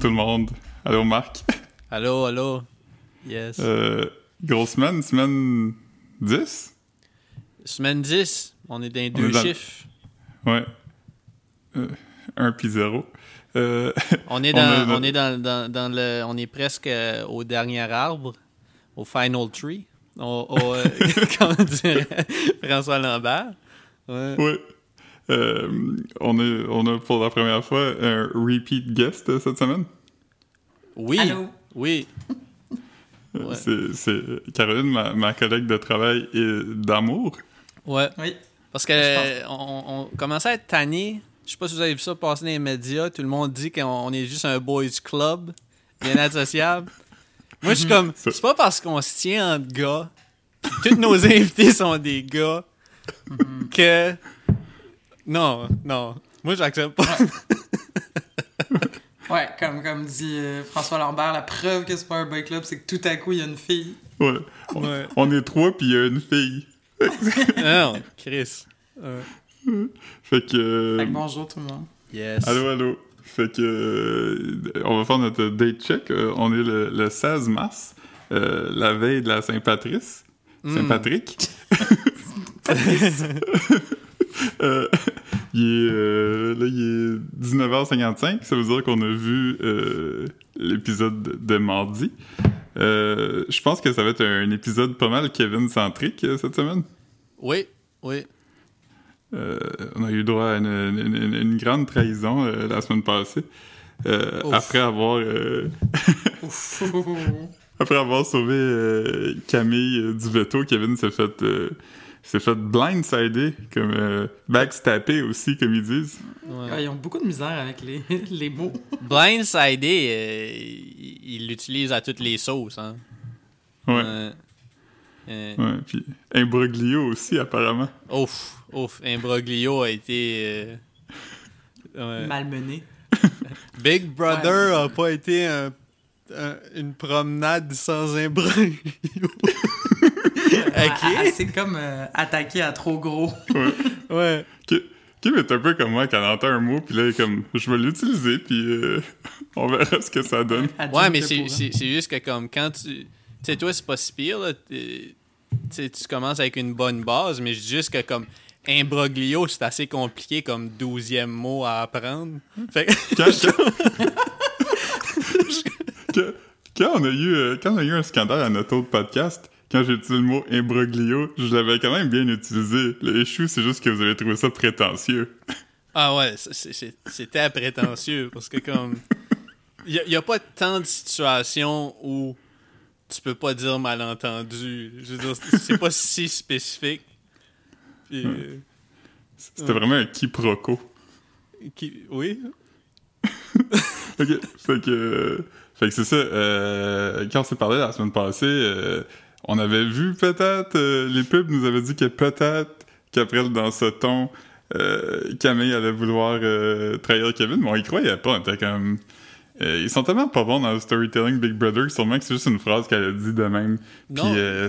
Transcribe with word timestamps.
Tout 0.00 0.06
le 0.06 0.12
monde. 0.12 0.50
Allô 0.84 1.04
Marc? 1.04 1.44
Allô, 1.90 2.24
allô? 2.26 2.62
Yes. 3.28 3.56
Euh, 3.60 4.06
grosse 4.42 4.70
semaine, 4.70 5.02
semaine 5.02 5.74
10? 6.20 6.74
Semaine 7.64 8.00
10, 8.02 8.56
on 8.68 8.80
est 8.82 8.88
dans 8.88 9.00
les 9.00 9.10
deux 9.10 9.30
dans- 9.30 9.42
chiffres. 9.42 9.84
Ouais. 10.46 10.64
Euh, 11.76 11.88
1 12.36 12.52
puis 12.52 12.70
0. 12.70 13.04
Euh, 13.56 13.92
On 14.28 14.42
est 14.42 14.52
On 14.54 14.56
dans, 14.56 14.62
a- 14.62 14.96
on 14.98 15.02
est 15.02 15.12
dans, 15.12 15.40
dans, 15.42 15.70
dans 15.70 15.92
le, 15.94 16.22
on 16.26 16.36
est 16.36 16.46
presque 16.46 16.86
euh, 16.86 17.24
au 17.26 17.44
dernier 17.44 17.80
arbre, 17.80 18.32
au 18.96 19.04
final 19.04 19.50
tree. 19.52 19.84
Au, 20.18 20.46
au, 20.48 20.74
euh, 20.74 20.84
comment 21.38 21.54
dirait 21.54 22.06
François 22.62 22.98
Lambert. 22.98 23.52
Ouais. 24.08 24.34
ouais. 24.38 24.58
Euh, 25.30 25.96
on, 26.20 26.38
est, 26.40 26.64
on 26.68 26.86
a 26.86 26.98
pour 26.98 27.22
la 27.22 27.30
première 27.30 27.64
fois 27.64 27.92
un 28.02 28.28
repeat 28.34 28.92
guest 28.92 29.38
cette 29.38 29.58
semaine. 29.58 29.84
Oui, 30.96 31.18
Allô? 31.18 31.48
oui. 31.74 32.06
Euh, 33.36 33.44
Ouais. 33.44 33.54
C'est- 33.54 33.92
C'est 33.94 34.52
Caroline, 34.54 34.90
ma, 34.90 35.14
ma 35.14 35.32
collègue 35.32 35.66
de 35.66 35.76
travail 35.76 36.28
et 36.34 36.60
d'amour. 36.64 37.36
Ouais. 37.86 38.08
Oui. 38.18 38.34
Parce 38.72 38.84
que 38.84 39.46
on, 39.48 40.10
on 40.10 40.16
commençait 40.16 40.48
à 40.48 40.52
être 40.54 40.66
tanné. 40.66 41.22
Je 41.46 41.52
sais 41.52 41.56
pas 41.56 41.68
si 41.68 41.74
vous 41.76 41.80
avez 41.80 41.94
vu 41.94 42.00
ça 42.00 42.14
passer 42.16 42.44
dans 42.44 42.50
les 42.50 42.58
médias. 42.58 43.08
Tout 43.08 43.22
le 43.22 43.28
monde 43.28 43.52
dit 43.52 43.70
qu'on 43.70 43.84
on 43.84 44.12
est 44.12 44.26
juste 44.26 44.44
un 44.44 44.58
boys 44.58 44.84
club, 45.04 45.52
bien 46.00 46.16
associable. 46.18 46.90
Moi, 47.62 47.74
je 47.74 47.80
suis 47.80 47.88
comme, 47.88 48.12
Ça- 48.16 48.30
c'est 48.32 48.40
pas 48.40 48.54
parce 48.54 48.80
qu'on 48.80 49.00
se 49.00 49.16
tient 49.16 49.56
entre 49.56 49.68
gars, 49.68 50.10
tous 50.82 50.96
nos 50.96 51.14
invités 51.24 51.72
sont 51.72 51.98
des 51.98 52.24
gars, 52.24 52.64
que. 53.70 54.12
Non, 55.30 55.68
non. 55.84 56.16
Moi, 56.44 56.54
j'accepte 56.56 56.94
pas. 56.96 57.04
Ouais, 59.30 59.48
comme, 59.60 59.80
comme 59.82 60.04
dit 60.04 60.38
euh, 60.38 60.64
François 60.64 60.98
Lambert, 60.98 61.32
la 61.32 61.42
preuve 61.42 61.84
que 61.84 61.94
c'est 61.96 62.08
pas 62.08 62.16
un 62.16 62.26
boy 62.26 62.44
club, 62.44 62.64
c'est 62.64 62.80
que 62.80 62.96
tout 62.96 63.00
à 63.08 63.14
coup, 63.16 63.30
il 63.30 63.38
y 63.38 63.42
a 63.42 63.44
une 63.44 63.56
fille. 63.56 63.94
Ouais. 64.18 64.34
On, 64.74 64.82
Ouais. 64.82 65.06
on 65.16 65.30
est 65.30 65.42
trois, 65.42 65.70
puis 65.70 65.86
il 65.86 65.92
y 65.92 65.96
a 65.96 66.06
une 66.06 66.20
fille. 66.20 66.66
non, 67.56 67.92
Chris. 68.16 68.64
Ouais. 69.00 69.20
Fait 70.24 70.44
que. 70.44 70.56
euh, 70.56 70.98
Fait 70.98 71.06
que 71.06 71.10
bonjour 71.12 71.46
tout 71.46 71.60
le 71.60 71.66
monde. 71.66 71.84
Yes. 72.12 72.46
Allô, 72.48 72.66
allô. 72.70 72.98
Fait 73.22 73.52
que 73.52 73.62
euh, 73.62 74.82
on 74.84 74.98
va 74.98 75.04
faire 75.04 75.18
notre 75.18 75.48
date 75.50 75.80
check. 75.80 76.10
Euh, 76.10 76.32
on 76.36 76.52
est 76.52 76.64
le, 76.64 76.90
le 76.90 77.08
16 77.08 77.48
mars, 77.48 77.94
euh, 78.32 78.68
la 78.74 78.94
veille 78.94 79.22
de 79.22 79.28
la 79.28 79.42
Saint-Patrice. 79.42 80.24
Mm. 80.64 80.88
Euh, 84.62 84.88
il 85.54 85.62
est, 85.62 85.90
euh, 85.92 86.54
là, 86.58 86.66
il 86.66 86.80
est 86.80 87.46
19h55. 87.46 88.42
Ça 88.42 88.56
veut 88.56 88.64
dire 88.64 88.82
qu'on 88.84 89.00
a 89.02 89.08
vu 89.08 89.56
euh, 89.62 90.26
l'épisode 90.56 91.44
de, 91.44 91.58
mardi. 91.58 92.10
Je 92.76 93.62
pense 93.62 93.80
que 93.80 93.92
ça 93.92 94.02
va 94.02 94.10
être 94.10 94.24
un 94.24 94.50
épisode 94.50 94.96
pas 94.96 95.08
mal 95.08 95.30
Kevin-centrique 95.30 96.24
cette 96.38 96.54
semaine. 96.54 96.82
Oui, 97.38 97.66
oui. 98.02 98.24
On 99.32 100.04
a 100.04 100.10
eu 100.10 100.24
droit 100.24 100.50
à 100.50 100.56
une, 100.58 100.66
une- 100.66 101.16
une- 101.16 101.34
une 101.34 101.56
grande 101.56 101.86
trahison 101.86 102.44
la 102.46 102.80
semaine 102.80 103.02
passée. 103.02 103.44
Après 104.52 104.78
avoir 104.78 105.22
après 107.78 107.96
avoir 107.96 108.24
sauvé 108.26 109.34
Camille 109.46 110.14
du 110.14 110.30
veto, 110.30 110.64
Kevin 110.64 110.96
s'est 110.96 111.10
fait 111.10 111.32
s'est 112.22 112.40
fait 112.40 112.54
blindsider 112.54 113.54
comme 113.72 113.92
euh, 113.92 114.26
backstabber 114.48 115.22
aussi 115.22 115.56
comme 115.56 115.74
ils 115.74 115.82
disent. 115.82 116.18
Ouais. 116.46 116.70
Ouais, 116.70 116.84
ils 116.84 116.88
ont 116.88 116.94
beaucoup 116.94 117.18
de 117.18 117.24
misère 117.24 117.46
avec 117.58 117.80
les, 117.82 118.02
les 118.30 118.50
mots. 118.50 118.72
Blindsided, 119.02 119.84
euh, 119.84 120.50
il 120.52 121.18
il 121.22 121.46
l'utilise 121.48 121.92
à 121.92 122.00
toutes 122.00 122.20
les 122.20 122.36
sauces. 122.38 122.78
Hein. 122.78 122.96
Ouais. 123.86 124.02
Euh, 124.04 124.32
Ouais, 125.28 125.78
puis 125.86 126.04
imbroglio 126.34 127.04
aussi 127.06 127.38
apparemment. 127.38 127.88
Ouf, 128.10 128.56
ouf, 128.72 129.00
Imbroglio 129.04 129.82
a 129.82 129.90
été. 129.90 130.42
euh, 131.96 132.20
ouais. 132.20 132.26
Malmené. 132.26 132.82
Big 133.82 134.06
Brother 134.12 134.76
a 134.76 134.88
pas 134.88 135.12
été 135.12 135.46
un- 135.46 135.72
un- 136.36 136.56
une 136.74 136.94
promenade 136.94 137.72
sans 137.74 138.16
imbroglio. 138.16 138.72
C'est 141.34 141.46
comme 141.46 141.76
euh, 141.78 142.06
attaquer 142.14 142.62
à 142.62 142.72
trop 142.72 142.98
gros. 142.98 143.32
Ouais. 144.10 144.44
Ki- 144.66 144.82
Kim 145.20 145.36
est 145.36 145.52
un 145.52 145.58
peu 145.58 145.74
comme 145.74 145.90
moi 145.92 146.06
quand 146.08 146.16
elle 146.18 146.24
entend 146.24 146.48
un 146.48 146.60
mot 146.60 146.80
puis 146.80 146.94
là 146.96 147.12
comme 147.12 147.44
je 147.54 147.70
vais 147.70 147.76
l'utiliser 147.78 148.38
puis 148.38 148.60
euh, 148.60 149.00
on 149.56 149.66
verra 149.68 150.00
ce 150.00 150.10
que 150.10 150.22
ça 150.22 150.42
donne. 150.44 150.66
Ouais, 150.92 151.10
mais 151.10 151.20
c'est 151.22 151.36
pourra. 151.36 151.48
c'est- 151.48 151.70
c'est 151.72 151.86
juste 151.88 152.10
que 152.10 152.16
comme 152.18 152.48
quand 152.48 152.70
tu. 152.72 153.06
Tu 153.42 153.52
sais, 153.52 153.56
toi, 153.56 153.72
c'est 153.72 153.86
pas 153.86 153.96
si 153.96 154.12
pire, 154.12 154.38
là. 154.38 154.52
Tu 154.68 155.14
sais, 155.70 155.88
tu 155.88 156.04
commences 156.08 156.40
avec 156.40 156.56
une 156.56 156.74
bonne 156.74 157.02
base, 157.02 157.40
mais 157.40 157.54
je 157.54 157.60
dis 157.60 157.68
juste 157.68 157.90
que 157.90 158.02
comme. 158.02 158.26
Imbroglio, 158.68 159.46
c'est 159.48 159.62
assez 159.62 159.86
compliqué 159.86 160.42
comme 160.42 160.68
douzième 160.68 161.30
mot 161.30 161.64
à 161.64 161.80
apprendre. 161.80 162.40
Fait 162.70 162.84
que- 162.84 163.14
quand, 163.16 163.24
quand- 163.24 163.72
quand- 166.14 166.32
quand 166.76 166.90
on 167.00 167.04
a 167.04 167.08
eu 167.08 167.34
euh, 167.34 167.56
quand 167.62 167.72
on 167.74 167.78
a 167.78 167.84
eu 167.84 167.92
un 167.92 168.02
scandale 168.02 168.42
à 168.42 168.48
notre 168.48 168.76
autre 168.76 168.88
podcast, 168.90 169.50
quand 169.70 169.84
j'ai 169.84 169.92
utilisé 169.94 170.14
le 170.16 170.20
mot 170.22 170.44
imbroglio, 170.50 171.32
je 171.38 171.54
l'avais 171.54 171.78
quand 171.78 171.92
même 171.92 172.08
bien 172.08 172.26
utilisé. 172.28 172.96
Le 173.02 173.22
issue, 173.22 173.48
c'est 173.48 173.62
juste 173.62 173.82
que 173.82 173.90
vous 173.90 174.02
avez 174.02 174.16
trouvé 174.16 174.36
ça 174.36 174.50
prétentieux. 174.50 175.36
Ah 175.92 176.14
ouais, 176.14 176.36
c'était 176.36 177.50
prétentieux 177.50 178.30
parce 178.32 178.48
que 178.48 178.58
comme 178.58 178.94
il 179.84 180.00
y, 180.06 180.14
a 180.14 180.22
pas 180.22 180.38
tant 180.38 180.78
de 180.78 180.84
situations 180.84 181.96
où 182.00 182.36
tu 183.08 183.20
peux 183.20 183.34
pas 183.34 183.54
dire 183.54 183.76
malentendu. 183.80 184.92
Je 185.02 185.14
veux 185.14 185.18
dire, 185.18 185.34
c'est- 185.34 185.78
pas 185.78 185.90
si 185.90 186.28
spécifique. 186.28 187.02
Puis, 188.08 188.24
euh, 188.24 188.58
C'était 189.36 189.72
vraiment 189.72 189.96
un 189.96 190.04
quiproquo. 190.06 190.78
qui- 191.74 192.04
oui? 192.08 192.40
Ok, 194.20 194.28
fait 194.58 194.80
que, 194.80 195.44
fait 195.74 195.86
que 195.88 195.90
c'est 195.94 196.04
ça. 196.04 196.14
euh, 196.16 197.26
quand 197.32 197.40
on 197.40 197.44
s'est 197.44 197.56
parlé 197.56 197.78
la 197.78 197.90
semaine 197.90 198.12
passée, 198.12 198.44
euh, 198.46 199.02
on 199.44 199.58
avait 199.58 199.84
vu 199.84 200.14
peut-être, 200.14 200.76
euh, 200.76 201.08
les 201.08 201.24
pubs 201.24 201.50
nous 201.50 201.64
avaient 201.66 201.82
dit 201.82 201.94
que 201.94 202.06
peut-être 202.06 202.86
qu'après 203.12 203.48
dans 203.48 203.70
ce 203.70 203.86
ton, 203.86 204.28
euh, 204.76 205.34
Camille 205.40 205.74
allait 205.74 205.92
vouloir 205.92 206.38
euh, 206.42 206.96
trahir 206.98 207.32
Kevin, 207.34 207.60
mais 207.60 207.70
on 207.70 207.76
y 207.76 207.82
croyait 207.82 208.16
pas. 208.16 208.36
On 208.36 208.40
était 208.40 208.56
comme, 208.56 208.98
ils 209.60 209.90
sont 209.90 210.02
tellement 210.02 210.28
pas 210.28 210.44
bons 210.44 210.60
dans 210.60 210.72
le 210.72 210.80
storytelling 210.80 211.38
Big 211.38 211.52
Brother, 211.52 211.86
que 211.86 211.92
sûrement 211.92 212.18
que 212.18 212.24
c'est 212.24 212.34
juste 212.34 212.46
une 212.46 212.58
phrase 212.58 212.86
qu'elle 212.88 213.04
a 213.04 213.12
dit 213.12 213.34
de 213.34 213.44
même, 213.44 213.78
puis 214.14 214.24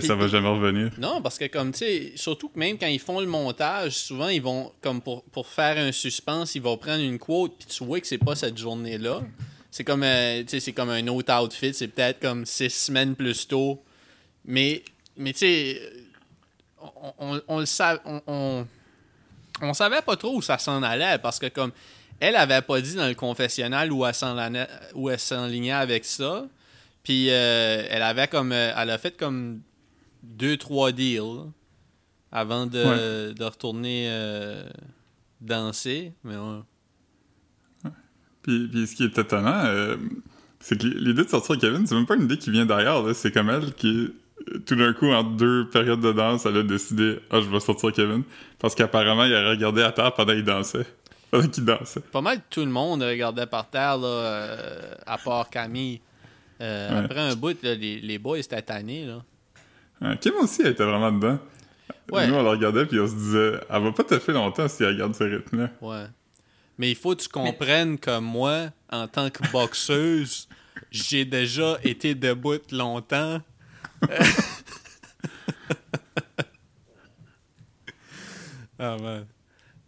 ça 0.06 0.14
va 0.14 0.26
jamais 0.28 0.48
revenir. 0.48 0.90
Non, 0.98 1.22
parce 1.22 1.38
que 1.38 1.46
comme 1.46 1.72
tu 1.72 1.78
sais, 1.78 2.12
surtout 2.16 2.48
que 2.48 2.58
même 2.58 2.76
quand 2.76 2.88
ils 2.88 2.98
font 2.98 3.20
le 3.20 3.26
montage, 3.26 3.92
souvent 3.92 4.28
ils 4.28 4.42
vont 4.42 4.70
comme 4.82 5.00
pour, 5.00 5.22
pour 5.24 5.46
faire 5.46 5.78
un 5.78 5.92
suspense, 5.92 6.54
ils 6.56 6.62
vont 6.62 6.76
prendre 6.76 7.02
une 7.02 7.18
quote 7.18 7.54
puis 7.58 7.68
tu 7.68 7.84
vois 7.84 8.00
que 8.00 8.06
c'est 8.06 8.18
pas 8.18 8.34
cette 8.34 8.58
journée-là. 8.58 9.22
C'est 9.72 9.84
comme 9.84 10.02
euh, 10.02 10.42
tu 10.42 10.50
sais, 10.50 10.60
c'est 10.60 10.72
comme 10.72 10.90
un 10.90 11.06
autre 11.06 11.32
outfit, 11.32 11.72
c'est 11.72 11.88
peut-être 11.88 12.20
comme 12.20 12.44
six 12.44 12.68
semaines 12.68 13.16
plus 13.16 13.48
tôt. 13.48 13.82
Mais 14.44 14.82
mais 15.16 15.32
tu 15.32 15.40
sais 15.40 15.92
on, 16.80 17.12
on, 17.18 17.42
on 17.48 17.60
le 17.60 17.66
savait 17.66 18.00
on, 18.06 18.66
on, 19.60 19.74
savait 19.74 20.02
pas 20.02 20.16
trop 20.16 20.36
où 20.36 20.42
ça 20.42 20.58
s'en 20.58 20.82
allait 20.82 21.18
parce 21.18 21.38
que 21.38 21.46
comme 21.46 21.72
elle 22.20 22.36
avait 22.36 22.62
pas 22.62 22.80
dit 22.80 22.94
dans 22.94 23.08
le 23.08 23.14
confessionnal 23.14 23.92
où 23.92 24.06
elle 24.06 24.14
s'enlignait, 24.14 24.68
où 24.94 25.10
elle 25.10 25.18
s'enlignait 25.18 25.72
avec 25.72 26.04
ça. 26.04 26.46
Puis 27.02 27.30
euh, 27.30 27.84
elle 27.90 28.02
avait 28.02 28.28
comme 28.28 28.52
euh, 28.52 28.72
elle 28.76 28.90
a 28.90 28.98
fait 28.98 29.16
comme 29.16 29.60
deux 30.22 30.56
trois 30.56 30.92
deals 30.92 31.50
avant 32.30 32.66
de, 32.66 33.32
de 33.32 33.44
retourner 33.44 34.06
euh, 34.08 34.64
danser 35.40 36.12
mais 36.24 36.36
ouais. 36.36 36.60
Puis, 38.42 38.68
puis 38.68 38.86
ce 38.86 38.96
qui 38.96 39.04
est 39.04 39.18
étonnant, 39.18 39.64
euh, 39.66 39.96
c'est 40.60 40.80
que 40.80 40.86
l'idée 40.86 41.24
de 41.24 41.28
sortir 41.28 41.56
Kevin, 41.58 41.86
c'est 41.86 41.94
même 41.94 42.06
pas 42.06 42.16
une 42.16 42.24
idée 42.24 42.38
qui 42.38 42.50
vient 42.50 42.66
d'ailleurs, 42.66 43.06
là. 43.06 43.14
c'est 43.14 43.32
comme 43.32 43.48
elle 43.50 43.72
qui, 43.74 44.12
tout 44.66 44.76
d'un 44.76 44.92
coup, 44.92 45.06
en 45.10 45.22
deux 45.24 45.68
périodes 45.68 46.00
de 46.00 46.12
danse, 46.12 46.46
elle 46.46 46.56
a 46.58 46.62
décidé 46.62 47.18
«Ah, 47.30 47.40
je 47.40 47.48
vais 47.48 47.60
sortir 47.60 47.92
Kevin», 47.92 48.22
parce 48.58 48.74
qu'apparemment, 48.74 49.24
il 49.24 49.34
a 49.34 49.50
regardé 49.50 49.82
à 49.82 49.92
terre 49.92 50.12
pendant 50.14 50.32
qu'il 50.32 50.44
dansait. 50.44 50.86
Pendant 51.30 51.48
qu'il 51.48 51.64
dansait. 51.64 52.00
pas 52.00 52.20
mal 52.20 52.40
tout 52.50 52.60
le 52.60 52.70
monde 52.70 53.02
regardait 53.02 53.46
par 53.46 53.70
terre 53.70 53.96
là, 53.96 54.06
euh, 54.06 54.94
à 55.06 55.16
part 55.16 55.48
Camille 55.48 56.00
Euh, 56.60 56.90
Ouais. 56.90 57.04
après 57.06 57.20
un 57.20 57.34
bout 57.34 57.56
là, 57.62 57.74
les, 57.74 58.00
les 58.00 58.18
boys 58.18 58.38
étaient 58.38 58.60
tannés 58.62 59.06
là 59.06 59.22
Kim 60.20 60.34
aussi, 60.42 60.60
elle 60.62 60.72
était 60.72 60.84
vraiment 60.84 61.10
dedans. 61.10 61.38
Ouais. 62.10 62.26
Nous, 62.26 62.34
on 62.34 62.42
la 62.42 62.50
regardait, 62.50 62.84
puis 62.86 63.00
on 63.00 63.06
se 63.06 63.14
disait 63.14 63.52
«Elle 63.70 63.82
va 63.82 63.92
pas 63.92 64.04
te 64.04 64.18
faire 64.18 64.34
longtemps 64.34 64.68
si 64.68 64.82
elle 64.84 64.96
garde 64.98 65.14
ce 65.14 65.24
rythme-là. 65.24 65.70
Ouais. 65.80 66.04
Mais 66.78 66.90
il 66.90 66.96
faut 66.96 67.14
que 67.16 67.22
tu 67.22 67.28
comprennes 67.28 67.98
que 67.98 68.18
moi, 68.18 68.66
en 68.90 69.06
tant 69.08 69.30
que 69.30 69.48
boxeuse, 69.52 70.48
j'ai 70.90 71.24
déjà 71.24 71.78
été 71.84 72.14
debout 72.14 72.58
longtemps. 72.72 73.40
Ah 78.78 78.96
man. 78.98 79.26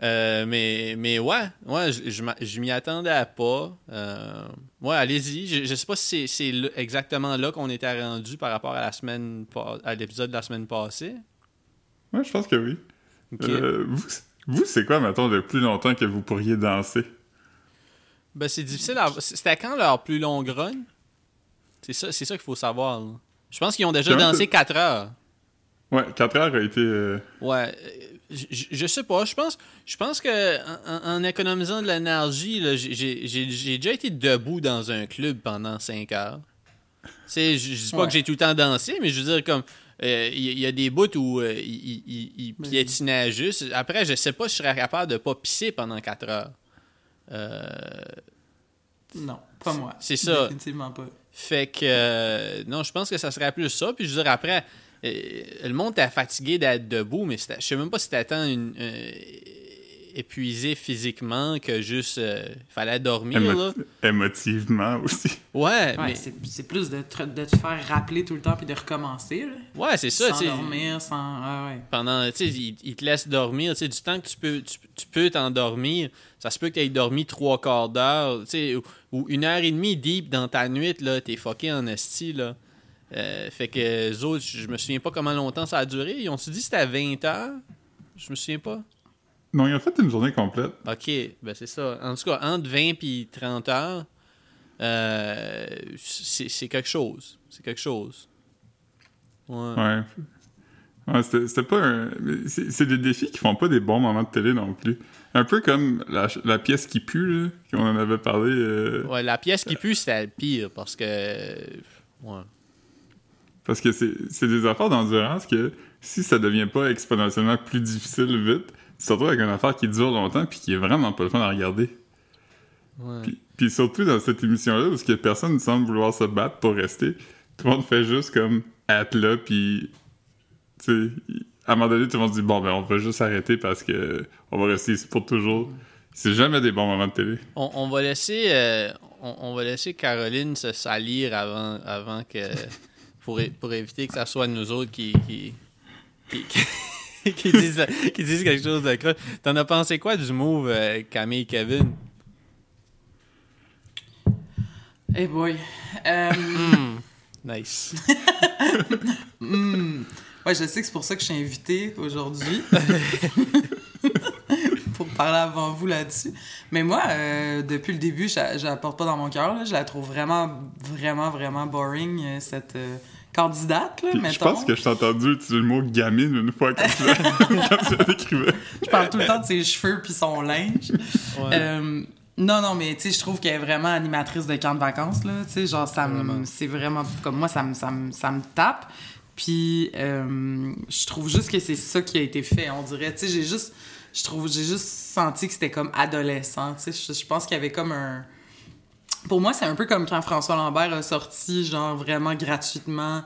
Euh, 0.02 0.44
mais, 0.46 0.96
mais 0.99 1.19
ouais, 1.19 1.49
ouais 1.66 1.93
je, 1.93 2.11
je 2.11 2.22
m'a- 2.22 2.37
je 2.40 2.61
m'y 2.61 2.70
attendais 2.70 3.25
pas. 3.37 3.76
Euh, 3.90 4.44
ouais, 4.81 4.96
allez-y. 4.96 5.46
Je, 5.46 5.64
je 5.64 5.75
sais 5.75 5.87
pas 5.87 5.96
si 5.96 6.26
c'est- 6.28 6.52
exactement 6.76 7.37
là 7.37 7.52
qu'on 7.52 7.70
était 7.70 8.00
rendu 8.02 8.37
par 8.37 8.50
rapport 8.50 8.72
à 8.72 8.81
la 8.81 8.93
semaine 8.93 9.46
à 9.84 9.94
l'épisode 9.94 10.31
de 10.31 10.34
la 10.34 10.43
semaine 10.43 10.67
passée. 10.67 11.14
Ouais, 12.12 12.25
je 12.25 12.31
pense 12.31 12.46
que 12.46 12.56
oui. 12.56 12.76
Euh, 13.43 13.84
vous, 13.88 14.05
vous 14.49 14.64
c'est 14.64 14.84
quoi, 14.84 15.00
mettons, 15.00 15.28
le 15.28 15.43
plus 15.46 15.60
longtemps 15.60 15.94
que 15.94 16.05
vous 16.05 16.20
pourriez 16.22 16.56
danser? 16.56 17.05
Ben, 18.34 18.49
c'est 18.49 18.64
difficile 18.64 18.99
à... 18.99 19.10
C'était 19.19 19.56
quand 19.56 19.76
leur 19.76 20.02
plus 20.02 20.19
longue 20.19 20.49
run? 20.49 20.72
C'est 21.82 21.93
ça, 21.93 22.12
c'est 22.12 22.25
ça 22.25 22.34
qu'il 22.37 22.44
faut 22.44 22.56
savoir. 22.56 23.00
là. 23.00 23.06
Je 23.54 23.60
pense 23.60 23.76
qu'ils 23.76 23.86
ont 23.86 23.92
déjà 23.92 24.16
dansé 24.16 24.46
que- 24.48 24.52
4 24.52 24.76
heures. 24.76 25.12
Ouais, 25.92 26.02
4 26.16 26.36
heures 26.36 26.54
a 26.56 26.60
été... 26.60 26.80
euh, 26.80 27.20
Ouais, 27.40 27.72
euh, 27.72 28.36
je- 28.72 28.86
sais 28.88 29.04
pas. 29.04 29.24
Je 29.24 29.34
pense, 29.34 29.56
je 29.86 29.96
pense 29.96 30.20
que 30.20 30.58
en, 30.88 31.18
en 31.18 31.22
économisant 31.22 31.80
de 31.80 31.86
l'énergie, 31.86 32.58
là, 32.58 32.74
j'ai- 32.74 32.94
j'ai 32.94 33.28
j'ai- 33.28 33.48
j'ai 33.50 33.78
déjà 33.78 33.92
été 33.94 34.10
debout 34.10 34.60
dans 34.60 34.90
un 34.90 35.06
club 35.06 35.38
pendant 35.38 35.78
5 35.78 36.10
heures. 36.10 36.40
Tu 37.04 37.10
sais, 37.26 37.56
je, 37.56 37.74
je 37.74 37.84
dis 37.84 37.90
pas 37.92 37.98
Ouais. 37.98 38.06
que 38.08 38.12
j'ai 38.12 38.24
tout 38.24 38.32
le 38.32 38.38
temps 38.38 38.54
dansé, 38.54 38.98
mais 39.00 39.10
je 39.10 39.20
veux 39.20 39.32
dire 39.36 39.44
comme 39.44 39.62
euh, 40.02 40.30
il 40.34 40.58
y, 40.58 40.66
a 40.66 40.72
des 40.72 40.90
bouts 40.90 41.16
où 41.16 41.38
euh, 41.40 41.52
il, 41.56 42.02
il- 42.08 42.32
il 42.36 42.54
Mais- 42.58 42.68
piétinait 42.70 43.30
juste. 43.30 43.66
Après, 43.72 44.04
je 44.04 44.16
sais 44.16 44.32
pas 44.32 44.48
si 44.48 44.56
je 44.56 44.62
serais 44.64 44.74
capable 44.74 45.12
de 45.12 45.16
pas 45.18 45.36
pisser 45.36 45.70
pendant 45.70 46.00
4 46.00 46.28
heures. 46.28 46.50
Euh, 47.30 47.62
Non, 49.14 49.38
pas 49.62 49.72
moi. 49.74 49.94
C'est 50.00 50.16
ça. 50.16 50.42
Définitivement 50.44 50.90
pas. 50.90 51.06
Fait 51.36 51.66
que 51.66 51.81
euh, 51.82 52.62
non, 52.69 52.84
je 52.84 52.92
pense 52.92 53.10
que 53.10 53.19
ça 53.19 53.32
serait 53.32 53.50
plus 53.50 53.69
ça. 53.69 53.92
Puis 53.92 54.06
je 54.06 54.14
veux 54.14 54.22
dire, 54.22 54.31
après, 54.31 54.64
euh, 55.04 55.42
le 55.64 55.72
monde 55.75 55.92
était 55.92 56.08
fatigué 56.08 56.58
d'être 56.58 56.88
debout, 56.88 57.25
mais 57.25 57.36
je 57.36 57.60
sais 57.60 57.76
même 57.76 57.90
pas 57.90 57.98
si 57.98 58.08
tant 58.08 58.44
une, 58.44 58.72
euh, 58.78 59.10
épuisé 60.14 60.75
physiquement 60.75 61.58
que 61.58 61.82
juste 61.82 62.19
euh, 62.19 62.46
fallait 62.69 62.99
dormir. 63.00 63.40
émo- 63.40 63.75
Là. 64.02 64.08
émotivement 64.08 64.96
aussi. 65.02 65.28
Ouais, 65.52 65.62
Ouais, 65.62 65.96
mais 65.99 66.14
c'est 66.14 66.34
c'est 66.44 66.66
plus 66.69 66.90
de 66.90 67.02
te, 67.02 67.22
de 67.22 67.44
te 67.44 67.56
faire 67.56 67.78
rappeler 67.88 68.25
tout 68.25 68.34
le 68.34 68.40
temps 68.40 68.56
puis 68.56 68.66
de 68.66 68.75
recommencer. 68.75 69.46
Là. 69.46 69.52
ouais, 69.87 69.96
c'est 69.96 70.11
ça. 70.11 70.28
sans 70.31 70.38
tu 70.38 70.44
sais. 70.44 70.50
dormir, 70.50 71.00
sans. 71.00 71.16
Ah 71.16 71.69
ouais. 71.69 71.81
Pendant, 71.90 72.26
tu 72.31 72.37
sais, 72.38 72.46
il, 72.49 72.76
il 72.82 72.96
te 72.96 73.05
laisse 73.05 73.26
dormir. 73.28 73.72
Tu 73.72 73.81
sais, 73.81 73.88
du 73.88 74.00
temps 74.00 74.20
que 74.20 74.26
tu 74.28 74.37
peux, 74.37 74.62
tu, 74.62 74.78
tu 74.94 75.06
peux 75.06 75.31
t'endormir, 75.31 76.11
ça 76.38 76.50
se 76.50 76.58
peut 76.58 76.69
que 76.69 76.75
tu 76.75 76.81
aies 76.81 76.88
dormi 76.88 77.26
trois 77.26 77.60
quarts 77.60 77.88
d'heure, 77.88 78.40
tu 78.44 78.46
sais, 78.50 78.76
ou, 78.76 78.82
ou 79.12 79.26
une 79.28 79.44
heure 79.44 79.62
et 79.62 79.70
demie 79.70 79.96
deep 79.96 80.28
dans 80.31 80.49
ta 80.49 80.69
nuit, 80.69 80.94
là, 81.00 81.20
t'es 81.20 81.37
fucké 81.37 81.72
en 81.72 81.87
esti, 81.87 82.32
là. 82.32 82.56
Euh, 83.17 83.49
fait 83.50 83.69
que 83.69 84.10
eux 84.12 84.25
autres, 84.25 84.44
je 84.44 84.67
me 84.67 84.76
souviens 84.76 84.99
pas 84.99 85.10
comment 85.12 85.32
longtemps 85.32 85.67
ça 85.67 85.78
a 85.78 85.87
duré. 85.87 86.17
Ils 86.19 86.28
ont-tu 86.28 86.50
dit 86.50 86.58
que 86.58 86.64
c'était 86.64 86.78
à 86.78 86.87
20 86.87 87.25
heures? 87.25 87.52
Je 88.17 88.31
me 88.31 88.34
souviens 88.34 88.58
pas. 88.58 88.81
Non, 89.54 89.68
ils 89.68 89.74
ont 89.74 89.80
fait 89.80 89.94
une 90.00 90.10
journée 90.10 90.32
complète. 90.32 90.72
Ok, 90.86 91.10
ben 91.42 91.54
c'est 91.54 91.66
ça. 91.68 91.98
En 92.02 92.14
tout 92.16 92.24
cas, 92.24 92.40
entre 92.42 92.68
20 92.68 93.02
et 93.02 93.28
30 93.30 93.68
heures, 93.68 94.04
euh, 94.80 95.66
c'est 95.96 96.68
quelque 96.68 96.88
chose. 96.88 97.38
C'est 97.48 97.64
quelque 97.64 97.80
chose. 97.80 98.28
Ouais. 99.48 99.74
Ouais. 99.76 100.02
Ouais, 101.06 101.22
c'était 101.22 101.62
pas 101.62 101.84
un... 101.84 102.10
C'est 102.48 102.86
des 102.86 102.96
défis 102.98 103.30
qui 103.30 103.38
font 103.38 103.54
pas 103.54 103.68
des 103.68 103.78
bons 103.78 104.00
moments 104.00 104.22
de 104.22 104.28
télé 104.28 104.54
non 104.54 104.72
plus. 104.72 104.98
Un 105.34 105.44
peu 105.44 105.60
comme 105.60 106.02
la, 106.08 106.58
pièce 106.58 106.86
qui 106.86 106.98
pue, 106.98 107.26
là, 107.26 107.48
qu'on 107.70 107.86
en 107.86 107.96
avait 107.96 108.18
parlé. 108.18 108.50
euh, 108.50 109.04
Ouais, 109.06 109.22
la 109.22 109.36
pièce 109.38 109.64
qui 109.64 109.76
pue, 109.76 109.94
c'était 109.94 110.22
le 110.22 110.30
pire 110.30 110.70
parce 110.70 110.96
que. 110.96 111.04
Ouais. 112.22 112.40
Parce 113.64 113.80
que 113.80 113.92
c'est 113.92 114.12
c'est 114.30 114.48
des 114.48 114.66
affaires 114.66 114.88
d'endurance 114.88 115.46
que 115.46 115.72
si 116.00 116.22
ça 116.22 116.38
devient 116.38 116.66
pas 116.66 116.90
exponentiellement 116.90 117.56
plus 117.56 117.80
difficile 117.80 118.42
vite, 118.42 118.72
tu 118.99 119.06
te 119.06 119.12
retrouves 119.12 119.29
avec 119.29 119.41
une 119.41 119.49
affaire 119.49 119.75
qui 119.76 119.88
dure 119.88 120.11
longtemps 120.11 120.46
puis 120.46 120.58
qui 120.61 120.73
est 120.73 120.76
vraiment 120.76 121.12
pas 121.12 121.25
le 121.25 121.31
fun 121.31 121.41
à 121.41 121.49
regarder. 121.49 121.88
ouais. 123.00 123.23
Puis, 123.23 123.38
puis 123.56 123.70
surtout 123.70 124.05
dans 124.05 124.20
cette 124.20 124.43
émission-là, 124.43 124.88
parce 124.88 125.02
que 125.02 125.12
personne 125.12 125.55
ne 125.55 125.58
semble 125.58 125.87
vouloir 125.87 126.12
se 126.14 126.25
battre 126.25 126.56
pour 126.58 126.75
rester, 126.75 127.12
tout 127.56 127.67
le 127.67 127.70
monde 127.70 127.85
fait 127.85 128.05
juste 128.05 128.32
comme 128.32 128.62
être 128.88 129.14
là, 129.17 129.37
puis 129.37 129.91
tu 130.82 131.11
sais, 131.29 131.35
à 131.67 131.73
un 131.73 131.76
moment 131.76 131.88
donné, 131.88 132.08
tout 132.08 132.17
le 132.17 132.23
monde 132.25 132.32
dit 132.32 132.43
bon 132.43 132.61
ben 132.61 132.73
on 132.73 132.82
va 132.82 132.99
juste 132.99 133.20
arrêter 133.23 133.56
parce 133.56 133.82
que 133.82 134.26
on 134.50 134.58
va 134.58 134.67
rester 134.67 134.93
ici 134.93 135.06
pour 135.06 135.25
toujours. 135.25 135.70
C'est 136.12 136.35
jamais 136.35 136.61
des 136.61 136.70
bons 136.73 136.87
moments 136.87 137.06
de 137.08 137.12
télé. 137.12 137.38
On, 137.56 137.70
on 137.75 137.88
va 137.88 138.02
laisser 138.02 138.44
euh, 138.49 138.93
on, 139.23 139.35
on 139.41 139.55
va 139.55 139.64
laisser 139.64 139.94
Caroline 139.94 140.55
se 140.56 140.73
salir 140.73 141.35
avant, 141.35 141.79
avant 141.85 142.23
que 142.23 142.38
pour, 143.20 143.41
éviter 143.73 144.06
que 144.06 144.14
ça 144.14 144.26
soit 144.26 144.46
nous 144.46 144.70
autres 144.70 144.91
qui 144.91 145.12
qui, 145.26 145.55
qui, 146.31 146.43
qui- 146.44 146.61
qui 147.36 147.52
disent, 147.52 147.86
qui 148.12 148.24
disent 148.24 148.44
quelque 148.44 148.62
chose 148.62 148.82
de 148.82 148.94
croche. 148.96 149.16
T'en 149.42 149.56
as 149.56 149.64
pensé 149.64 149.98
quoi 149.98 150.16
du 150.16 150.32
move 150.32 150.68
euh, 150.68 151.02
Camille 151.08 151.40
et 151.40 151.46
Kevin? 151.46 151.92
Hey 155.14 155.26
boy. 155.26 155.56
Hmm, 156.04 156.96
Nice. 157.44 157.94
hmm. 159.40 160.02
Ouais, 160.44 160.54
je 160.54 160.64
sais 160.66 160.80
que 160.80 160.86
c'est 160.86 160.92
pour 160.92 161.04
ça 161.04 161.14
que 161.14 161.20
je 161.20 161.26
suis 161.26 161.34
invité 161.34 161.94
aujourd'hui. 161.96 162.62
pour 164.94 165.06
parler 165.08 165.38
avant 165.38 165.72
vous 165.72 165.86
là-dessus. 165.86 166.32
Mais 166.70 166.82
moi, 166.82 167.02
euh, 167.08 167.62
depuis 167.62 167.92
le 167.92 167.98
début, 167.98 168.28
je 168.28 168.40
je 168.58 168.64
la 168.64 168.76
porte 168.76 168.98
pas 168.98 169.04
dans 169.04 169.16
mon 169.16 169.30
cœur. 169.30 169.54
là. 169.54 169.64
Je 169.64 169.72
la 169.72 169.84
trouve 169.84 170.06
vraiment, 170.06 170.60
vraiment, 170.80 171.30
vraiment 171.30 171.66
boring, 171.66 172.40
cette 172.40 172.76
euh, 172.76 172.96
candidate. 173.34 174.02
Là, 174.02 174.08
Puis 174.10 174.19
je 174.19 174.22
mettons. 174.22 174.44
pense 174.54 174.64
que 174.64 174.75
je 174.75 174.82
t'ai 174.82 174.88
entendu 174.88 175.32
utiliser 175.32 175.56
le 175.56 175.62
mot 175.62 175.82
gamine 175.82 176.34
une 176.36 176.52
fois 176.52 176.72
quand 176.75 176.86
tu 176.96 177.04
l'as- 177.04 177.69
quand 177.69 177.96
tu 177.96 178.04
décrivais. 178.06 178.52
Je 178.84 178.90
parle 178.90 179.10
tout 179.10 179.19
le 179.19 179.26
temps 179.26 179.40
de 179.40 179.44
ses 179.46 179.62
cheveux 179.64 180.00
puis 180.02 180.12
son 180.12 180.40
linge. 180.42 180.92
Ouais. 180.92 181.50
Euh, 181.52 182.02
non, 182.36 182.60
non, 182.62 182.75
mais 182.75 182.94
tu 182.94 183.02
sais, 183.02 183.10
je 183.12 183.19
trouve 183.20 183.38
qu'elle 183.40 183.54
est 183.54 183.64
vraiment 183.64 183.88
animatrice 183.88 184.46
de 184.46 184.56
camp 184.56 184.75
de 184.75 184.81
vacances, 184.81 185.22
là. 185.25 185.32
Tu 185.46 185.52
sais, 185.52 185.66
genre, 185.66 185.86
ça 185.88 186.08
me. 186.08 186.44
C'est 186.44 186.66
vraiment. 186.66 187.02
Comme 187.22 187.36
moi, 187.36 187.48
ça 187.48 187.62
me, 187.62 187.75
ça 187.75 187.90
me, 187.90 188.10
ça 188.12 188.31
me 188.31 188.40
tape. 188.54 188.86
Puis, 189.36 189.90
euh, 189.96 190.72
je 190.88 191.06
trouve 191.06 191.28
juste 191.28 191.50
que 191.50 191.58
c'est 191.58 191.76
ça 191.76 192.02
qui 192.02 192.19
a 192.19 192.22
été 192.22 192.42
fait, 192.42 192.70
on 192.70 192.82
dirait. 192.82 193.12
Tu 193.12 193.26
sais, 193.26 193.28
j'ai 193.28 193.42
juste. 193.42 193.72
Je 194.12 194.22
trouve. 194.25 194.48
J'ai 194.48 194.64
juste 194.64 194.86
senti 194.88 195.46
que 195.46 195.52
c'était 195.52 195.70
comme 195.70 195.91
adolescent. 195.94 196.74
Tu 196.74 196.93
sais, 196.93 197.12
je 197.14 197.26
pense 197.26 197.46
qu'il 197.46 197.56
y 197.56 197.58
avait 197.58 197.72
comme 197.72 197.93
un. 197.93 198.24
Pour 199.28 199.40
moi, 199.40 199.52
c'est 199.52 199.64
un 199.64 199.74
peu 199.74 199.86
comme 199.86 200.06
quand 200.06 200.20
François 200.22 200.56
Lambert 200.56 200.93
a 200.93 201.02
sorti, 201.02 201.64
genre, 201.64 201.96
vraiment 201.96 202.34
gratuitement. 202.34 203.22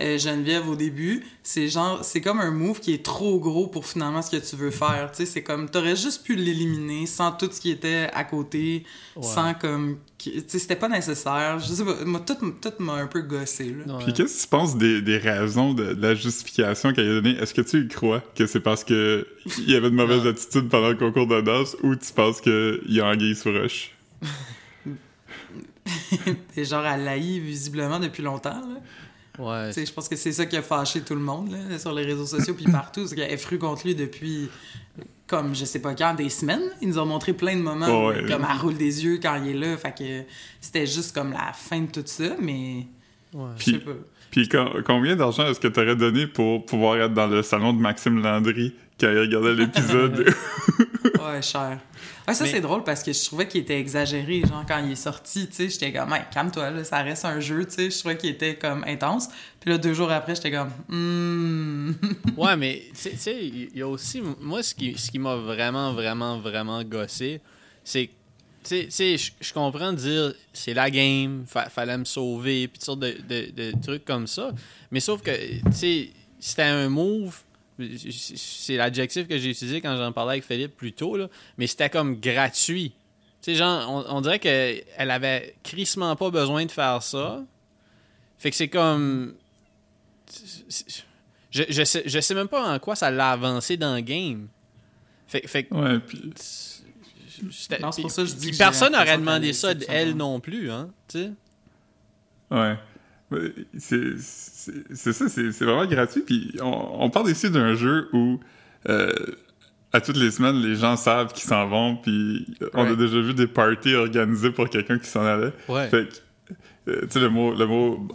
euh, 0.00 0.16
Geneviève 0.16 0.68
au 0.68 0.76
début, 0.76 1.26
c'est 1.42 1.68
genre 1.68 2.04
c'est 2.04 2.20
comme 2.20 2.38
un 2.40 2.52
move 2.52 2.78
qui 2.78 2.94
est 2.94 3.04
trop 3.04 3.40
gros 3.40 3.66
pour 3.66 3.84
finalement 3.84 4.22
ce 4.22 4.30
que 4.30 4.36
tu 4.36 4.54
veux 4.54 4.70
faire, 4.70 5.10
tu 5.10 5.18
sais, 5.18 5.26
c'est 5.26 5.42
comme 5.42 5.68
t'aurais 5.68 5.96
juste 5.96 6.22
pu 6.22 6.36
l'éliminer 6.36 7.06
sans 7.06 7.32
tout 7.32 7.48
ce 7.50 7.60
qui 7.60 7.70
était 7.72 8.08
à 8.14 8.22
côté, 8.22 8.84
Ouais. 9.16 9.22
sans 9.24 9.52
comme 9.52 9.98
tu 10.16 10.30
sais 10.46 10.58
c'était 10.60 10.76
pas 10.76 10.88
nécessaire, 10.88 11.58
je 11.58 11.66
sais 11.74 11.84
pas, 11.84 11.96
moi 12.06 12.20
tout, 12.20 12.36
tout 12.62 12.72
m'a 12.78 12.94
un 12.94 13.08
peu 13.08 13.20
gossé 13.22 13.74
là. 13.84 13.94
Ouais. 13.96 14.04
Puis 14.04 14.12
qu'est-ce 14.14 14.36
que 14.36 14.42
tu 14.42 14.48
penses 14.48 14.76
des, 14.78 15.02
des 15.02 15.18
raisons 15.18 15.74
de, 15.74 15.92
de 15.92 16.00
la 16.00 16.14
justification 16.14 16.92
qu'elle 16.92 17.10
a 17.10 17.20
donnée? 17.20 17.36
Est-ce 17.38 17.52
que 17.52 17.60
tu 17.62 17.84
y 17.84 17.88
crois 17.88 18.22
que 18.36 18.46
c'est 18.46 18.60
parce 18.60 18.84
que 18.84 19.26
il 19.58 19.68
y 19.70 19.74
avait 19.74 19.90
de 19.90 19.96
mauvaises 19.96 20.22
Non. 20.22 20.30
attitudes 20.30 20.68
pendant 20.68 20.88
le 20.90 20.96
concours 20.96 21.26
de 21.26 21.40
danse 21.40 21.76
ou 21.82 21.96
tu 21.96 22.12
penses 22.12 22.40
qu'il 22.40 22.80
y 22.86 23.00
a 23.00 23.06
anguille 23.06 23.34
sous 23.34 23.50
roche? 23.52 23.90
Et 26.56 26.64
genre 26.64 26.84
elle 26.86 27.04
l'haït 27.04 27.40
visiblement 27.40 27.98
depuis 28.00 28.22
longtemps 28.22 28.60
là. 28.60 28.80
Ouais. 29.38 29.68
Tu 29.68 29.74
sais, 29.74 29.86
je 29.86 29.92
pense 29.92 30.08
que 30.08 30.16
c'est 30.16 30.32
ça 30.32 30.44
qui 30.44 30.56
a 30.56 30.62
fâché 30.62 31.00
tout 31.00 31.14
le 31.14 31.20
monde 31.20 31.52
là, 31.52 31.78
sur 31.78 31.92
les 31.94 32.04
réseaux 32.04 32.26
sociaux 32.26 32.52
puis 32.54 32.64
partout, 32.70 33.06
c'est 33.06 33.14
qu'elle 33.14 33.30
est 33.32 33.36
fru 33.38 33.58
contre 33.58 33.86
lui 33.86 33.94
depuis 33.94 34.48
comme 35.26 35.54
je 35.54 35.64
sais 35.64 35.78
pas 35.80 35.94
quand 35.94 36.14
des 36.14 36.28
semaines. 36.28 36.62
Ils 36.82 36.88
nous 36.88 36.98
ont 36.98 37.06
montré 37.06 37.32
plein 37.32 37.56
de 37.56 37.62
moments 37.62 37.86
où, 37.86 38.08
Ouais. 38.08 38.24
comme 38.28 38.44
elle 38.50 38.60
roule 38.60 38.76
des 38.76 39.04
yeux 39.04 39.18
quand 39.22 39.40
il 39.42 39.50
est 39.52 39.58
là, 39.58 39.76
fait 39.76 39.96
que 39.96 40.28
c'était 40.60 40.86
juste 40.86 41.14
comme 41.14 41.30
la 41.32 41.52
fin 41.54 41.80
de 41.82 41.86
tout 41.90 42.02
ça, 42.04 42.34
mais 42.40 42.86
Ouais. 43.32 43.48
je 43.56 43.62
Puis- 43.62 43.72
sais 43.72 43.78
pas. 43.78 43.92
Puis 44.32 44.48
com- 44.48 44.82
combien 44.86 45.16
d'argent 45.16 45.44
est-ce 45.46 45.58
que 45.58 45.68
tu 45.68 45.80
aurais 45.80 45.96
donné 45.96 46.26
pour 46.26 46.64
pouvoir 46.66 46.96
être 46.98 47.14
dans 47.14 47.26
le 47.28 47.42
salon 47.42 47.72
de 47.72 47.80
Maxime 47.80 48.20
Landry 48.22 48.74
quand 49.00 49.10
il 49.10 49.18
regardait 49.18 49.54
l'épisode? 49.54 50.34
Ouais, 51.20 51.42
cher. 51.42 51.78
Ouais, 52.26 52.34
ça, 52.34 52.44
Mais- 52.44 52.50
c'est 52.50 52.60
drôle 52.60 52.82
parce 52.84 53.02
que 53.02 53.12
je 53.12 53.24
trouvais 53.24 53.46
qu'il 53.46 53.60
était 53.60 53.78
exagéré. 53.78 54.40
Genre, 54.40 54.64
quand 54.66 54.78
il 54.84 54.92
est 54.92 54.96
sorti, 54.96 55.46
tu 55.48 55.54
sais, 55.54 55.68
j'étais 55.68 55.92
comme, 55.92 56.12
hey, 56.12 56.22
calme-toi, 56.32 56.70
là, 56.70 56.84
ça 56.84 57.02
reste 57.02 57.24
un 57.24 57.40
jeu, 57.40 57.64
tu 57.66 57.72
sais. 57.74 57.90
Je 57.90 57.98
trouvais 57.98 58.16
qu'il 58.16 58.30
était 58.30 58.56
comme 58.56 58.84
intense. 58.86 59.28
Puis 59.60 59.70
là, 59.70 59.78
deux 59.78 59.92
jours 59.94 60.10
après, 60.10 60.34
j'étais 60.34 60.50
comme, 60.52 60.70
hmm. 60.88 61.92
Ouais, 62.36 62.56
mais 62.56 62.82
tu 62.94 63.16
sais, 63.16 63.44
il 63.46 63.76
y 63.76 63.82
a 63.82 63.88
aussi. 63.88 64.22
Moi, 64.40 64.62
ce 64.62 64.74
qui, 64.74 64.96
ce 64.96 65.10
qui 65.10 65.18
m'a 65.18 65.36
vraiment, 65.36 65.92
vraiment, 65.92 66.38
vraiment 66.38 66.82
gossé, 66.84 67.40
c'est 67.84 68.06
que. 68.06 68.12
Tu 68.62 68.90
sais- 68.90 69.16
je- 69.16 69.54
comprends 69.54 69.90
dire 69.94 70.34
c'est 70.52 70.74
la 70.74 70.90
game, 70.90 71.44
fa- 71.46 71.70
fallait 71.70 71.96
me 71.96 72.04
sauver, 72.04 72.68
puis 72.68 72.78
toutes 72.78 72.84
sortes 72.84 73.00
de, 73.00 73.16
de- 73.26 73.50
de 73.50 73.72
trucs 73.82 74.04
comme 74.04 74.26
ça. 74.26 74.52
Mais 74.90 75.00
sauf 75.00 75.22
que, 75.22 75.30
tu 75.30 75.72
sais, 75.72 76.10
c'était 76.38 76.64
un 76.64 76.90
move. 76.90 77.40
C'est 78.36 78.76
l'adjectif 78.76 79.26
que 79.28 79.38
j'ai 79.38 79.50
utilisé 79.50 79.80
quand 79.80 79.96
j'en 79.96 80.12
parlais 80.12 80.32
avec 80.32 80.44
Philippe 80.44 80.76
plus 80.76 80.92
tôt, 80.92 81.16
là. 81.16 81.28
Mais 81.58 81.66
c'était 81.66 81.90
comme 81.90 82.18
gratuit. 82.20 82.92
Tu 83.42 83.52
sais, 83.52 83.54
genre, 83.54 83.88
on, 83.90 84.16
on 84.16 84.20
dirait 84.20 84.38
qu'elle 84.38 84.84
avait 85.10 85.54
crissement 85.62 86.14
pas 86.16 86.30
besoin 86.30 86.66
de 86.66 86.70
faire 86.70 87.02
ça. 87.02 87.42
Fait 88.38 88.50
que 88.50 88.56
c'est 88.56 88.68
comme. 88.68 89.34
Je, 91.50 91.62
je, 91.68 91.82
sais, 91.84 92.02
je 92.06 92.20
sais 92.20 92.34
même 92.34 92.48
pas 92.48 92.74
en 92.74 92.78
quoi 92.78 92.94
ça 92.94 93.10
l'a 93.10 93.32
avancé 93.32 93.76
dans 93.76 93.94
le 93.96 94.00
game. 94.02 94.46
Fait, 95.26 95.46
fait 95.48 95.64
que 95.64 95.74
Ouais, 95.74 95.98
puis... 95.98 96.32
c'était- 97.50 97.78
Non, 97.80 97.90
c'est 97.92 98.02
pour 98.02 98.10
puis- 98.10 98.14
ça 98.14 98.22
que 98.22 98.28
je 98.28 98.34
dis 98.34 98.40
puis 98.40 98.50
que 98.50 98.56
j'ai 98.56 98.58
personne 98.58 98.92
n'aurait 98.92 99.18
demandé 99.18 99.52
ça 99.52 99.74
d'elle 99.74 100.14
non 100.16 100.38
plus, 100.40 100.70
hein, 100.70 100.90
tu 101.08 101.18
sais. 101.18 101.30
Ouais. 102.50 102.76
Ouais, 103.32 103.52
C'est 103.78 104.16
c'est- 104.94 105.12
ça, 105.12 105.28
c'est 105.28 105.50
vraiment 105.64 105.86
gratuit. 105.86 106.22
Puis 106.22 106.52
on, 106.60 107.04
on 107.04 107.10
parle 107.10 107.30
ici 107.30 107.50
d'un 107.50 107.74
jeu 107.74 108.08
où 108.12 108.40
euh, 108.88 109.10
à 109.92 110.00
toutes 110.00 110.16
les 110.16 110.30
semaines, 110.30 110.60
les 110.60 110.76
gens 110.76 110.96
savent 110.96 111.32
qu'ils 111.32 111.48
s'en 111.48 111.66
vont. 111.68 111.96
Puis 111.96 112.46
on 112.74 112.84
a 112.86 112.94
déjà 112.94 113.20
vu 113.20 113.34
des 113.34 113.46
parties 113.46 113.94
organisées 113.94 114.50
pour 114.50 114.68
quelqu'un 114.68 114.98
qui 114.98 115.06
s'en 115.08 115.24
allait. 115.24 115.52
Ouais. 115.68 115.88
Fait 115.88 116.08
que, 116.08 116.90
euh, 116.90 117.00
tu 117.02 117.06
sais, 117.10 117.20
le 117.20 117.28
mot, 117.28 117.54
le 117.54 117.66
mot 117.66 118.06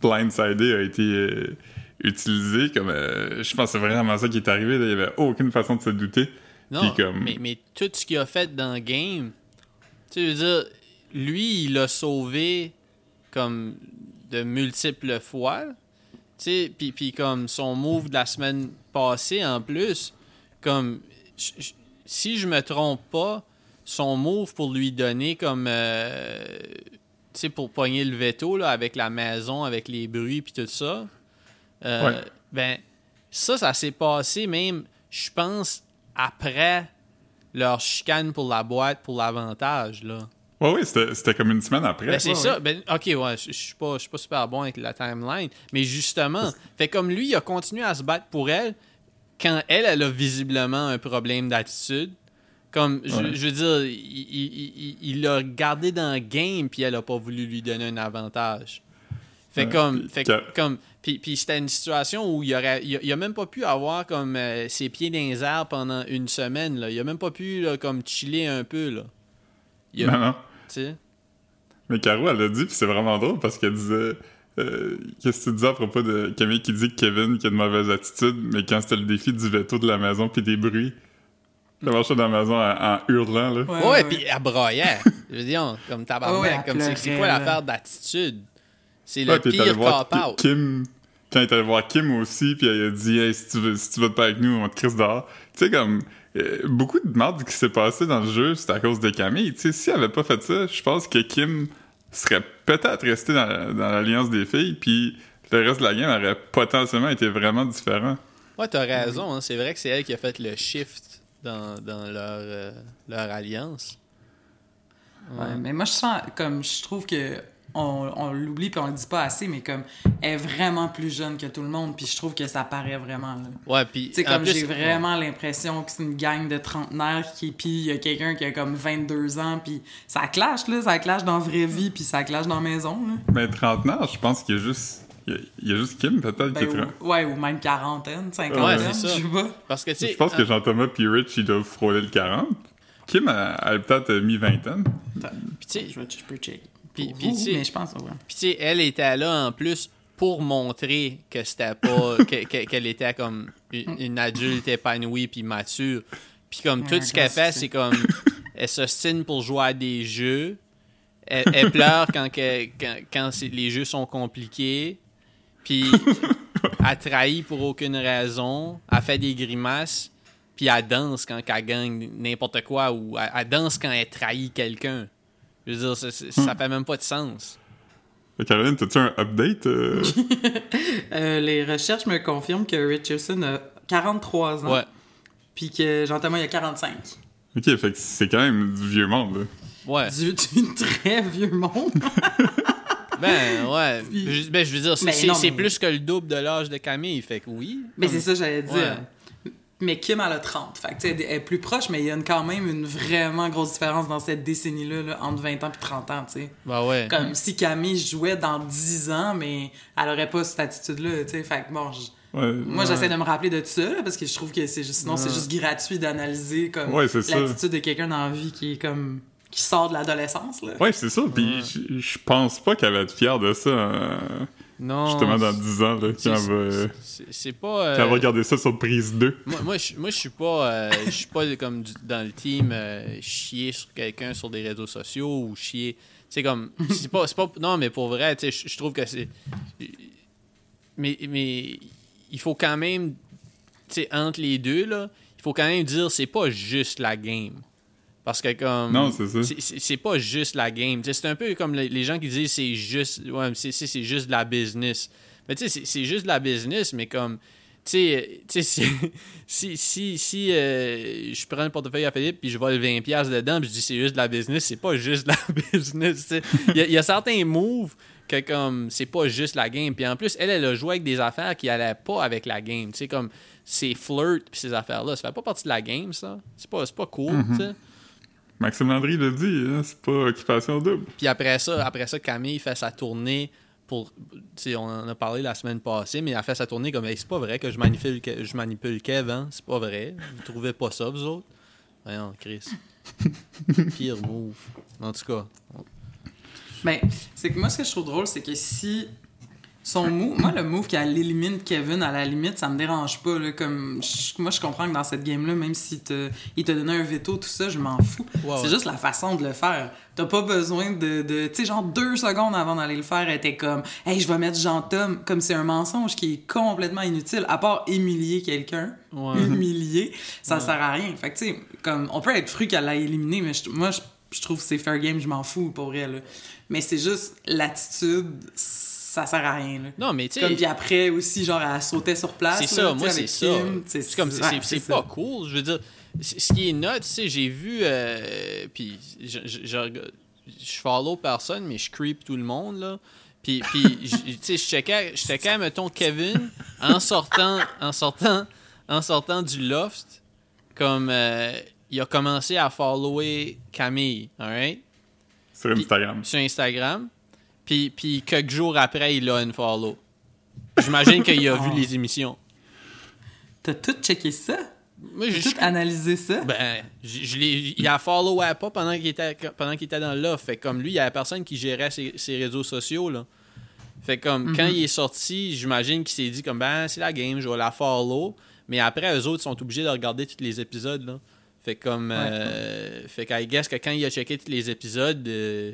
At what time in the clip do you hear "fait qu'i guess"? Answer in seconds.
383.06-383.68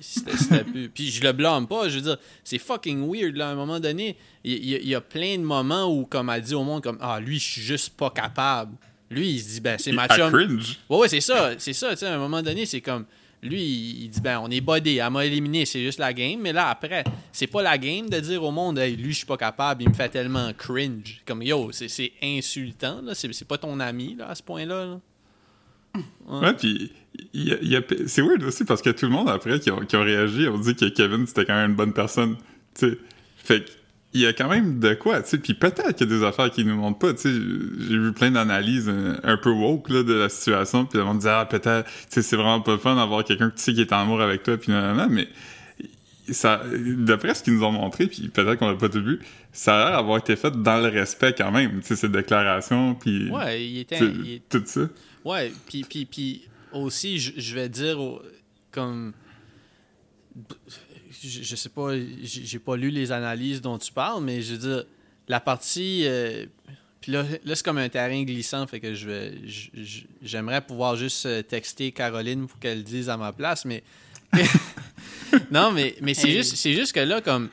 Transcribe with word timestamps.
c'était 0.00 0.36
c'était 0.36 0.64
plus... 0.64 0.88
Puis 0.88 1.10
je 1.10 1.22
le 1.22 1.32
blâme 1.32 1.66
pas, 1.66 1.88
je 1.88 1.96
veux 1.96 2.02
dire, 2.02 2.16
c'est 2.44 2.58
fucking 2.58 3.06
weird, 3.10 3.36
là, 3.36 3.48
à 3.48 3.52
un 3.52 3.54
moment 3.54 3.80
donné. 3.80 4.16
Il 4.44 4.64
y, 4.64 4.74
a- 4.74 4.78
il 4.78 4.88
y 4.88 4.94
a 4.94 5.00
plein 5.00 5.36
de 5.38 5.42
moments 5.42 5.86
où, 5.92 6.04
comme 6.06 6.30
elle 6.30 6.42
dit 6.42 6.54
au 6.54 6.62
monde, 6.64 6.82
comme, 6.82 6.98
ah, 7.00 7.18
lui, 7.20 7.38
je 7.38 7.44
suis 7.52 7.62
juste 7.62 7.90
pas 7.96 8.10
capable. 8.10 8.76
Lui, 9.10 9.30
il 9.32 9.40
se 9.40 9.48
dit, 9.54 9.60
ben, 9.60 9.76
c'est 9.78 9.92
ma 9.92 10.08
chum. 10.08 10.30
cringe. 10.32 10.78
Ouais, 10.88 10.98
ouais, 10.98 11.08
c'est 11.08 11.20
ça. 11.20 11.52
C'est 11.58 11.72
ça, 11.72 11.90
tu 11.90 11.98
sais, 11.98 12.06
à 12.06 12.14
un 12.14 12.18
moment 12.18 12.42
donné, 12.42 12.66
c'est 12.66 12.80
comme. 12.80 13.04
Lui, 13.42 13.62
il 13.62 14.08
dit, 14.08 14.20
ben, 14.20 14.40
on 14.42 14.50
est 14.50 14.60
bodé, 14.62 14.96
elle 14.96 15.10
m'a 15.10 15.24
éliminé, 15.24 15.64
c'est 15.66 15.82
juste 15.84 15.98
la 16.00 16.12
game. 16.12 16.40
Mais 16.40 16.52
là, 16.52 16.68
après, 16.70 17.04
c'est 17.30 17.46
pas 17.46 17.62
la 17.62 17.76
game 17.78 18.08
de 18.08 18.18
dire 18.18 18.42
au 18.42 18.50
monde, 18.50 18.78
hey, 18.78 18.96
lui, 18.96 19.12
je 19.12 19.18
suis 19.18 19.26
pas 19.26 19.36
capable, 19.36 19.82
il 19.82 19.88
me 19.90 19.94
fait 19.94 20.08
tellement 20.08 20.52
cringe. 20.54 21.20
Comme, 21.26 21.42
yo, 21.42 21.70
c'est 21.70 22.12
insultant, 22.22 23.00
là. 23.02 23.14
C'est 23.14 23.32
c'est 23.32 23.44
pas 23.46 23.58
ton 23.58 23.78
ami, 23.78 24.16
là, 24.16 24.28
à 24.30 24.34
ce 24.34 24.42
point-là. 24.42 24.86
là. 24.86 25.00
Ouais, 26.28 26.54
puis 26.54 26.92
il 27.32 27.48
y 27.48 27.52
a- 27.52 27.58
il 27.62 27.68
y 27.68 27.76
a- 27.76 27.82
c'est 28.06 28.22
weird 28.22 28.42
aussi 28.44 28.64
parce 28.64 28.82
que 28.82 28.90
tout 28.90 29.06
le 29.06 29.12
monde 29.12 29.28
après 29.28 29.58
qui 29.60 29.70
ont, 29.70 29.80
qui 29.80 29.96
ont 29.96 30.02
réagi 30.04 30.48
ont 30.48 30.58
dit 30.58 30.74
que 30.74 30.86
Kevin 30.86 31.26
c'était 31.26 31.44
quand 31.44 31.54
même 31.54 31.70
une 31.70 31.76
bonne 31.76 31.92
personne. 31.92 32.36
Sais, 32.74 32.98
fait 33.36 33.64
que 33.64 33.70
il 34.14 34.20
y 34.22 34.26
a 34.26 34.32
quand 34.32 34.48
même 34.48 34.78
de 34.80 34.94
quoi, 34.94 35.20
tu 35.22 35.28
sais. 35.30 35.38
Puis 35.38 35.52
peut-être 35.52 35.94
qu'il 35.94 36.10
y 36.10 36.14
a 36.14 36.18
des 36.18 36.24
affaires 36.24 36.50
qui 36.50 36.64
nous 36.64 36.76
montrent 36.76 36.98
pas. 36.98 37.12
Tu 37.12 37.20
sais, 37.22 37.32
j'ai 37.32 37.98
vu 37.98 38.12
plein 38.12 38.30
d'analyses 38.30 38.88
un, 38.88 39.18
un 39.22 39.36
peu 39.36 39.50
woke 39.50 39.90
là, 39.90 40.02
de 40.04 40.14
la 40.14 40.28
situation. 40.30 40.86
Puis 40.86 40.98
le 40.98 41.04
monde 41.04 41.18
disait 41.18 41.30
ah 41.30 41.44
peut-être, 41.44 41.84
tu 41.84 41.90
sais, 42.08 42.22
c'est 42.22 42.36
vraiment 42.36 42.60
pas 42.62 42.78
fun 42.78 42.96
d'avoir 42.96 43.24
quelqu'un 43.24 43.50
que 43.50 43.56
tu 43.56 43.62
sais 43.62 43.74
qui 43.74 43.82
est 43.82 43.92
en 43.92 44.02
amour 44.02 44.22
avec 44.22 44.42
toi. 44.42 44.56
Puis 44.56 44.72
non, 44.72 44.80
non, 44.80 44.94
non, 44.94 45.08
mais 45.10 45.28
ça, 46.30 46.62
d'après 46.98 47.34
ce 47.34 47.42
qu'ils 47.42 47.54
nous 47.54 47.62
ont 47.64 47.72
montré, 47.72 48.06
puis 48.06 48.28
peut-être 48.28 48.58
qu'on 48.58 48.68
l'a 48.70 48.76
pas 48.76 48.88
tout 48.88 49.02
vu, 49.02 49.20
ça 49.52 49.74
a 49.76 49.88
l'air 49.90 49.98
d'avoir 49.98 50.18
été 50.18 50.34
fait 50.36 50.50
dans 50.62 50.78
le 50.78 50.88
respect 50.88 51.34
quand 51.36 51.52
même. 51.52 51.80
Tu 51.80 51.88
sais, 51.88 51.96
ces 51.96 52.08
déclarations, 52.08 52.94
puis 52.94 53.30
Ouais, 53.30 53.64
il 53.64 53.78
était. 53.80 53.98
il- 54.04 54.40
tout 54.48 54.62
ça. 54.64 54.82
Ouais, 55.26 55.52
puis, 55.66 55.82
puis, 55.82 56.06
puis 56.06 56.48
aussi, 56.72 57.18
je, 57.18 57.54
vais 57.56 57.68
dire, 57.68 57.98
comme. 58.70 59.12
Je, 61.20 61.42
je 61.42 61.56
sais 61.56 61.68
pas, 61.68 61.94
j'ai 62.22 62.60
pas 62.60 62.76
lu 62.76 62.90
les 62.90 63.10
analyses 63.10 63.60
dont 63.60 63.76
tu 63.76 63.92
parles, 63.92 64.22
mais 64.22 64.40
je 64.40 64.52
veux 64.52 64.58
dire, 64.58 64.84
la 65.26 65.40
partie. 65.40 66.02
euh, 66.04 66.46
puis 67.00 67.10
là, 67.10 67.24
là 67.44 67.56
c'est 67.56 67.64
comme 67.64 67.78
un 67.78 67.88
terrain 67.88 68.22
glissant, 68.22 68.68
fait 68.68 68.78
que 68.78 68.94
je 68.94 69.08
vais. 69.08 69.34
J'aimerais 70.22 70.60
pouvoir 70.60 70.94
juste 70.94 71.26
euh, 71.26 71.42
texter 71.42 71.90
Caroline 71.90 72.46
pour 72.46 72.60
qu'elle 72.60 72.78
le 72.78 72.84
dise 72.84 73.08
à 73.08 73.16
ma 73.16 73.32
place, 73.32 73.64
mais. 73.64 73.82
non, 75.50 75.72
mais, 75.72 75.96
mais 76.02 76.14
c'est 76.14 76.30
juste, 76.30 76.54
c'est 76.54 76.72
juste 76.72 76.92
que 76.92 77.00
là, 77.00 77.20
comme. 77.20 77.50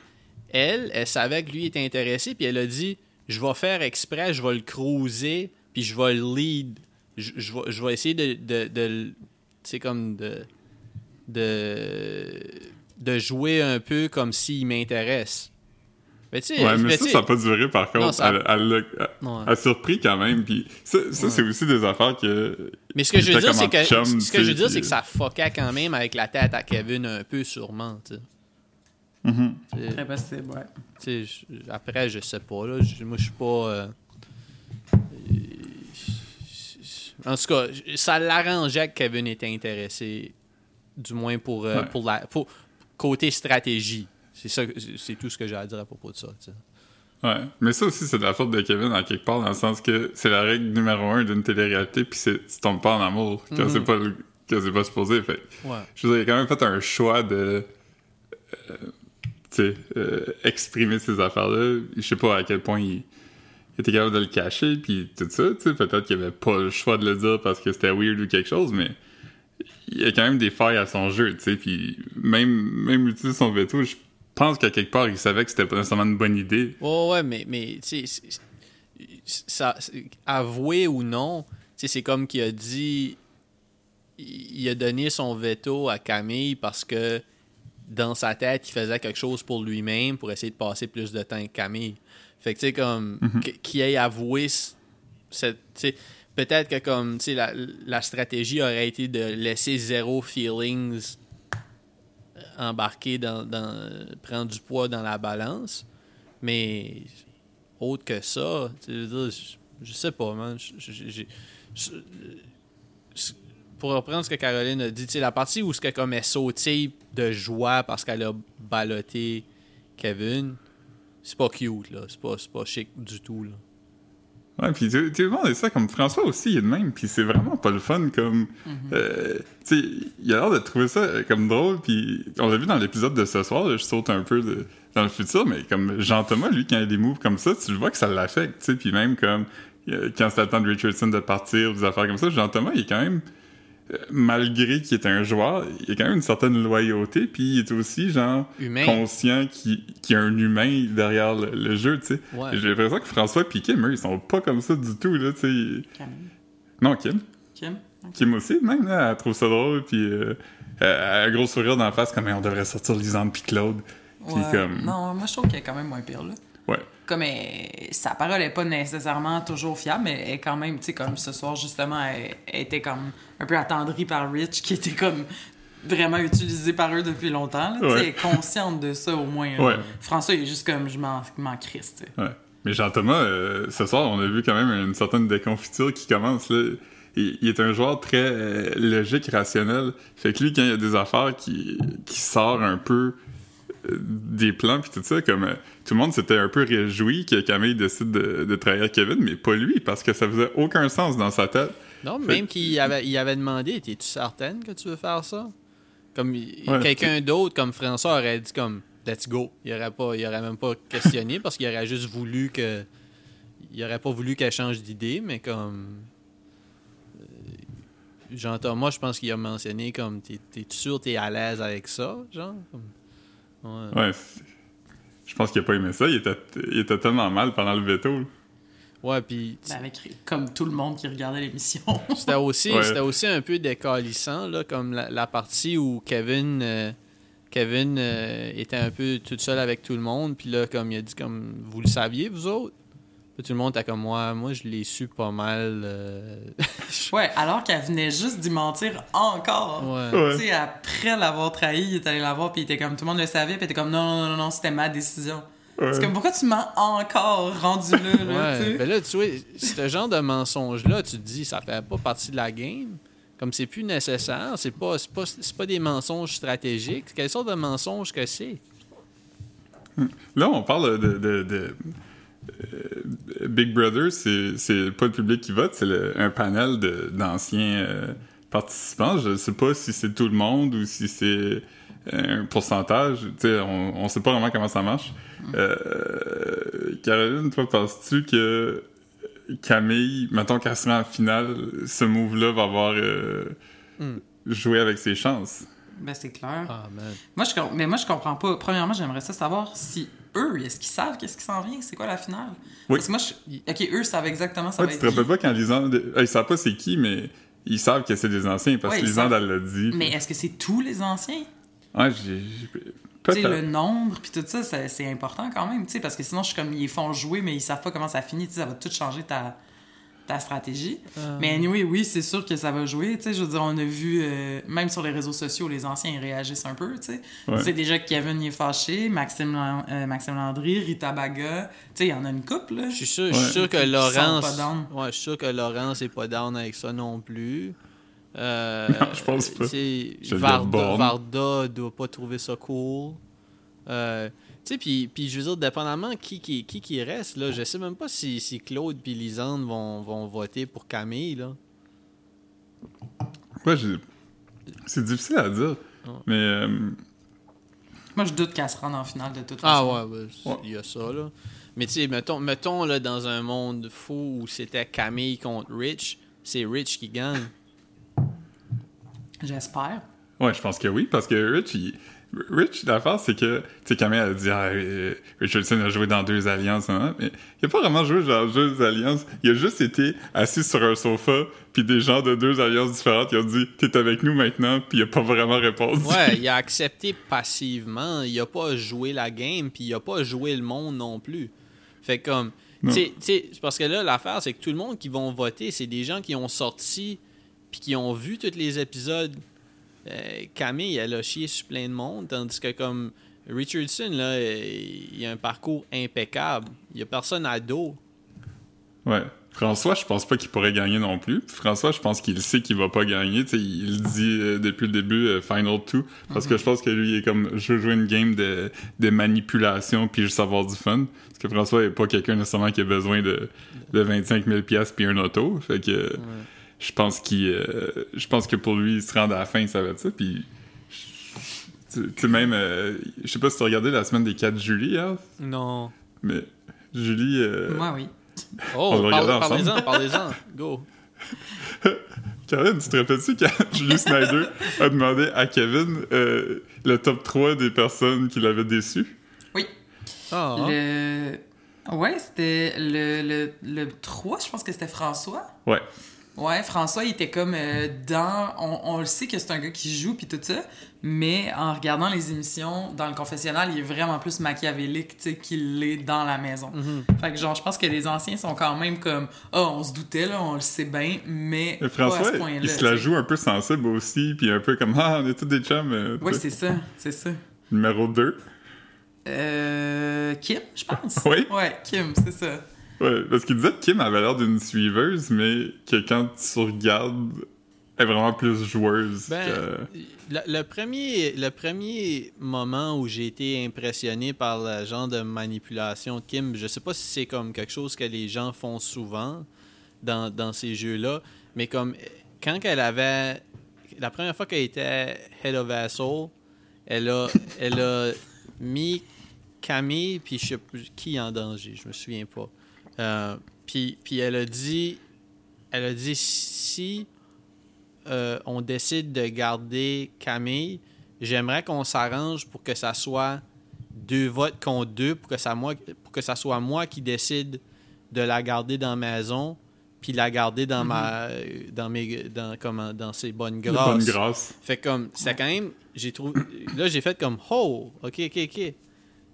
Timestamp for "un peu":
13.62-14.08, 27.06-27.44, 134.10-134.40, 173.40-173.56, 192.62-193.14, 196.38-196.62, 233.26-233.58, 238.76-239.18, 326.66-326.94, 473.14-473.36, 474.50-474.74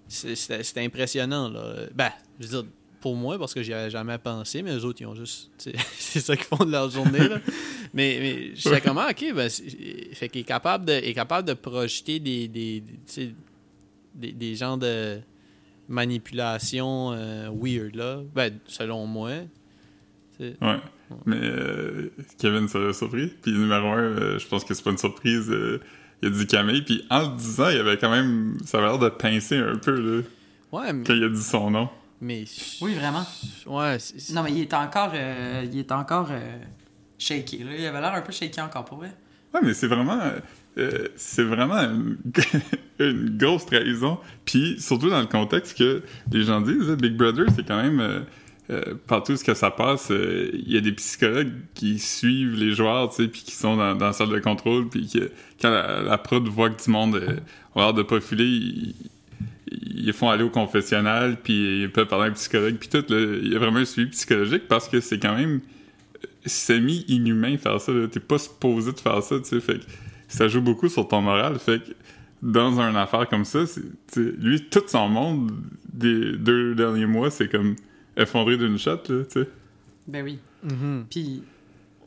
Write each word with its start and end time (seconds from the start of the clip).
c'était 0.07 0.85
impressionnant 0.85 1.49
là 1.49 1.87
ben 1.92 2.11
je 2.38 2.46
veux 2.46 2.62
dire 2.62 2.70
pour 3.00 3.16
moi 3.16 3.38
parce 3.38 3.54
que 3.54 3.62
j'y 3.62 3.72
avais 3.72 3.90
jamais 3.90 4.18
pensé 4.18 4.62
mais 4.62 4.74
les 4.74 4.84
autres 4.84 5.00
ils 5.00 5.06
ont 5.06 5.14
juste 5.14 5.50
c'est 5.58 6.20
ça 6.20 6.36
qu'ils 6.36 6.46
font 6.46 6.64
de 6.64 6.70
leur 6.70 6.90
journée 6.90 7.28
là. 7.28 7.38
mais 7.94 8.18
mais 8.20 8.50
je 8.54 8.62
sais 8.68 8.80
comment 8.80 9.06
ok 9.08 9.34
ben 9.34 9.50
fait 9.50 10.28
qu'il 10.28 10.42
est 10.42 10.44
capable 10.44 10.84
de 10.86 10.92
est 10.92 11.14
capable 11.14 11.48
de 11.48 11.54
projeter 11.54 12.18
des 12.20 12.48
des 12.48 12.82
des, 14.14 14.32
des, 14.32 14.54
genres 14.56 14.76
de 14.76 15.20
manipulation 15.88 17.12
euh, 17.12 17.48
weird 17.50 17.94
là 17.94 18.22
ben 18.34 18.58
selon 18.66 19.06
moi 19.06 19.30
Ouais. 20.40 20.76
Mais 21.26 21.36
euh, 21.40 22.10
Kevin 22.38 22.68
serait 22.68 22.92
surpris. 22.92 23.32
Puis 23.42 23.52
numéro 23.52 23.88
un, 23.88 23.98
euh, 23.98 24.38
je 24.38 24.46
pense 24.46 24.64
que 24.64 24.74
c'est 24.74 24.82
pas 24.82 24.90
une 24.90 24.98
surprise. 24.98 25.50
euh, 25.50 25.80
il 26.22 26.28
a 26.28 26.30
dit 26.30 26.46
Camille. 26.46 26.82
Puis 26.82 27.04
en 27.10 27.30
le 27.30 27.36
disant, 27.36 27.68
il 27.68 27.78
avait 27.78 27.96
quand 27.96 28.10
même. 28.10 28.56
Ça 28.64 28.78
avait 28.78 28.88
l'air 28.88 28.98
de 28.98 29.08
pincer 29.08 29.56
un 29.56 29.76
peu, 29.76 29.92
là, 29.92 30.22
ouais 30.72 30.92
mais, 30.92 31.04
quand 31.04 31.14
il 31.14 31.24
a 31.24 31.28
dit 31.28 31.42
son 31.42 31.70
nom. 31.70 31.88
Mais 32.20 32.44
Oui, 32.80 32.94
vraiment. 32.94 33.24
ouais 33.66 33.98
Non, 34.33 34.42
mais 34.42 34.52
il 34.52 34.61
est 34.61 34.74
encore. 34.74 35.12
euh, 35.14 35.64
il 35.70 35.78
est 35.78 35.92
encore. 35.92 36.28
euh, 36.30 36.59
shaky, 37.18 37.59
là. 37.64 37.70
Il 37.78 37.87
avait 37.87 38.00
l'air 38.00 38.14
un 38.14 38.22
peu 38.22 38.33
shaky 38.33 38.61
encore, 38.61 38.85
pour 38.85 38.98
vrai. 38.98 39.12
Ouais, 39.54 39.61
mais 39.62 39.74
c'est 39.74 39.87
vraiment. 39.88 40.20
euh, 40.78 41.09
c'est 41.16 41.42
vraiment 41.44 41.78
une, 41.80 42.16
une 43.00 43.37
grosse 43.37 43.66
trahison. 43.66 44.18
Puis 44.44 44.76
surtout 44.80 45.11
dans 45.11 45.20
le 45.20 45.26
contexte 45.26 45.76
que 45.76 46.02
les 46.30 46.44
gens 46.44 46.61
disent, 46.61 46.88
là, 46.88 46.96
Big 46.96 47.14
Brother, 47.16 47.46
c'est 47.54 47.66
quand 47.66 47.83
même. 47.83 48.00
euh, 48.00 48.20
euh, 48.70 48.94
partout 49.09 49.35
ce 49.37 49.42
que 49.42 49.52
ça 49.54 49.72
passe, 49.72 50.12
euh, 50.12 50.48
il 50.54 50.70
y 50.72 50.76
a 50.76 50.80
des 50.80 50.92
psychologues 50.92 51.50
qui 51.74 51.98
suivent 51.98 52.54
les 52.54 52.72
joueurs, 52.72 53.11
tu 53.11 53.16
sais, 53.24 53.28
puis 53.28 53.42
qui 53.42 53.50
sont 53.50 53.76
dans, 53.76 53.96
dans 53.96 54.06
la 54.06 54.12
salle 54.12 54.28
de 54.28 54.38
contrôle, 54.38 54.88
puis 54.88 55.09
que 55.12 55.33
quand 55.61 55.70
la, 55.70 56.02
la 56.02 56.18
prod 56.18 56.46
voit 56.46 56.70
que 56.70 56.80
du 56.80 56.88
monde 56.88 57.16
euh, 57.16 57.35
a 57.74 57.78
l'air 57.80 57.94
de 57.94 58.04
pas 58.04 58.20
filer, 58.20 58.44
ils, 58.44 58.94
ils 60.02 60.12
font 60.12 60.30
aller 60.30 60.44
au 60.44 60.50
confessionnal, 60.50 61.36
puis 61.42 61.82
ils 61.82 61.92
peuvent 61.92 62.06
parler 62.06 62.26
à 62.26 62.28
un 62.28 62.34
psychologue, 62.34 62.76
puis 62.76 62.88
tout. 62.88 63.04
là, 63.08 63.18
Il 63.42 63.52
y 63.52 63.56
a 63.56 63.58
vraiment 63.58 63.78
un 63.78 63.84
suivi 63.84 64.10
psychologique 64.10 64.68
parce 64.68 64.88
que 64.88 65.00
c'est 65.00 65.18
quand 65.18 65.36
même 65.36 65.60
semi-inhumain 66.46 67.56
faire 67.58 67.80
ça. 67.80 67.92
T'es 68.10 68.20
pas 68.20 68.38
supposé 68.38 68.92
de 68.92 68.98
faire 68.98 69.22
ça, 69.22 69.38
tu 69.38 69.44
sais. 69.44 69.60
Fait 69.60 69.78
que 69.78 69.84
ça 70.28 70.48
joue 70.48 70.60
beaucoup 70.60 70.88
sur 70.88 71.06
ton 71.06 71.20
moral. 71.20 71.58
Fait 71.58 71.80
que 71.80 71.90
dans 72.42 72.80
une 72.80 72.96
affaire 72.96 73.28
comme 73.28 73.44
ça, 73.44 73.60
lui, 74.16 74.64
tout 74.70 74.82
son 74.86 75.08
monde 75.08 75.52
des 75.92 76.36
deux 76.36 76.74
derniers 76.74 77.06
mois, 77.06 77.30
c'est 77.30 77.48
comme 77.48 77.76
effondré 78.16 78.56
d'une 78.56 78.78
shot, 78.78 79.02
là, 79.08 79.24
tu 79.24 79.24
sais. 79.28 79.48
Ben 80.06 80.24
oui. 80.24 80.38
Mhm. 80.62 81.06
Puis, 81.10 81.42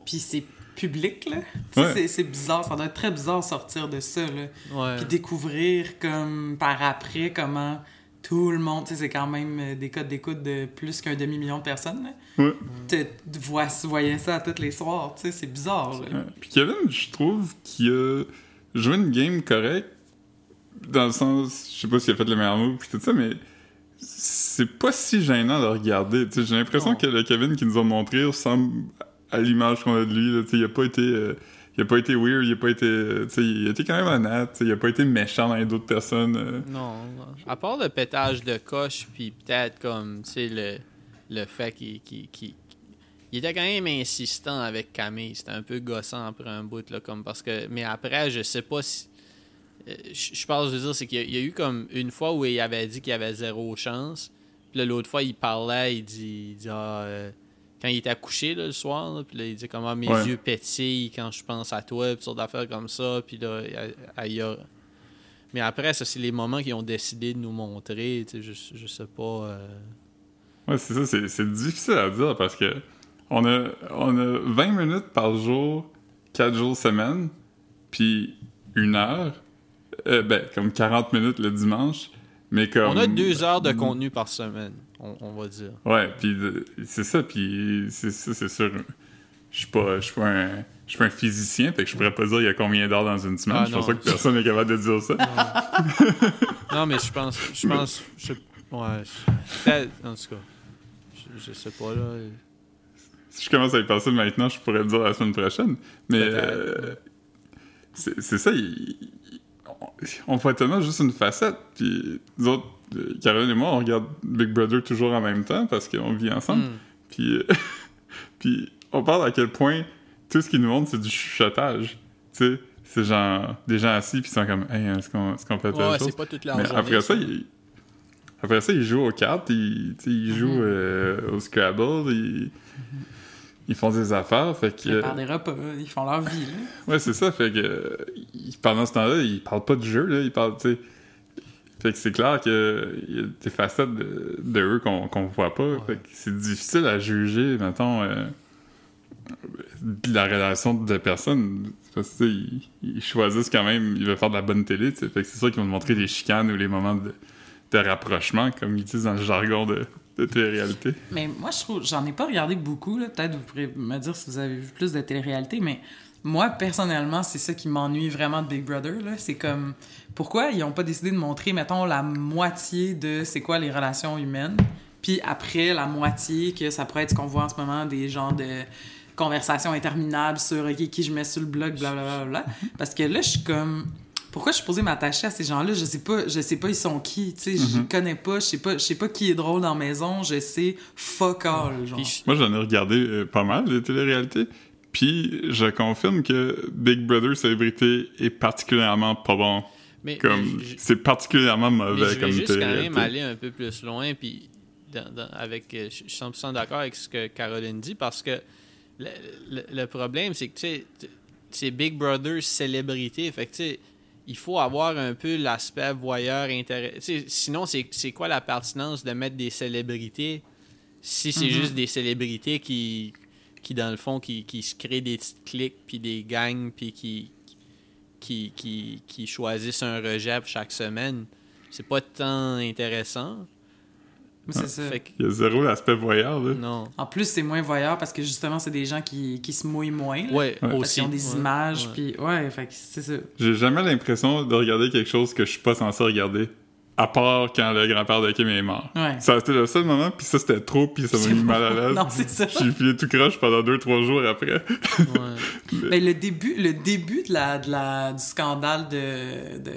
puis 0.05 0.19
c'est 0.19 0.43
public, 0.75 1.29
là. 1.29 1.37
Ouais. 1.75 2.07
c'est- 2.07 2.23
bizarre. 2.23 2.65
Ça 2.65 2.75
doit 2.75 2.85
être 2.85 2.93
très 2.93 3.11
bizarre 3.11 3.43
sortir 3.43 3.89
de 3.89 3.99
ça, 3.99 4.21
là. 4.21 4.95
Puis 4.97 5.05
découvrir, 5.05 5.99
comme, 5.99 6.57
par 6.59 6.81
après, 6.81 7.31
comment 7.33 7.81
tout 8.21 8.51
le 8.51 8.59
monde... 8.59 8.85
C'est 8.87 9.09
quand 9.09 9.27
même 9.27 9.59
euh, 9.59 9.75
des 9.75 9.89
codes 9.89 10.07
d'écoute 10.07 10.41
de 10.43 10.65
plus 10.65 11.01
qu'un 11.01 11.15
demi-million 11.15 11.57
de 11.57 11.63
personnes, 11.63 12.03
là. 12.03 12.43
Ouais. 12.43 13.07
Vois, 13.41 13.67
voyais 13.83 14.17
ça 14.17 14.39
tous 14.39 14.61
les 14.61 14.71
soirs. 14.71 15.15
C'est 15.17 15.51
bizarre, 15.51 16.01
là. 16.01 16.19
Ouais. 16.19 16.25
Puis 16.39 16.49
Kevin, 16.49 16.89
je 16.89 17.11
trouve 17.11 17.53
qu'il 17.63 17.91
a 17.91 18.23
joué 18.73 18.95
une 18.95 19.11
game 19.11 19.41
correcte 19.41 19.89
dans 20.87 21.05
le 21.05 21.11
sens, 21.11 21.69
je 21.73 21.81
sais 21.81 21.87
pas 21.87 21.99
s'il 21.99 22.13
a 22.13 22.17
fait 22.17 22.25
le 22.25 22.35
meilleur 22.35 22.57
move 22.57 22.77
puis 22.77 22.89
tout 22.91 22.99
ça, 22.99 23.13
mais 23.13 23.31
c'est 23.97 24.65
pas 24.77 24.91
si 24.91 25.23
gênant 25.23 25.61
de 25.61 25.65
regarder. 25.65 26.27
J'ai 26.35 26.55
l'impression 26.55 26.95
que 26.95 27.07
le 27.07 27.23
Kevin 27.23 27.55
qui 27.55 27.65
nous 27.65 27.77
a 27.77 27.83
montré 27.83 28.25
ressemble 28.25 28.83
à 29.33 29.41
l'image 29.41 29.83
qu'on 29.83 29.95
a 29.95 30.05
de 30.05 30.13
lui. 30.13 30.45
Il 30.53 30.63
a 30.63 30.69
pas 30.69 30.83
été, 30.83 31.01
euh, 31.01 31.35
il 31.77 31.81
a 31.81 31.85
pas 31.85 31.97
été 31.97 32.15
weird, 32.15 32.45
il 32.45 32.53
a 32.53 32.55
pas 32.55 32.69
été, 32.69 32.85
euh, 32.85 33.27
il 33.37 33.67
a 33.67 33.71
été 33.71 33.83
quand 33.83 33.95
même 33.95 34.07
honnête. 34.07 34.57
Il 34.61 34.71
a 34.71 34.77
pas 34.77 34.89
été 34.89 35.03
méchant 35.05 35.49
dans 35.49 35.55
les 35.55 35.65
d'autres 35.65 35.85
personnes. 35.85 36.35
euh. 36.37 36.59
Non, 36.69 36.93
à 37.47 37.55
part 37.55 37.77
le 37.77 37.89
pétage 37.89 38.43
de 38.43 38.57
coche, 38.57 39.07
puis 39.13 39.31
peut-être 39.31 39.79
comme, 39.79 40.21
tu 40.23 40.31
sais, 40.31 40.49
le, 40.49 40.77
le 41.29 41.45
fait 41.45 41.71
qu'il 41.71 41.99
il 43.31 43.39
était 43.39 43.53
quand 43.53 43.61
même 43.61 43.87
insistant 43.87 44.59
avec 44.59 44.93
Camille. 44.93 45.33
C'était 45.33 45.51
un 45.51 45.63
peu 45.63 45.79
gossant 45.79 46.25
après 46.27 46.49
un 46.49 46.63
bout, 46.63 46.87
là, 46.91 46.99
comme 46.99 47.23
parce 47.23 47.41
que. 47.41 47.67
Mais 47.67 47.83
après, 47.83 48.29
je 48.29 48.43
sais 48.43 48.61
pas 48.61 48.81
si. 48.83 49.07
Je 49.85 50.45
pense, 50.45 50.69
veux 50.71 50.79
dire, 50.79 50.95
c'est 50.95 51.07
qu'il 51.07 51.17
y, 51.17 51.35
a- 51.35 51.39
y 51.39 51.43
a 51.43 51.45
eu 51.45 51.51
comme 51.51 51.87
une 51.91 52.11
fois 52.11 52.31
où 52.33 52.45
il 52.45 52.59
avait 52.59 52.87
dit 52.87 53.01
qu'il 53.01 53.11
avait 53.11 53.33
zéro 53.33 53.75
chance. 53.75 54.31
Puis 54.71 54.85
l'autre 54.85 55.09
fois, 55.09 55.23
il 55.23 55.33
parlait, 55.33 55.97
il 55.97 56.03
dit, 56.05 56.49
il 56.51 56.55
dit 56.57 56.69
ah, 56.69 57.01
euh, 57.03 57.31
quand 57.83 57.89
il 57.89 57.97
était 57.97 58.15
couché 58.15 58.55
là, 58.55 58.65
le 58.65 58.71
soir, 58.71 59.13
là, 59.13 59.23
puis 59.23 59.37
là, 59.37 59.45
il 59.45 59.55
dit 59.55 59.67
comment 59.67 59.93
mes 59.95 60.07
Ouais. 60.07 60.25
yeux 60.25 60.37
pétillent 60.37 61.11
quand 61.11 61.29
je 61.31 61.43
pense 61.43 61.73
à 61.73 61.81
toi, 61.81 62.15
puis 62.15 62.23
sortes 62.23 62.37
d'affaires 62.37 62.67
comme 62.69 62.87
ça. 62.87 63.21
Puis 63.27 63.37
là, 63.37 63.61
il- 63.61 64.27
il 64.31 64.33
y 64.37 64.41
a- 64.41 64.55
mais 65.53 65.59
après, 65.59 65.93
ça, 65.93 66.05
c'est 66.05 66.19
les 66.19 66.31
moments 66.31 66.61
qu'ils 66.61 66.73
ont 66.73 66.81
décidé 66.81 67.33
de 67.33 67.39
nous 67.39 67.51
montrer. 67.51 68.25
Tu 68.27 68.41
sais, 68.41 68.53
je, 68.53 68.77
je 68.77 68.87
sais 68.87 69.05
pas. 69.05 69.23
euh, 69.49 69.67
Ouais, 70.67 70.77
c'est 70.77 70.93
ça, 70.93 71.05
c'est, 71.05 71.27
c'est 71.27 71.51
difficile 71.51 71.95
à 71.95 72.09
dire 72.09 72.37
parce 72.37 72.55
que 72.55 72.73
on 73.29 73.43
a, 73.45 73.67
on 73.91 74.17
a 74.17 74.39
20 74.53 74.71
minutes 74.85 75.07
par 75.13 75.35
jour, 75.35 75.85
4 76.31 76.53
jours 76.55 76.77
semaine, 76.77 77.27
puis 77.91 78.35
une 78.75 78.95
heure, 78.95 79.33
euh, 80.07 80.21
ben, 80.23 80.43
comme 80.55 80.71
40 80.71 81.11
minutes 81.11 81.39
le 81.39 81.51
dimanche, 81.51 82.09
mais 82.53 82.69
comme... 82.69 82.91
On 82.91 82.97
a 82.97 83.07
deux 83.07 83.43
heures 83.43 83.59
de 83.61 83.71
contenu 83.73 84.09
par 84.09 84.27
semaine, 84.29 84.71
on, 84.99 85.17
on 85.19 85.33
va 85.33 85.47
dire. 85.47 85.71
Ouais, 85.85 86.09
puis 86.19 86.37
c'est 86.85 87.03
ça, 87.03 87.21
puis 87.23 87.87
c'est 87.89 88.11
ça, 88.11 88.33
c'est 88.33 88.47
sûr. 88.47 88.71
Je 89.51 89.57
suis 89.57 89.67
pas, 89.67 89.99
pas 90.15 90.27
un, 90.27 90.49
je 90.85 90.89
suis 90.89 90.97
pas 90.97 91.05
un 91.05 91.09
physicien, 91.09 91.71
fait 91.73 91.83
que 91.83 91.89
je 91.89 91.95
pourrais 91.95 92.13
pas 92.13 92.25
dire 92.25 92.39
il 92.41 92.45
y 92.45 92.47
a 92.47 92.53
combien 92.53 92.87
d'heures 92.87 93.05
dans 93.05 93.17
une 93.17 93.37
semaine. 93.37 93.57
Ah, 93.61 93.65
je 93.67 93.73
pense 93.73 93.85
pas 93.87 93.93
que 93.93 94.03
personne 94.03 94.37
est 94.37 94.43
capable 94.43 94.69
de 94.71 94.77
dire 94.77 95.01
ça. 95.01 95.15
Non, 96.71 96.85
mais 96.87 96.97
je 96.97 97.11
pense. 97.11 97.37
Je 97.53 97.67
pense. 97.67 98.01
Je, 98.17 98.33
ouais. 98.33 99.03
je- 99.03 100.07
En 100.07 100.15
tout 100.15 100.29
cas. 100.29 100.35
Je, 101.15 101.39
je 101.47 101.53
sais 101.53 101.69
pas, 101.71 101.93
là. 101.93 102.17
Si 103.29 103.45
je 103.45 103.49
commence 103.49 103.73
à 103.75 103.79
y 103.79 103.85
penser 103.85 104.09
maintenant, 104.11 104.49
je 104.49 104.59
pourrais 104.59 104.79
le 104.79 104.85
dire 104.85 104.99
la 104.99 105.13
semaine 105.13 105.33
prochaine. 105.33 105.75
Mais 106.09 106.17
euh, 106.21 106.95
c'est 107.93 108.37
ça, 108.39 108.51
il- 108.51 108.95
on, 110.27 110.35
voit 110.37 110.53
tellement 110.53 110.81
juste 110.81 110.99
une 110.99 111.11
facette. 111.11 111.57
Puis 111.75 112.19
nous 112.37 112.47
autres, 112.47 112.65
euh, 112.95 113.17
Caroline 113.21 113.49
et 113.49 113.55
moi, 113.55 113.69
on 113.73 113.79
regarde 113.79 114.05
Big 114.23 114.49
Brother 114.49 114.83
toujours 114.83 115.13
en 115.13 115.21
même 115.21 115.43
temps 115.43 115.67
parce 115.67 115.87
qu'on 115.87 116.13
vit 116.13 116.31
ensemble. 116.31 116.63
Hmm. 116.63 116.77
Puis, 117.09 117.43
puis 118.39 118.71
on 118.91 119.03
parle 119.03 119.25
à 119.27 119.31
quel 119.31 119.49
point 119.49 119.83
tout 120.29 120.41
ce 120.41 120.49
qu'ils 120.49 120.61
nous 120.61 120.69
montrent, 120.69 120.89
c'est 120.89 121.01
du 121.01 121.09
chuchotage. 121.09 121.97
Tu 122.33 122.55
sais, 122.55 122.59
c'est 122.83 123.03
genre 123.03 123.55
des 123.67 123.79
gens 123.79 123.93
assis 123.93 124.21
puis 124.21 124.29
ils 124.29 124.33
sont 124.33 124.45
comme, 124.45 124.65
hey, 124.71 124.97
est-ce 124.97 125.09
qu'on 125.09 125.33
est 125.33 125.59
telle 125.59 125.73
Ouais, 125.73 125.97
c'est 125.99 126.15
pas 126.15 126.25
toute 126.25 126.45
la 126.45 126.55
Mais 126.55 126.65
journée. 126.65 126.79
après 126.79 127.01
ça, 127.01 127.13
il... 127.13 127.45
après 128.41 128.61
ça, 128.61 128.73
ils 128.73 128.83
jouent 128.83 129.07
aux 129.07 129.11
cartes, 129.11 129.49
ils, 129.49 129.95
ils 130.05 130.35
jouent 130.35 130.61
euh, 130.61 131.31
au 131.31 131.39
Scrabble, 131.39 132.11
ils... 132.11 132.51
ils 133.67 133.75
font 133.75 133.89
des 133.91 134.11
affaires, 134.13 134.55
fait 134.57 134.75
que... 134.75 134.89
Ils 134.89 135.01
parlent 135.01 135.17
des 135.17 135.25
repas, 135.25 135.55
ils 135.79 135.89
font 135.89 136.03
leur 136.05 136.21
vie. 136.21 136.45
là. 136.45 136.51
Ouais, 136.93 136.99
c'est 136.99 137.13
ça, 137.13 137.31
fait 137.31 137.51
que 137.51 137.59
euh, 137.59 137.97
pendant 138.61 138.85
ce 138.85 138.93
temps-là, 138.93 139.21
ils 139.21 139.41
parlent 139.41 139.63
pas 139.63 139.75
de 139.75 139.83
jeu, 139.83 140.05
là, 140.05 140.19
ils 140.21 140.31
parlent, 140.31 140.57
tu 140.57 140.73
sais... 140.73 140.79
Fait 141.81 141.91
que 141.91 141.97
c'est 141.97 142.13
clair 142.13 142.39
qu'il 142.39 142.51
y 143.09 143.19
a 143.19 143.23
des 143.41 143.49
facettes 143.49 143.93
de, 143.93 144.39
de 144.41 144.61
eux 144.61 144.79
qu'on 144.79 145.09
qu'on 145.09 145.25
voit 145.25 145.53
pas, 145.53 145.79
fait 145.85 145.95
que 145.95 146.07
c'est 146.13 146.33
difficile 146.37 146.85
à 146.87 146.97
juger, 146.97 147.57
mettons, 147.57 148.03
euh, 148.03 148.25
de 149.81 150.13
la 150.13 150.23
relation 150.23 150.73
de 150.73 150.97
personnes, 150.97 151.71
parce 151.93 152.11
que, 152.11 152.23
ils, 152.23 152.69
ils 152.81 153.03
choisissent 153.03 153.49
quand 153.49 153.65
même, 153.65 153.97
ils 153.97 154.05
veulent 154.05 154.15
faire 154.15 154.29
de 154.29 154.35
la 154.35 154.41
bonne 154.41 154.63
télé, 154.63 154.91
fait 154.91 155.09
que 155.09 155.23
c'est 155.23 155.37
sûr 155.37 155.51
qu'ils 155.51 155.59
vont 155.59 155.65
te 155.65 155.71
montrer 155.71 155.95
les 155.95 156.07
chicanes 156.07 156.49
ou 156.51 156.55
les 156.55 156.69
moments 156.69 156.95
de, 156.95 157.13
de 157.71 157.77
rapprochement, 157.77 158.49
comme 158.51 158.77
ils 158.77 158.85
disent 158.85 159.03
dans 159.03 159.13
le 159.15 159.21
jargon 159.21 159.65
de, 159.65 159.85
de 160.17 160.25
télé-réalité. 160.25 160.93
Mais 161.11 161.27
moi, 161.27 161.51
je 161.51 161.59
trouve, 161.59 161.85
j'en 161.85 162.05
ai 162.05 162.11
pas 162.11 162.25
regardé 162.25 162.55
beaucoup, 162.55 162.97
là. 162.97 163.07
Peut-être 163.09 163.35
vous 163.35 163.43
pourrez 163.43 163.71
me 163.75 163.97
dire 163.97 164.15
si 164.15 164.29
vous 164.29 164.37
avez 164.37 164.55
vu 164.55 164.71
plus 164.73 164.91
de 164.91 165.01
télé-réalité, 165.01 165.59
mais 165.59 165.79
moi, 166.23 166.49
personnellement, 166.49 167.23
c'est 167.23 167.39
ça 167.39 167.53
qui 167.53 167.67
m'ennuie 167.67 168.09
vraiment 168.09 168.41
de 168.41 168.47
Big 168.47 168.63
Brother. 168.63 168.93
C'est 169.17 169.35
comme, 169.35 169.73
pourquoi 170.15 170.51
ils 170.51 170.63
ont 170.63 170.71
pas 170.71 170.83
décidé 170.83 171.11
de 171.11 171.17
montrer, 171.17 171.51
mettons, 171.51 171.85
la 171.85 172.01
moitié 172.01 172.93
de 172.93 173.23
c'est 173.25 173.41
quoi 173.41 173.59
les 173.59 173.71
relations 173.71 174.17
humaines, 174.17 174.57
puis 175.01 175.19
après, 175.21 175.73
la 175.73 175.85
moitié 175.85 176.53
que 176.53 176.69
ça 176.69 176.85
pourrait 176.85 177.03
être 177.03 177.09
ce 177.09 177.15
qu'on 177.15 177.25
voit 177.25 177.43
en 177.43 177.49
ce 177.49 177.55
moment, 177.55 177.85
des 177.85 178.07
genres 178.07 178.33
de 178.33 178.61
conversations 179.15 179.73
interminables 179.73 180.39
sur 180.39 180.65
OK, 180.65 180.89
qui 180.89 181.03
je 181.03 181.11
mets 181.11 181.25
sur 181.25 181.41
le 181.41 181.47
blog, 181.47 181.77
blablabla. 181.77 182.25
Bla, 182.25 182.43
bla. 182.43 182.45
Parce 182.77 182.95
que 182.95 183.03
là, 183.03 183.21
je 183.21 183.29
suis 183.29 183.43
comme. 183.43 183.87
Pourquoi 184.33 184.51
je 184.51 184.57
suis 184.57 184.65
posé 184.65 184.81
m'attacher 184.81 185.27
à 185.27 185.31
ces 185.31 185.43
gens-là? 185.45 185.73
Je 185.73 185.85
sais 185.85 186.03
pas, 186.03 186.27
je 186.27 186.41
sais 186.41 186.57
pas 186.57 186.67
ils 186.67 186.75
sont 186.75 186.99
qui, 186.99 187.33
tu 187.33 187.55
sais, 187.55 187.57
je 187.57 187.79
les 187.79 187.85
connais 187.85 188.15
pas, 188.15 188.39
je 188.41 188.45
sais 188.45 188.57
pas, 188.57 188.73
je 188.73 188.79
sais 188.79 188.95
pas 188.95 189.07
qui 189.07 189.29
est 189.31 189.35
drôle 189.35 189.61
dans 189.61 189.73
la 189.73 189.79
maison, 189.79 190.23
je 190.23 190.39
sais 190.39 190.75
fuck 190.95 191.45
all, 191.45 191.85
genre. 191.85 192.01
Moi, 192.25 192.35
j'en 192.35 192.51
ai 192.53 192.57
regardé 192.57 192.95
euh, 192.97 193.25
pas 193.25 193.43
mal, 193.43 193.65
les 193.71 193.81
télé-réalités. 193.81 194.47
Puis, 194.91 195.41
je 195.51 195.67
confirme 195.67 196.23
que 196.23 196.69
Big 196.73 197.05
Brother 197.05 197.37
Célébrité 197.37 198.09
est 198.19 198.29
particulièrement 198.31 199.15
pas 199.15 199.35
bon. 199.35 199.63
mais, 200.03 200.17
Comme, 200.17 200.57
mais 200.57 200.63
c'est 200.77 200.97
particulièrement 200.97 201.71
mais 201.71 201.85
mauvais 201.85 201.99
je 202.05 202.09
vais 202.15 202.19
comme 202.19 202.31
juste 202.31 202.47
quand 202.47 202.53
télé-réalité. 202.55 202.89
même 202.89 202.97
aller 202.97 203.21
un 203.21 203.35
peu 203.35 203.51
plus 203.51 203.83
loin, 203.83 204.13
puis 204.15 204.49
dans- 204.93 205.09
dans- 205.11 205.29
avec, 205.31 205.73
euh, 205.75 205.85
je 205.89 205.95
suis 205.95 206.05
100% 206.09 206.53
d'accord 206.53 206.79
avec 206.79 206.95
ce 206.95 207.07
que 207.07 207.27
Caroline 207.27 207.79
dit, 207.81 207.95
parce 207.95 208.21
que 208.21 208.39
le, 208.99 209.07
le- 209.51 209.65
le 209.71 209.85
problème, 209.87 210.33
c'est 210.33 210.47
que, 210.49 210.55
tu 210.59 210.67
sais, 210.67 210.85
c'est 211.51 211.71
Big 211.71 211.95
Brother 211.97 212.41
célébrité, 212.41 213.31
fait 213.31 213.45
que, 213.45 213.51
tu 213.51 213.57
sais, 213.57 213.79
il 214.27 214.37
faut 214.37 214.59
avoir 214.59 214.97
un 214.97 215.13
peu 215.13 215.35
l'aspect 215.35 215.93
voyeur 215.93 216.49
intéressant. 216.49 217.13
Sinon, 217.27 217.65
c'est 217.65 218.11
quoi 218.11 218.27
la 218.27 218.41
pertinence 218.41 219.03
de 219.03 219.11
mettre 219.11 219.35
des 219.35 219.49
célébrités 219.49 220.41
si 221.01 221.33
c'est 221.33 221.49
juste 221.49 221.73
des 221.73 221.85
célébrités 221.85 222.59
qui, 222.59 223.11
qui 223.61 223.73
dans 223.73 223.91
le 223.91 223.97
fond, 223.97 224.21
qui, 224.21 224.45
qui 224.45 224.63
se 224.63 224.73
créent 224.73 225.01
des 225.01 225.17
petites 225.17 225.43
clics, 225.43 225.75
puis 225.85 225.99
des 225.99 226.23
gangs, 226.23 226.71
puis 226.71 226.93
qui, 226.93 227.31
qui, 228.21 228.53
qui, 228.55 229.03
qui 229.05 229.27
choisissent 229.27 229.83
un 229.83 229.99
rejet 229.99 230.39
chaque 230.45 230.71
semaine? 230.71 231.25
C'est 231.69 231.85
pas 231.85 231.99
tant 231.99 232.55
intéressant. 232.55 233.45
Mais 234.45 234.53
c'est 234.53 234.67
ça. 234.67 234.81
Fait 234.83 234.99
que, 234.99 235.09
Il 235.19 235.25
y 235.25 235.29
a 235.29 235.31
zéro 235.31 235.63
l'aspect 235.63 235.95
voyeur, 235.95 236.39
là. 236.41 236.53
non. 236.53 236.83
En 236.97 237.05
plus, 237.05 237.25
c'est 237.29 237.43
moins 237.43 237.61
voyeur 237.61 237.97
parce 237.97 238.11
que 238.11 238.21
justement, 238.21 238.59
c'est 238.59 238.71
des 238.71 238.85
gens 238.85 239.01
qui, 239.01 239.39
qui 239.41 239.53
se 239.53 239.65
mouillent 239.65 239.89
moins. 239.91 240.17
là, 240.27 240.31
Ouais, 240.33 240.35
Ouais. 240.35 240.57
Parce 240.61 240.73
aussi. 240.75 240.93
qu'ils 240.95 241.03
ont 241.03 241.07
des 241.09 241.29
Ouais, 241.33 241.37
images, 241.39 241.85
ouais. 241.87 241.91
puis 241.93 242.15
ouais, 242.19 242.49
fait 242.49 242.65
que 242.67 242.73
c'est 242.73 243.01
ça. 243.01 243.13
J'ai 243.39 243.55
jamais 243.55 243.81
l'impression 243.83 244.43
de 244.43 244.53
regarder 244.55 244.89
quelque 244.89 245.09
chose 245.09 245.33
que 245.33 245.45
je 245.45 245.51
suis 245.51 245.59
pas 245.61 245.75
censé 245.75 246.03
regarder. 246.03 246.49
À 246.95 247.07
part 247.07 247.51
quand 247.55 247.71
le 247.73 247.87
grand-père 247.87 248.21
de 248.21 248.29
Kim 248.31 248.47
est 248.49 248.61
mort. 248.61 248.87
Ouais. 248.95 249.15
Ça 249.19 249.33
a 249.33 249.37
été 249.37 249.51
le 249.51 249.65
seul 249.65 249.83
moment, 249.83 250.11
puis 250.11 250.27
ça, 250.27 250.37
c'était 250.37 250.59
trop, 250.59 250.85
puis 250.87 251.07
ça 251.07 251.17
m'a 251.17 251.33
mis 251.33 251.43
mal 251.43 251.63
à 251.63 251.69
l'aise. 251.71 251.95
Non, 251.95 252.05
c'est 252.07 252.29
ça. 252.29 252.45
J'ai 252.45 252.71
filé 252.71 252.95
tout 252.95 253.07
croche 253.07 253.39
pendant 253.39 253.63
deux, 253.63 253.79
trois 253.79 253.99
jours 254.03 254.21
après. 254.27 254.61
Ouais. 254.99 255.79
Ben, 255.89 256.03
le 256.05 256.13
début, 256.13 256.53
le 256.55 256.71
début 256.73 257.23
de 257.27 257.33
la, 257.33 257.57
de 257.57 257.71
la, 257.71 258.13
du 258.13 258.21
scandale 258.21 258.89
de, 258.89 259.57
de 259.57 259.71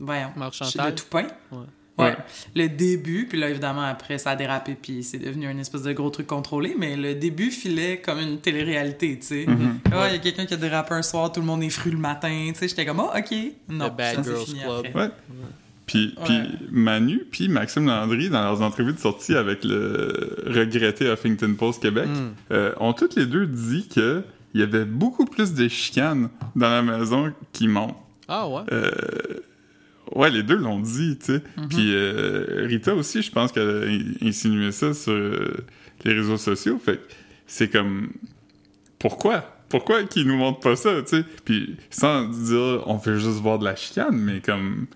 voyons, 0.00 0.30
le 0.36 0.90
Toupin. 0.90 1.26
Ouais. 1.52 1.58
Ouais. 1.96 2.06
Ouais. 2.06 2.16
Le 2.56 2.68
début, 2.68 3.26
puis 3.28 3.38
là, 3.38 3.48
évidemment, 3.50 3.82
après, 3.82 4.18
ça 4.18 4.30
a 4.30 4.36
dérapé, 4.36 4.76
puis 4.80 5.04
c'est 5.04 5.18
devenu 5.18 5.48
une 5.48 5.60
espèce 5.60 5.82
de 5.82 5.92
gros 5.92 6.10
truc 6.10 6.26
contrôlé, 6.26 6.74
mais 6.78 6.96
le 6.96 7.14
début 7.14 7.50
filait 7.52 7.98
comme 8.04 8.18
une 8.18 8.38
télé-réalité, 8.40 9.18
tu 9.20 9.26
sais. 9.26 9.44
Mm-hmm. 9.46 9.92
Ah, 9.92 10.06
il 10.08 10.14
y 10.14 10.16
a 10.16 10.18
quelqu'un 10.18 10.44
qui 10.46 10.54
a 10.54 10.56
dérapé 10.56 10.94
un 10.94 11.02
soir, 11.02 11.30
tout 11.30 11.40
le 11.40 11.46
monde 11.46 11.62
est 11.62 11.70
fru 11.70 11.90
le 11.90 11.98
matin, 11.98 12.50
tu 12.52 12.58
sais. 12.58 12.66
J'étais 12.68 12.84
comme, 12.84 12.98
oh, 13.00 13.10
OK. 13.16 13.36
Non, 13.68 13.90
The 13.90 13.96
Bad 13.96 14.14
ça, 14.16 14.22
Girls 14.24 14.44
fini 14.46 14.60
Club. 14.60 14.72
après. 14.86 14.94
Ouais. 15.04 15.10
Puis, 15.86 16.14
Ouais. 16.16 16.24
puis 16.24 16.38
Manu, 16.70 17.20
puis 17.30 17.48
Maxime 17.48 17.86
Landry, 17.86 18.30
dans 18.30 18.42
leurs 18.42 18.62
entrevues 18.62 18.94
de 18.94 18.98
sortie 18.98 19.36
avec 19.36 19.62
le 19.62 20.36
regretté 20.46 21.04
Huffington 21.12 21.54
Post 21.56 21.82
Québec, 21.82 22.08
Mm. 22.08 22.32
euh, 22.52 22.72
ont 22.80 22.92
toutes 22.94 23.14
les 23.16 23.26
deux 23.26 23.46
dit 23.46 23.86
que 23.94 24.24
il 24.54 24.60
y 24.60 24.62
avait 24.64 24.84
beaucoup 24.84 25.26
plus 25.26 25.52
de 25.52 25.68
chicanes 25.68 26.28
dans 26.56 26.70
la 26.70 26.82
maison 26.82 27.32
qui 27.52 27.68
montent. 27.68 27.96
Ah 28.28 28.48
ouais? 28.48 28.62
Euh, 28.72 28.90
ouais, 30.12 30.30
les 30.30 30.42
deux 30.42 30.56
l'ont 30.56 30.80
dit, 30.80 31.18
tu 31.18 31.26
sais. 31.26 31.42
Puis 31.68 31.94
euh, 31.94 32.66
Rita 32.68 32.94
aussi, 32.94 33.22
je 33.22 33.30
pense 33.30 33.52
qu'elle 33.52 33.68
a 33.68 33.86
in- 33.86 34.28
insinué 34.28 34.72
ça 34.72 34.92
sur 34.94 35.12
euh, 35.12 35.56
les 36.04 36.12
réseaux 36.14 36.36
sociaux. 36.36 36.80
Fait 36.84 36.96
que 36.96 37.02
c'est 37.46 37.68
comme... 37.68 38.10
Pourquoi? 38.98 39.50
Pourquoi 39.68 40.04
qu'ils 40.04 40.26
nous 40.26 40.36
montrent 40.36 40.60
pas 40.60 40.76
ça, 40.76 41.02
tu 41.02 41.16
sais? 41.18 41.24
Puis 41.44 41.76
sans 41.90 42.24
dire 42.28 42.82
on 42.86 42.96
veut 42.96 43.18
juste 43.18 43.40
voir 43.40 43.58
de 43.58 43.64
la 43.64 43.74
chicane, 43.76 44.16
mais 44.16 44.40
comme... 44.40 44.86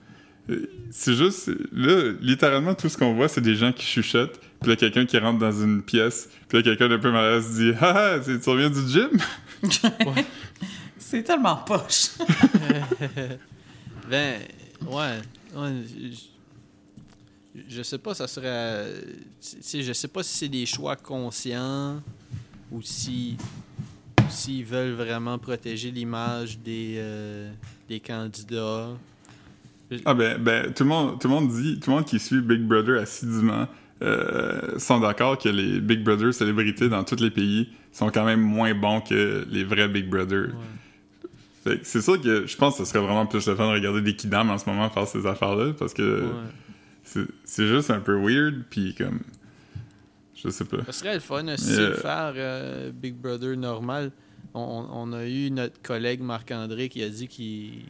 euh, 0.50 0.68
C'est 0.90 1.14
juste... 1.14 1.50
Là, 1.72 2.12
littéralement, 2.20 2.74
tout 2.74 2.88
ce 2.88 2.96
qu'on 2.96 3.14
voit, 3.14 3.28
c'est 3.28 3.40
des 3.40 3.54
gens 3.56 3.72
qui 3.72 3.84
chuchotent. 3.86 4.38
Puis 4.60 4.70
là, 4.70 4.76
quelqu'un 4.76 5.06
qui 5.06 5.18
rentre 5.18 5.38
dans 5.38 5.52
une 5.52 5.82
pièce. 5.82 6.28
Puis 6.48 6.58
là, 6.58 6.64
quelqu'un 6.64 6.88
d'un 6.88 6.98
peu 6.98 7.10
mal 7.12 7.24
à 7.24 7.30
l'aise 7.36 7.54
dit 7.56 7.72
«Ah, 7.80 8.14
ah, 8.16 8.18
tu 8.20 8.50
reviens 8.50 8.70
du 8.70 8.80
gym? 8.88 9.10
C'est 10.98 11.22
tellement 11.22 11.56
poche. 11.56 12.10
Ben, 14.10 14.40
ouais. 14.86 15.18
ouais, 15.54 15.84
je, 17.54 17.62
je 17.68 17.82
sais 17.82 17.98
pas, 17.98 18.14
ça 18.14 18.26
serait. 18.26 18.86
je 19.40 19.92
sais 19.92 20.08
pas 20.08 20.22
si 20.22 20.36
c'est 20.36 20.48
des 20.48 20.66
choix 20.66 20.96
conscients 20.96 22.00
ou 22.70 22.82
si. 22.82 23.36
S'ils 24.30 24.64
veulent 24.64 24.92
vraiment 24.92 25.38
protéger 25.38 25.90
l'image 25.90 26.58
des, 26.58 26.96
euh, 26.98 27.50
des 27.88 27.98
candidats.» 27.98 28.90
Ah 30.04 30.12
ben, 30.12 30.36
ben 30.38 30.70
tout, 30.74 30.82
le 30.82 30.88
monde, 30.90 31.18
tout 31.18 31.28
le 31.28 31.34
monde 31.34 31.48
dit, 31.48 31.80
tout 31.80 31.88
le 31.88 31.96
monde 31.96 32.04
qui 32.04 32.18
suit 32.18 32.42
Big 32.42 32.60
Brother 32.60 33.00
assidûment 33.00 33.66
euh, 34.02 34.78
sont 34.78 35.00
d'accord 35.00 35.38
que 35.38 35.48
les 35.48 35.80
Big 35.80 36.04
Brother 36.04 36.34
célébrités 36.34 36.90
dans 36.90 37.04
tous 37.04 37.20
les 37.20 37.30
pays 37.30 37.70
sont 37.90 38.10
quand 38.10 38.24
même 38.24 38.40
moins 38.40 38.74
bons 38.74 39.00
que 39.00 39.46
les 39.50 39.64
vrais 39.64 39.88
Big 39.88 40.08
Brother. 40.08 40.50
C'est 41.82 42.02
sûr 42.02 42.20
que 42.20 42.46
je 42.46 42.56
pense 42.56 42.76
que 42.78 42.84
ce 42.84 42.90
serait 42.90 43.00
vraiment 43.04 43.26
plus 43.26 43.46
le 43.46 43.54
fun 43.56 43.66
de 43.68 43.72
regarder 43.74 44.02
des 44.02 44.14
kidams 44.16 44.50
en 44.50 44.58
ce 44.58 44.68
moment 44.68 44.88
faire 44.90 45.06
ces 45.06 45.26
affaires-là 45.26 45.72
parce 45.78 45.94
que 45.94 46.22
Ouais. 46.22 46.30
c'est 47.04 47.26
c'est 47.44 47.66
juste 47.66 47.90
un 47.90 48.00
peu 48.00 48.14
weird 48.16 48.64
puis 48.70 48.94
comme 48.94 49.20
je 50.34 50.48
sais 50.50 50.64
pas. 50.64 50.84
Ça 50.86 50.92
serait 50.92 51.14
le 51.14 51.20
fun 51.20 51.46
aussi 51.48 51.72
Yeah. 51.72 51.88
de 51.88 51.94
faire 51.94 52.32
euh, 52.36 52.90
Big 52.92 53.14
Brother 53.14 53.56
normal. 53.56 54.12
On, 54.54 55.12
a 55.12 55.24
eu 55.26 55.50
notre 55.50 55.80
collègue 55.82 56.20
Marc-André 56.20 56.88
qui 56.88 57.02
a 57.02 57.08
dit 57.08 57.28
qu'il- 57.28 57.84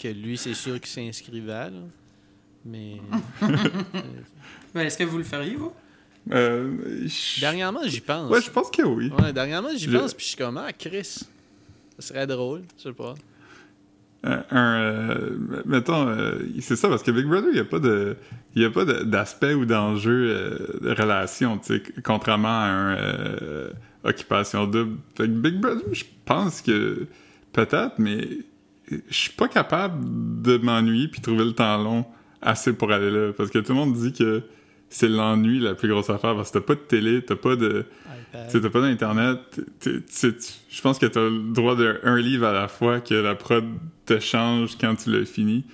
que 0.00 0.06
lui, 0.08 0.36
c'est 0.36 0.54
sûr 0.54 0.74
qu'il 0.80 0.86
s'inscrivait. 0.88 1.70
là. 1.70 1.70
Mais 2.64 2.96
Ben, 4.74 4.82
Est-ce 4.86 4.98
que 4.98 5.04
vous 5.04 5.18
le 5.18 5.24
feriez, 5.24 5.56
vous? 5.56 5.72
Euh, 6.30 6.76
je- 7.06 7.40
dernièrement, 7.40 7.80
j'y 7.86 8.00
pense. 8.00 8.30
Ouais, 8.30 8.40
je 8.42 8.50
pense 8.50 8.70
que 8.70 8.82
oui. 8.82 9.10
Ouais, 9.18 9.32
dernièrement, 9.32 9.70
j'y 9.74 9.90
Je- 9.90 9.98
pense, 9.98 10.14
puis 10.14 10.24
je 10.24 10.28
suis 10.30 10.36
comme, 10.36 10.58
ah, 10.58 10.72
Chris, 10.72 11.20
ça 11.98 12.08
serait 12.08 12.26
drôle, 12.26 12.62
je 12.76 12.84
sais 12.84 12.92
pas. 12.92 13.14
un, 14.24 14.44
un, 14.50 14.80
euh, 14.80 15.30
mettons, 15.64 16.08
euh, 16.08 16.38
c'est 16.60 16.76
ça, 16.76 16.88
parce 16.88 17.02
que 17.02 17.10
Big 17.10 17.26
Brother, 17.26 17.48
il 17.50 17.54
n'y 17.54 17.60
a 17.60 17.64
pas 17.64 17.78
de, 17.78 18.16
il 18.54 18.64
a 18.64 18.70
pas 18.70 18.84
d'aspect 18.84 19.54
ou 19.54 19.64
d'enjeu 19.64 20.28
euh, 20.30 20.78
de 20.80 20.90
relation, 20.90 21.58
tu 21.58 21.76
sais, 21.76 21.82
contrairement 22.04 22.48
à 22.48 22.66
un 22.66 22.96
euh, 22.96 23.70
occupation 24.04 24.66
double. 24.66 24.96
Fait 25.16 25.24
que 25.24 25.32
Big 25.32 25.60
Brother, 25.60 25.84
je 25.92 26.04
pense 26.24 26.62
que 26.62 27.06
peut-être, 27.52 27.94
mais 27.98 28.26
je 28.90 29.14
suis 29.14 29.32
pas 29.32 29.48
capable 29.48 30.04
de 30.42 30.56
m'ennuyer 30.58 31.08
puis 31.08 31.20
trouver 31.20 31.44
le 31.44 31.52
temps 31.52 31.76
long 31.82 32.04
assez 32.40 32.72
pour 32.72 32.90
aller 32.92 33.10
là, 33.10 33.32
parce 33.36 33.50
que 33.50 33.58
tout 33.58 33.72
le 33.72 33.78
monde 33.78 33.94
dit 33.94 34.12
que 34.12 34.42
c'est 34.90 35.08
l'ennui 35.08 35.58
la 35.58 35.74
plus 35.74 35.88
grosse 35.88 36.10
affaire, 36.10 36.34
parce 36.34 36.50
que 36.50 36.58
t'as 36.58 36.64
pas 36.64 36.74
de 36.74 36.80
télé, 36.80 37.22
t'as 37.22 37.36
pas 37.36 37.56
de... 37.56 37.84
iPad. 38.30 38.50
Tu 38.50 38.60
t'as 38.60 38.70
pas 38.70 38.80
d'internet. 38.80 39.60
Je 39.84 40.80
pense 40.82 40.98
que 40.98 41.06
t'as 41.06 41.28
le 41.28 41.52
droit 41.52 41.76
d'un 41.76 42.16
livre 42.16 42.46
à 42.46 42.52
la 42.52 42.68
fois 42.68 43.00
que 43.00 43.14
la 43.14 43.34
prod 43.34 43.64
te 44.06 44.18
change 44.18 44.76
quand 44.78 44.94
tu 44.96 45.10
l'as 45.10 45.24
fini. 45.24 45.64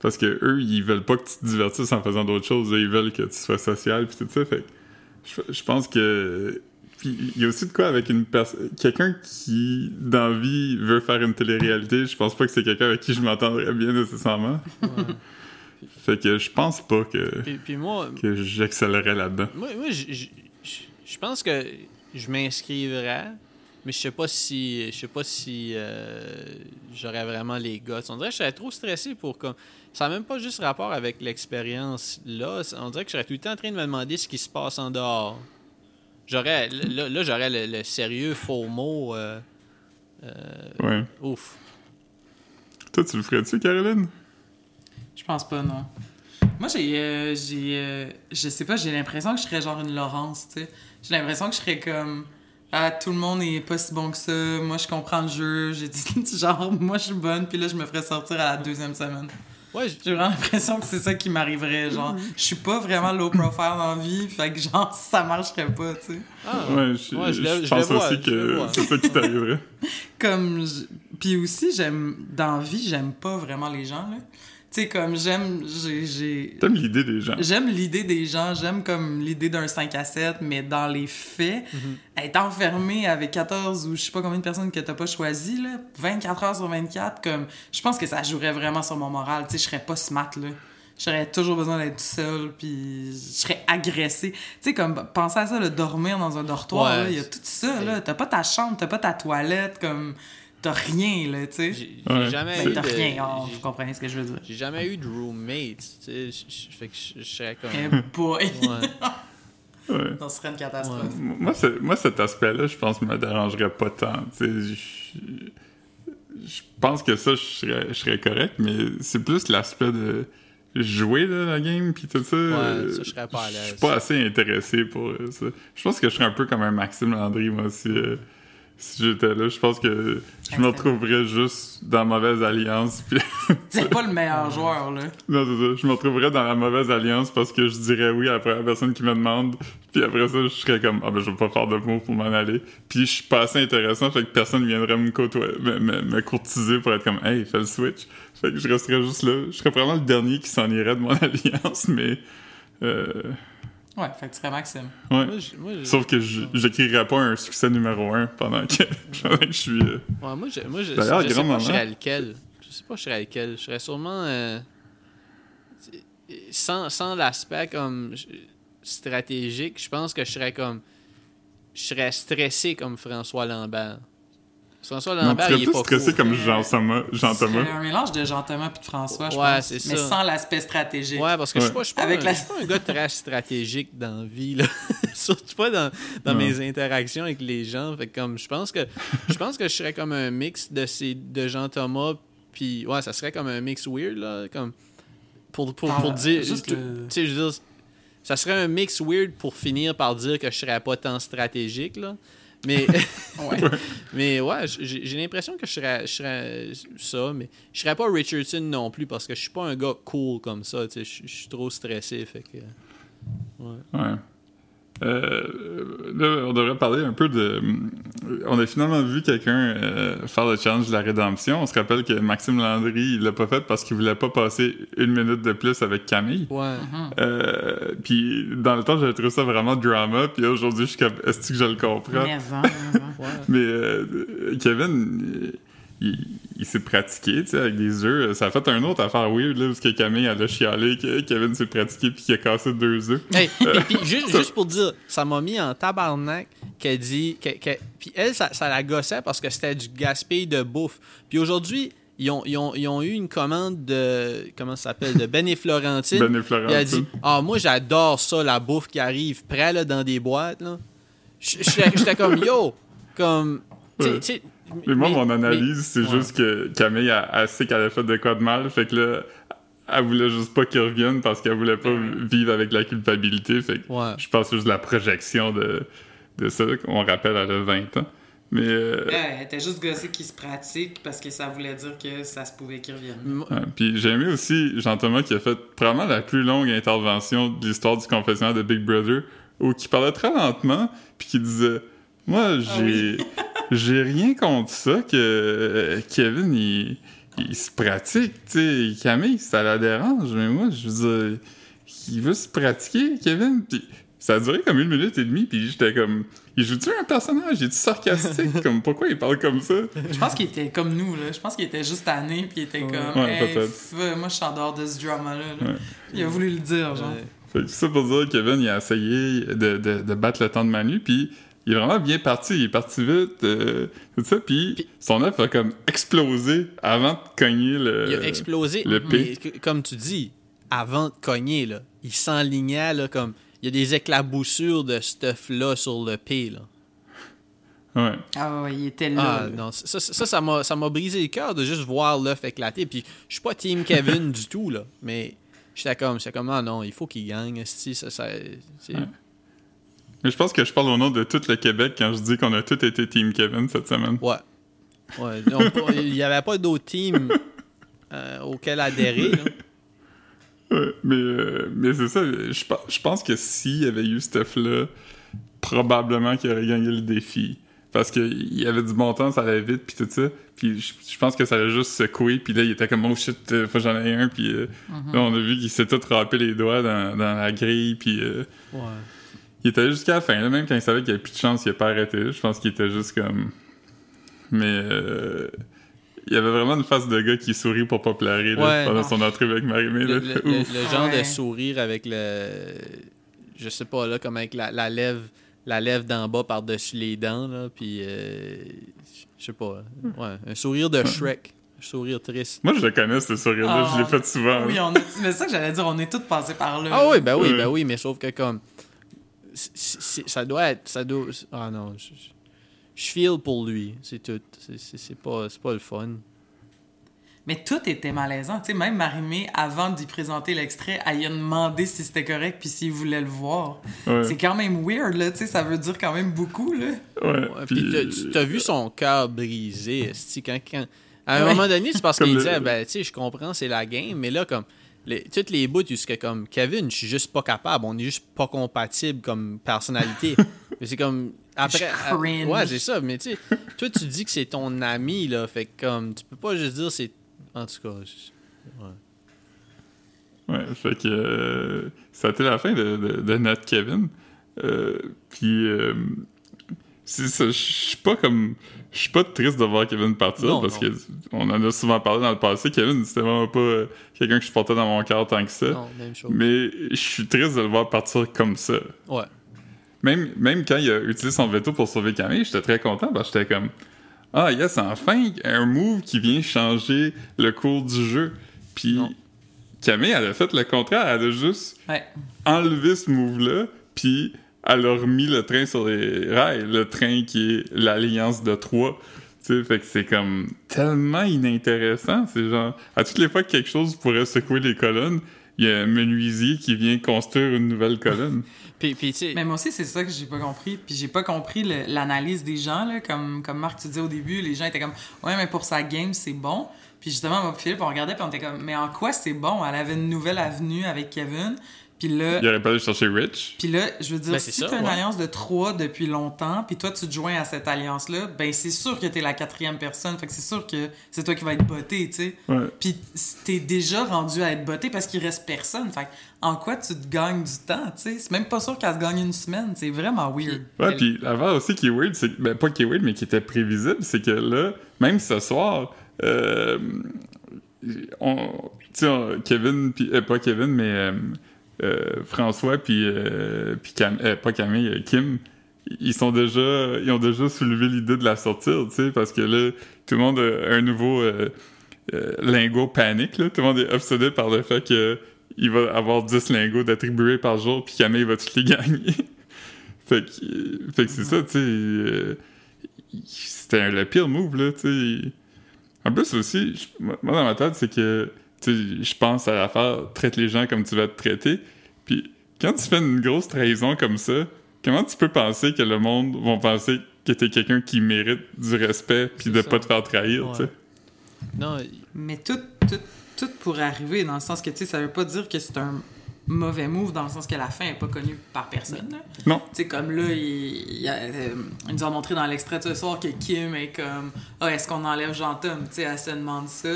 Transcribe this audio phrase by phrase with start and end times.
[0.00, 2.68] Parce que eux, ils veulent pas que tu te divertisses en faisant d'autres choses.
[2.72, 4.44] Ils veulent que tu sois social puis tout ça.
[4.44, 4.64] Fait
[5.48, 6.62] je, pense que.
[6.98, 8.70] Puis il y a aussi de quoi avec une personne.
[8.80, 12.06] Quelqu'un qui, dans vie, veut faire une télé-réalité.
[12.06, 14.60] Je pense pas que c'est quelqu'un avec qui je m'entendrais bien nécessairement.
[16.04, 19.48] fait que je pense pas que, Puis, puis moi, que j'excellerais là-dedans.
[19.54, 21.64] moi, moi je pense que
[22.16, 23.26] je m'inscrivrais,
[23.84, 26.44] mais je sais pas si je sais pas si euh,
[26.94, 28.00] j'aurais vraiment les gars.
[28.08, 29.54] On dirait que je serais trop stressé pour comme
[29.92, 32.62] ça n'a même pas juste rapport avec l'expérience là.
[32.78, 34.38] On dirait que je serais tout le temps en train de me demander ce qui
[34.38, 35.38] se passe en dehors.
[36.26, 39.14] J'aurais là, là, j'aurais le, le sérieux faux mot.
[39.14, 39.40] euh,
[40.80, 41.04] Ouais.
[41.22, 41.56] ouf.
[42.92, 44.08] Toi, tu le ferais-tu, Caroline?
[45.14, 45.84] Je pense pas, non.
[46.58, 46.98] Moi, j'ai.
[46.98, 50.60] euh, j'ai euh, je sais pas, j'ai l'impression que je serais genre une Laurence, tu
[50.60, 50.70] sais.
[51.08, 52.24] J'ai l'impression que je serais comme.
[52.72, 54.32] Ah, tout le monde est pas si bon que ça.
[54.32, 55.72] Moi, je comprends le jeu.
[55.72, 56.04] J'ai dit,
[56.38, 59.28] genre, moi, je suis bonne, puis là, je me ferais sortir à la deuxième semaine.
[59.72, 61.90] Ouais, J'ai vraiment l'impression que c'est ça qui m'arriverait.
[61.90, 65.94] Genre, je suis pas vraiment low profile la vie, fait que, genre, ça marcherait pas,
[65.94, 66.18] tu sais.
[66.46, 69.60] ah, Ouais, je, Ouais, je je je pense vois, aussi que c'est ça qui t'arriverait.
[70.18, 70.86] comme je-
[71.20, 74.16] puis aussi j'aime dans la vie j'aime pas vraiment les gens là
[74.70, 77.34] tu sais comme j'aime j'ai j'ai T'aimes l'idée des gens.
[77.38, 81.64] j'aime l'idée des gens j'aime comme l'idée d'un 5 à 7 mais dans les faits
[82.16, 85.62] être enfermé avec 14 ou je sais pas combien de personnes que t'as pas choisi
[85.62, 89.44] là 24 heures sur 24 comme je pense que ça jouerait vraiment sur mon moral
[89.48, 90.48] tu sais je serais pas smart là
[90.98, 94.32] J'aurais toujours besoin d'être seul, puis je serais agressé.
[94.32, 97.12] Tu sais, comme, pensez à ça, le dormir dans un dortoir, Ouais.
[97.12, 98.00] il y a tout ça, là.
[98.00, 100.14] T'as pas ta chambre, t'as pas ta toilette, comme,
[100.66, 101.72] t'as rien, là, tu sais.
[101.72, 102.30] j'ai Ouais.
[102.30, 104.38] jamais Ben, eu t'as de- rien, oh, j'ai- vous comprenez ce que je veux dire.
[104.42, 107.70] J'ai jamais eu de roommate, tu sais, je- je- fait que je je serais comme...
[107.74, 108.44] Eh boy!
[108.62, 108.88] Ouais.
[109.88, 110.16] Ouais.
[110.18, 111.14] Ça serait une catastrophe.
[111.16, 114.24] Moi, moi, cet aspect-là, je pense, me dérangerait pas tant.
[114.36, 115.46] Tu sais, je,
[116.46, 120.24] je pense que ça, je serais, je serais correct, mais c'est plus l'aspect de
[120.74, 122.36] jouer là, la game puis tout ça.
[122.36, 123.66] euh, ça, je serais pas à Je l'aise.
[123.68, 125.46] suis pas assez intéressé pour ça.
[125.74, 128.16] Je pense que je serais un peu comme un Maxime Landry, moi, si, euh,
[128.78, 129.48] si j'étais là.
[129.48, 130.20] Je pense que
[130.50, 133.02] je me retrouverais juste dans la mauvaise alliance.
[133.08, 133.18] Puis
[133.70, 135.02] C'est pas le meilleur joueur, là.
[135.28, 135.80] Non, c'est ça.
[135.82, 138.64] Je me retrouverais dans la mauvaise alliance parce que je dirais oui à la première
[138.64, 139.56] personne qui me demande.
[139.92, 142.14] Puis après ça, je serais comme, ah ben, je vais pas faire de mots pour
[142.14, 142.60] m'en aller.
[142.88, 146.20] Puis je suis pas assez intéressant, fait que personne viendrait me côtoyer, me, me, me
[146.20, 148.06] courtiser pour être comme, hey, fais le switch.
[148.34, 149.44] Fait que je resterais juste là.
[149.50, 152.18] Je serais vraiment le dernier qui s'en irait de mon alliance, mais.
[152.82, 153.22] Euh,
[153.96, 154.90] Ouais, fait que tu serais Maxime.
[155.10, 155.26] ouais.
[155.26, 158.82] Moi, je- moi, je- Sauf que je- j'écrirais pas un succès numéro un pendant que,
[159.22, 159.80] pendant que je suis.
[159.80, 162.34] euh, Ouais, moi, je, moi, je, je sais pas je serais lequel.
[162.60, 163.56] Je sais pas je serais lequel.
[163.56, 164.24] Je serais sûrement...
[164.24, 164.58] euh,
[166.50, 168.14] sans sans l'aspect comme
[168.82, 170.80] stratégique, je pense que je serais comme...
[171.74, 173.98] Je serais stressé comme François Lambert.
[174.86, 176.14] François Non, Lambert, serais il est pas stressé cool.
[176.14, 177.02] comme Jean-Thomas.
[177.12, 177.64] Jean-Thomas.
[177.64, 179.66] C'est un mélange de Jean-Thomas puis de François, je Ouais, pense.
[179.66, 180.08] c'est Mais ça.
[180.08, 181.20] sans l'aspect stratégique.
[181.20, 182.54] Ouais, parce que je suis pas, je suis pas, Avec un, la- je suis pas
[182.60, 184.64] un gars très stratégique dans la vie, là.
[185.14, 185.90] Surtout pas dans,
[186.24, 186.38] dans Non.
[186.38, 187.96] mes interactions avec les gens.
[187.96, 188.86] Fait que comme, je pense que
[189.28, 192.14] je pense que je serais comme un mix de ces de Jean Thomas,
[192.52, 194.46] puis ouais, ça serait comme un mix weird, là.
[194.52, 194.72] Comme,
[195.52, 196.42] pour, pour, pour Ah, dire.
[196.42, 196.74] juste tu
[197.08, 197.58] sais, je veux dire,
[198.22, 201.96] ça serait un mix weird pour finir par dire que je serais pas tant stratégique,
[201.96, 202.16] là.
[202.66, 202.86] Mais.
[203.36, 203.58] Ouais.
[204.14, 208.62] Mais ouais, j'ai l'impression que je serais, je serais ça, mais je serais pas Richardson
[208.62, 211.28] non plus parce que je suis pas un gars cool comme ça, tu sais, je
[211.28, 212.56] je suis trop stressé, fait que...
[213.62, 214.14] Ouais.
[215.04, 215.42] Euh,
[216.14, 217.60] là, on devrait parler un peu de.
[218.46, 221.62] On a finalement vu quelqu'un euh, faire le challenge de la rédemption.
[221.62, 224.74] On se rappelle que Maxime Landry, il l'a pas fait parce qu'il voulait pas passer
[224.96, 226.46] une minute de plus avec Camille.
[226.50, 226.74] Ouais.
[227.20, 230.28] Euh, puis dans le temps, j'avais trouvé ça vraiment drama.
[230.28, 232.24] Puis aujourd'hui, je suis comme, est-ce que je le comprends?
[232.24, 233.22] Mais en, mais en.
[233.22, 233.28] Ouais.
[233.48, 235.52] Mais euh, Kevin, euh,
[236.00, 236.18] il,
[236.58, 238.36] il s'est pratiqué, tu sais, avec des œufs.
[238.36, 241.20] Ça a fait un autre affaire weird, là, parce que Camille, elle a chialé que
[241.20, 243.20] Kevin s'est pratiqué puis qu'il a cassé deux œufs.
[243.34, 247.36] Hey, et puis juste, juste pour dire, ça m'a mis en tabarnak qu'elle dit.
[247.40, 250.98] que- que- puis elle, ça, ça la gossait parce que c'était du gaspille de bouffe.
[251.30, 254.50] Puis aujourd'hui, ils ont, ils, ont, ils ont eu une commande de.
[254.56, 256.18] Comment ça s'appelle De Ben et Florentine.
[256.18, 256.38] Ben et
[256.68, 257.04] elle a dit Florentine.
[257.22, 260.62] Ah, moi, j'adore ça, la bouffe qui arrive prêt là, dans des boîtes.
[260.62, 260.78] là.
[261.40, 262.74] J'étais comme Yo,
[263.14, 263.60] comme.
[264.00, 264.18] Ouais.
[264.86, 266.10] Mais moi, mais- mon analyse, c'est ouais.
[266.10, 268.68] juste que Camille, elle, elle sait qu'elle a fait de quoi de mal.
[268.70, 269.22] Fait que là,
[269.88, 271.92] elle voulait juste pas qu'il revienne parce qu'elle voulait pas
[272.30, 273.60] vivre avec la culpabilité.
[273.62, 274.14] Fait que Ouais.
[274.18, 275.82] je pense que c'est juste la projection de,
[276.38, 276.64] de ça.
[276.88, 278.06] On rappelle, elle a 20 ans.
[278.52, 281.98] Mais euh, Ouais, elle était juste gossée qui se pratique parce que ça voulait dire
[282.02, 283.16] que ça se pouvait qu'il revienne.
[283.50, 287.66] Ouais, puis j'ai aimé aussi Jean-Thomas qui a fait probablement la plus longue intervention de
[287.66, 289.22] l'histoire du confessionnal de Big Brother,
[289.58, 290.88] où qui parlait très lentement,
[291.18, 291.82] puis qui disait
[292.28, 293.16] Moi, j'ai
[293.70, 296.96] j'ai rien contre ça que euh, Kevin, il,
[297.38, 298.32] il se pratique.
[298.50, 301.38] Tu sais, Camille, ça la dérange, mais moi, je veux dire,
[302.10, 303.62] il veut se pratiquer, Kevin.
[303.68, 303.84] Puis
[304.18, 306.24] ça a duré comme une minute et demie, puis j'étais comme
[306.56, 307.58] Il joue-tu un personnage?
[307.60, 308.62] Il est sarcastique?
[308.62, 309.74] Comme pourquoi il parle comme ça?
[310.10, 311.30] Je pense qu'il était comme nous, là.
[311.32, 313.70] Je pense qu'il était juste tanné, puis il était comme, Ouais, hey, peut-être.
[313.70, 315.38] f- moi, je suis en dehors de ce drama-là.
[315.60, 315.66] là.
[315.72, 315.78] Ouais.
[316.14, 317.10] Il a voulu le dire, genre.
[317.10, 317.24] Ouais.
[317.52, 320.48] Fait que ça pour dire que Kevin, il a essayé de, de, de battre le
[320.48, 321.30] temps de Manu, puis
[321.66, 322.54] il est vraiment bien parti.
[322.54, 327.18] Il est parti vite, euh, tout ça, puis son œuf a comme explosé avant de
[327.36, 328.06] cogner le...
[328.08, 328.84] Il a explosé.
[328.84, 330.30] le mais comme tu dis,
[330.70, 333.34] avant de cogner, là, il s'enlignait là, comme.
[333.62, 336.50] Il y a des éclaboussures de stuff-là sur le P.
[336.50, 336.60] Là.
[337.96, 338.18] Ouais.
[338.36, 339.38] Ah ouais, il était là.
[339.40, 339.56] Ah là.
[339.56, 342.84] non, ça, ça, m'a, ça m'a brisé le cœur de juste voir l'œuf éclater.
[342.84, 344.84] Puis je suis pas Team Kevin du tout, là.
[345.02, 345.34] Mais
[345.74, 347.56] j'étais comme, j'étais comme, ah non, il faut qu'il gagne.
[347.56, 348.26] esti, Ça, ça,
[348.78, 349.00] c'est- Ouais.
[350.24, 352.36] Mais je pense que je parle au nom de tout le Québec quand je dis
[352.36, 354.18] qu'on a tous été Team Kevin cette semaine.
[354.20, 354.36] Ouais.
[355.18, 355.42] Ouais.
[355.94, 357.30] il n'y avait pas d'autres teams
[358.12, 359.30] euh, auxquels adhérer.
[359.30, 359.44] là.
[360.68, 364.26] Ouais, mais euh, mais c'est ça, je, je pense que s'il y avait eu ce
[364.26, 364.86] stuff-là,
[365.60, 367.58] probablement qu'il aurait gagné le défi.
[367.92, 370.28] Parce qu'il y avait du bon temps, ça allait vite, puis tout ça.
[370.54, 373.52] Puis je, pense que ça allait juste secoué, puis là, il était comme «Oh shit,
[373.52, 374.66] euh, faut que j'en ai un», puis euh,
[375.12, 378.20] là, on a vu qu'il s'est tout râpé les doigts dans, dans la grille, puis
[378.20, 378.80] euh, Ouais.
[379.64, 381.38] Il était jusqu'à la fin, là, même quand il savait qu'il n'y avait plus de
[381.38, 382.30] chance, il a pas arrêté.
[382.32, 383.50] Je pense qu'il était juste comme...
[384.50, 384.64] Mais...
[384.64, 385.48] euh,
[386.28, 388.84] il y avait vraiment une face de gars qui sourit pour pas pleurer là, Ouais.
[388.84, 390.00] pendant son entrevue avec Marie-Mé.
[390.04, 390.68] Le, le- le- Ouf.
[390.74, 391.18] le genre Ouais.
[391.18, 392.48] de sourire avec le.
[393.56, 395.22] Je sais pas, là, comme avec la, la lèvre.
[395.66, 398.56] La lèvre d'en bas par-dessus les dents, là, puis euh,
[399.36, 399.82] je sais pas,
[400.16, 402.62] ouais, un sourire de Shrek, un sourire triste.
[402.62, 403.84] Moi, je le connais, ce sourire-là.
[403.88, 403.92] Ah.
[403.96, 404.64] Je l'ai fait souvent.
[404.64, 404.92] Oui, on a...
[404.92, 406.90] mais c'est ça que j'allais dire, on est tous passés par là.
[406.92, 407.56] Ah oui, ben oui, Ouais.
[407.56, 408.60] ben oui, mais sauf que comme
[409.74, 412.30] ça doit être, ça doit, ah non, je, je-
[412.94, 416.08] je feel pour lui, c'est tout, c'est- c'est c'est pas, c'est pas le fun.
[417.48, 418.58] Mais tout était malaisant.
[418.58, 422.56] Tu sais, même Marimé, avant d'y présenter l'extrait, elle lui a demandé si c'était correct
[422.58, 423.80] puis s'il voulait le voir.
[424.04, 424.24] Ouais.
[424.24, 425.30] C'est quand même weird, là.
[425.30, 426.86] Tu sais, ça veut dire quand même beaucoup, là.
[427.22, 427.30] Ouais.
[427.48, 430.10] Ouais, puis- tu t'as vu son cœur brisé,
[430.44, 430.86] quand, quand-
[431.24, 431.54] à un Ouais.
[431.54, 434.18] moment donné, c'est parce qu'il le- disait, ben, tu sais, je comprends, c'est la game,
[434.18, 434.64] mais là, comme,
[435.06, 438.24] les, toutes les bouts, jusqu'à comme, Kevin, je suis juste pas capable, on est juste
[438.34, 440.34] pas compatible comme personnalité.
[440.80, 441.78] mais c'est comme, après.
[441.78, 441.84] Je
[442.16, 442.46] cringe.
[442.46, 443.38] euh, ouais, c'est ça, mais tu sais,
[443.78, 446.74] toi, tu dis que c'est ton ami, là, fait que, comme, tu peux pas juste
[446.74, 447.10] dire c'est.
[447.54, 448.82] En tout cas, je-
[450.48, 454.08] Ouais, fait que euh, ça a été la fin de, de, de notre Kevin.
[454.62, 454.96] Euh,
[455.28, 455.94] puis euh,
[457.06, 458.54] je suis pas comme
[458.92, 460.88] je suis pas triste de voir Kevin partir Non, parce non.
[460.88, 460.94] que
[461.32, 462.70] on en a souvent parlé dans le passé.
[462.70, 463.86] Kevin, c'était vraiment pas euh,
[464.18, 465.70] quelqu'un que je portais dans mon cœur tant que ça.
[465.70, 466.30] non, même chose.
[466.34, 468.74] Mais je suis triste de le voir partir comme ça.
[469.08, 469.24] Ouais.
[470.02, 473.30] Même, même quand il a utilisé son veto pour sauver Camille, j'étais très content parce
[473.30, 473.68] que j'étais comme
[474.32, 478.32] Ah yes, enfin un move qui vient changer le cours du jeu.
[478.74, 479.10] Puis Non.
[479.82, 482.04] Camille, elle a fait le contraire, elle a juste Ouais.
[482.44, 484.32] enlevé ce move-là, puis
[484.66, 488.98] elle a remis le train sur les rails, le train qui est l'alliance de trois.
[489.44, 492.26] Tu sais, fait que c'est comme tellement inintéressant.
[492.32, 495.20] C'est genre, à toutes les fois que quelque chose pourrait secouer les colonnes,
[495.58, 498.42] il y a un menuisier qui vient construire une nouvelle colonne.
[498.78, 500.76] Puis, puis tu sais, Mais moi aussi, c'est ça que j'ai pas compris.
[500.76, 503.00] Puis j'ai pas compris l'analyse des gens, là.
[503.00, 504.92] Comme, comme Marc, tu disais au début, les gens étaient comme,
[505.22, 506.66] ouais, mais pour sa game, c'est bon.
[507.00, 509.64] Puis justement, moi, Philippe, on regardait, puis on était comme, mais en quoi c'est bon?
[509.64, 511.56] Elle avait une nouvelle avenue avec Kevin.
[511.98, 513.56] Puis là, Il aurait pas allé chercher Rich.
[513.58, 514.90] Puis là, je veux dire, Ben, si t'as une ouais.
[514.90, 518.70] alliance de trois depuis longtemps, puis toi, tu te joins à cette alliance-là, ben c'est
[518.70, 520.18] sûr que t'es la quatrième personne.
[520.18, 522.34] Fait que c'est sûr que c'est toi qui vas être botté, tu sais.
[522.48, 522.66] Ouais.
[522.78, 522.96] Puis
[523.44, 525.90] t'es déjà rendu à être botté parce qu'il reste personne.
[525.90, 526.08] Fait que
[526.42, 528.18] en quoi tu te gagnes du temps, tu sais?
[528.18, 529.72] C'est même pas sûr qu'elle se gagne une semaine.
[529.74, 530.62] C'est vraiment weird.
[530.78, 533.02] Ouais, Elle- puis l'affaire aussi qui est weird, c'est que- ben pas qui est weird,
[533.02, 536.78] mais qui était prévisible, c'est que là, même ce soir, euh,
[538.20, 541.12] on, tu sais, on- Kevin, puis euh, pas Kevin, mais euh,
[541.82, 545.38] euh, François, puis euh, euh, pas Camille, euh, Kim,
[546.00, 549.42] ils sont déjà, ils ont déjà soulevé l'idée de la sortir, tu sais, parce que
[549.42, 549.70] là,
[550.06, 551.22] tout le monde a un nouveau
[552.42, 555.18] lingot panique, tout le monde est obsédé par le fait que
[555.58, 559.14] il va avoir 10 lingots d'attribués par jour, puis Camille va tous les gagner?
[560.06, 562.36] Fait que, fait que c'est ça, tu sais.
[563.24, 564.80] c'était le pire move, là, tu
[565.22, 565.32] sais.
[566.04, 568.30] En plus, aussi, moi, dans ma tête, c'est que,
[568.64, 571.60] je pense à l'affaire «traite les gens comme tu vas être traité»,
[572.04, 574.46] puis quand tu fais une grosse trahison comme ça,
[574.84, 578.76] comment tu peux penser que le monde va penser que t'es quelqu'un qui mérite du
[578.76, 579.68] respect puis de ça.
[579.68, 580.70] pas te faire trahir, tu sais?
[581.58, 581.78] Non,
[582.14, 583.00] Mais tout, tout,
[583.36, 585.76] tout pourrait arriver dans le sens que, tu sais, ça veut pas dire que c'est
[585.76, 586.00] un
[586.46, 589.08] mauvais move dans le sens que la fin est pas connue par personne.
[589.10, 589.18] là.
[589.44, 589.60] Non.
[589.70, 591.48] Tu sais, comme là, il, a, euh,
[591.88, 594.30] ils nous ont montré dans l'extrait de ce soir que Kim est comme
[594.60, 596.88] Ah, est-ce qu'on enlève Jean-Tom Tu sais, elle se demande ça.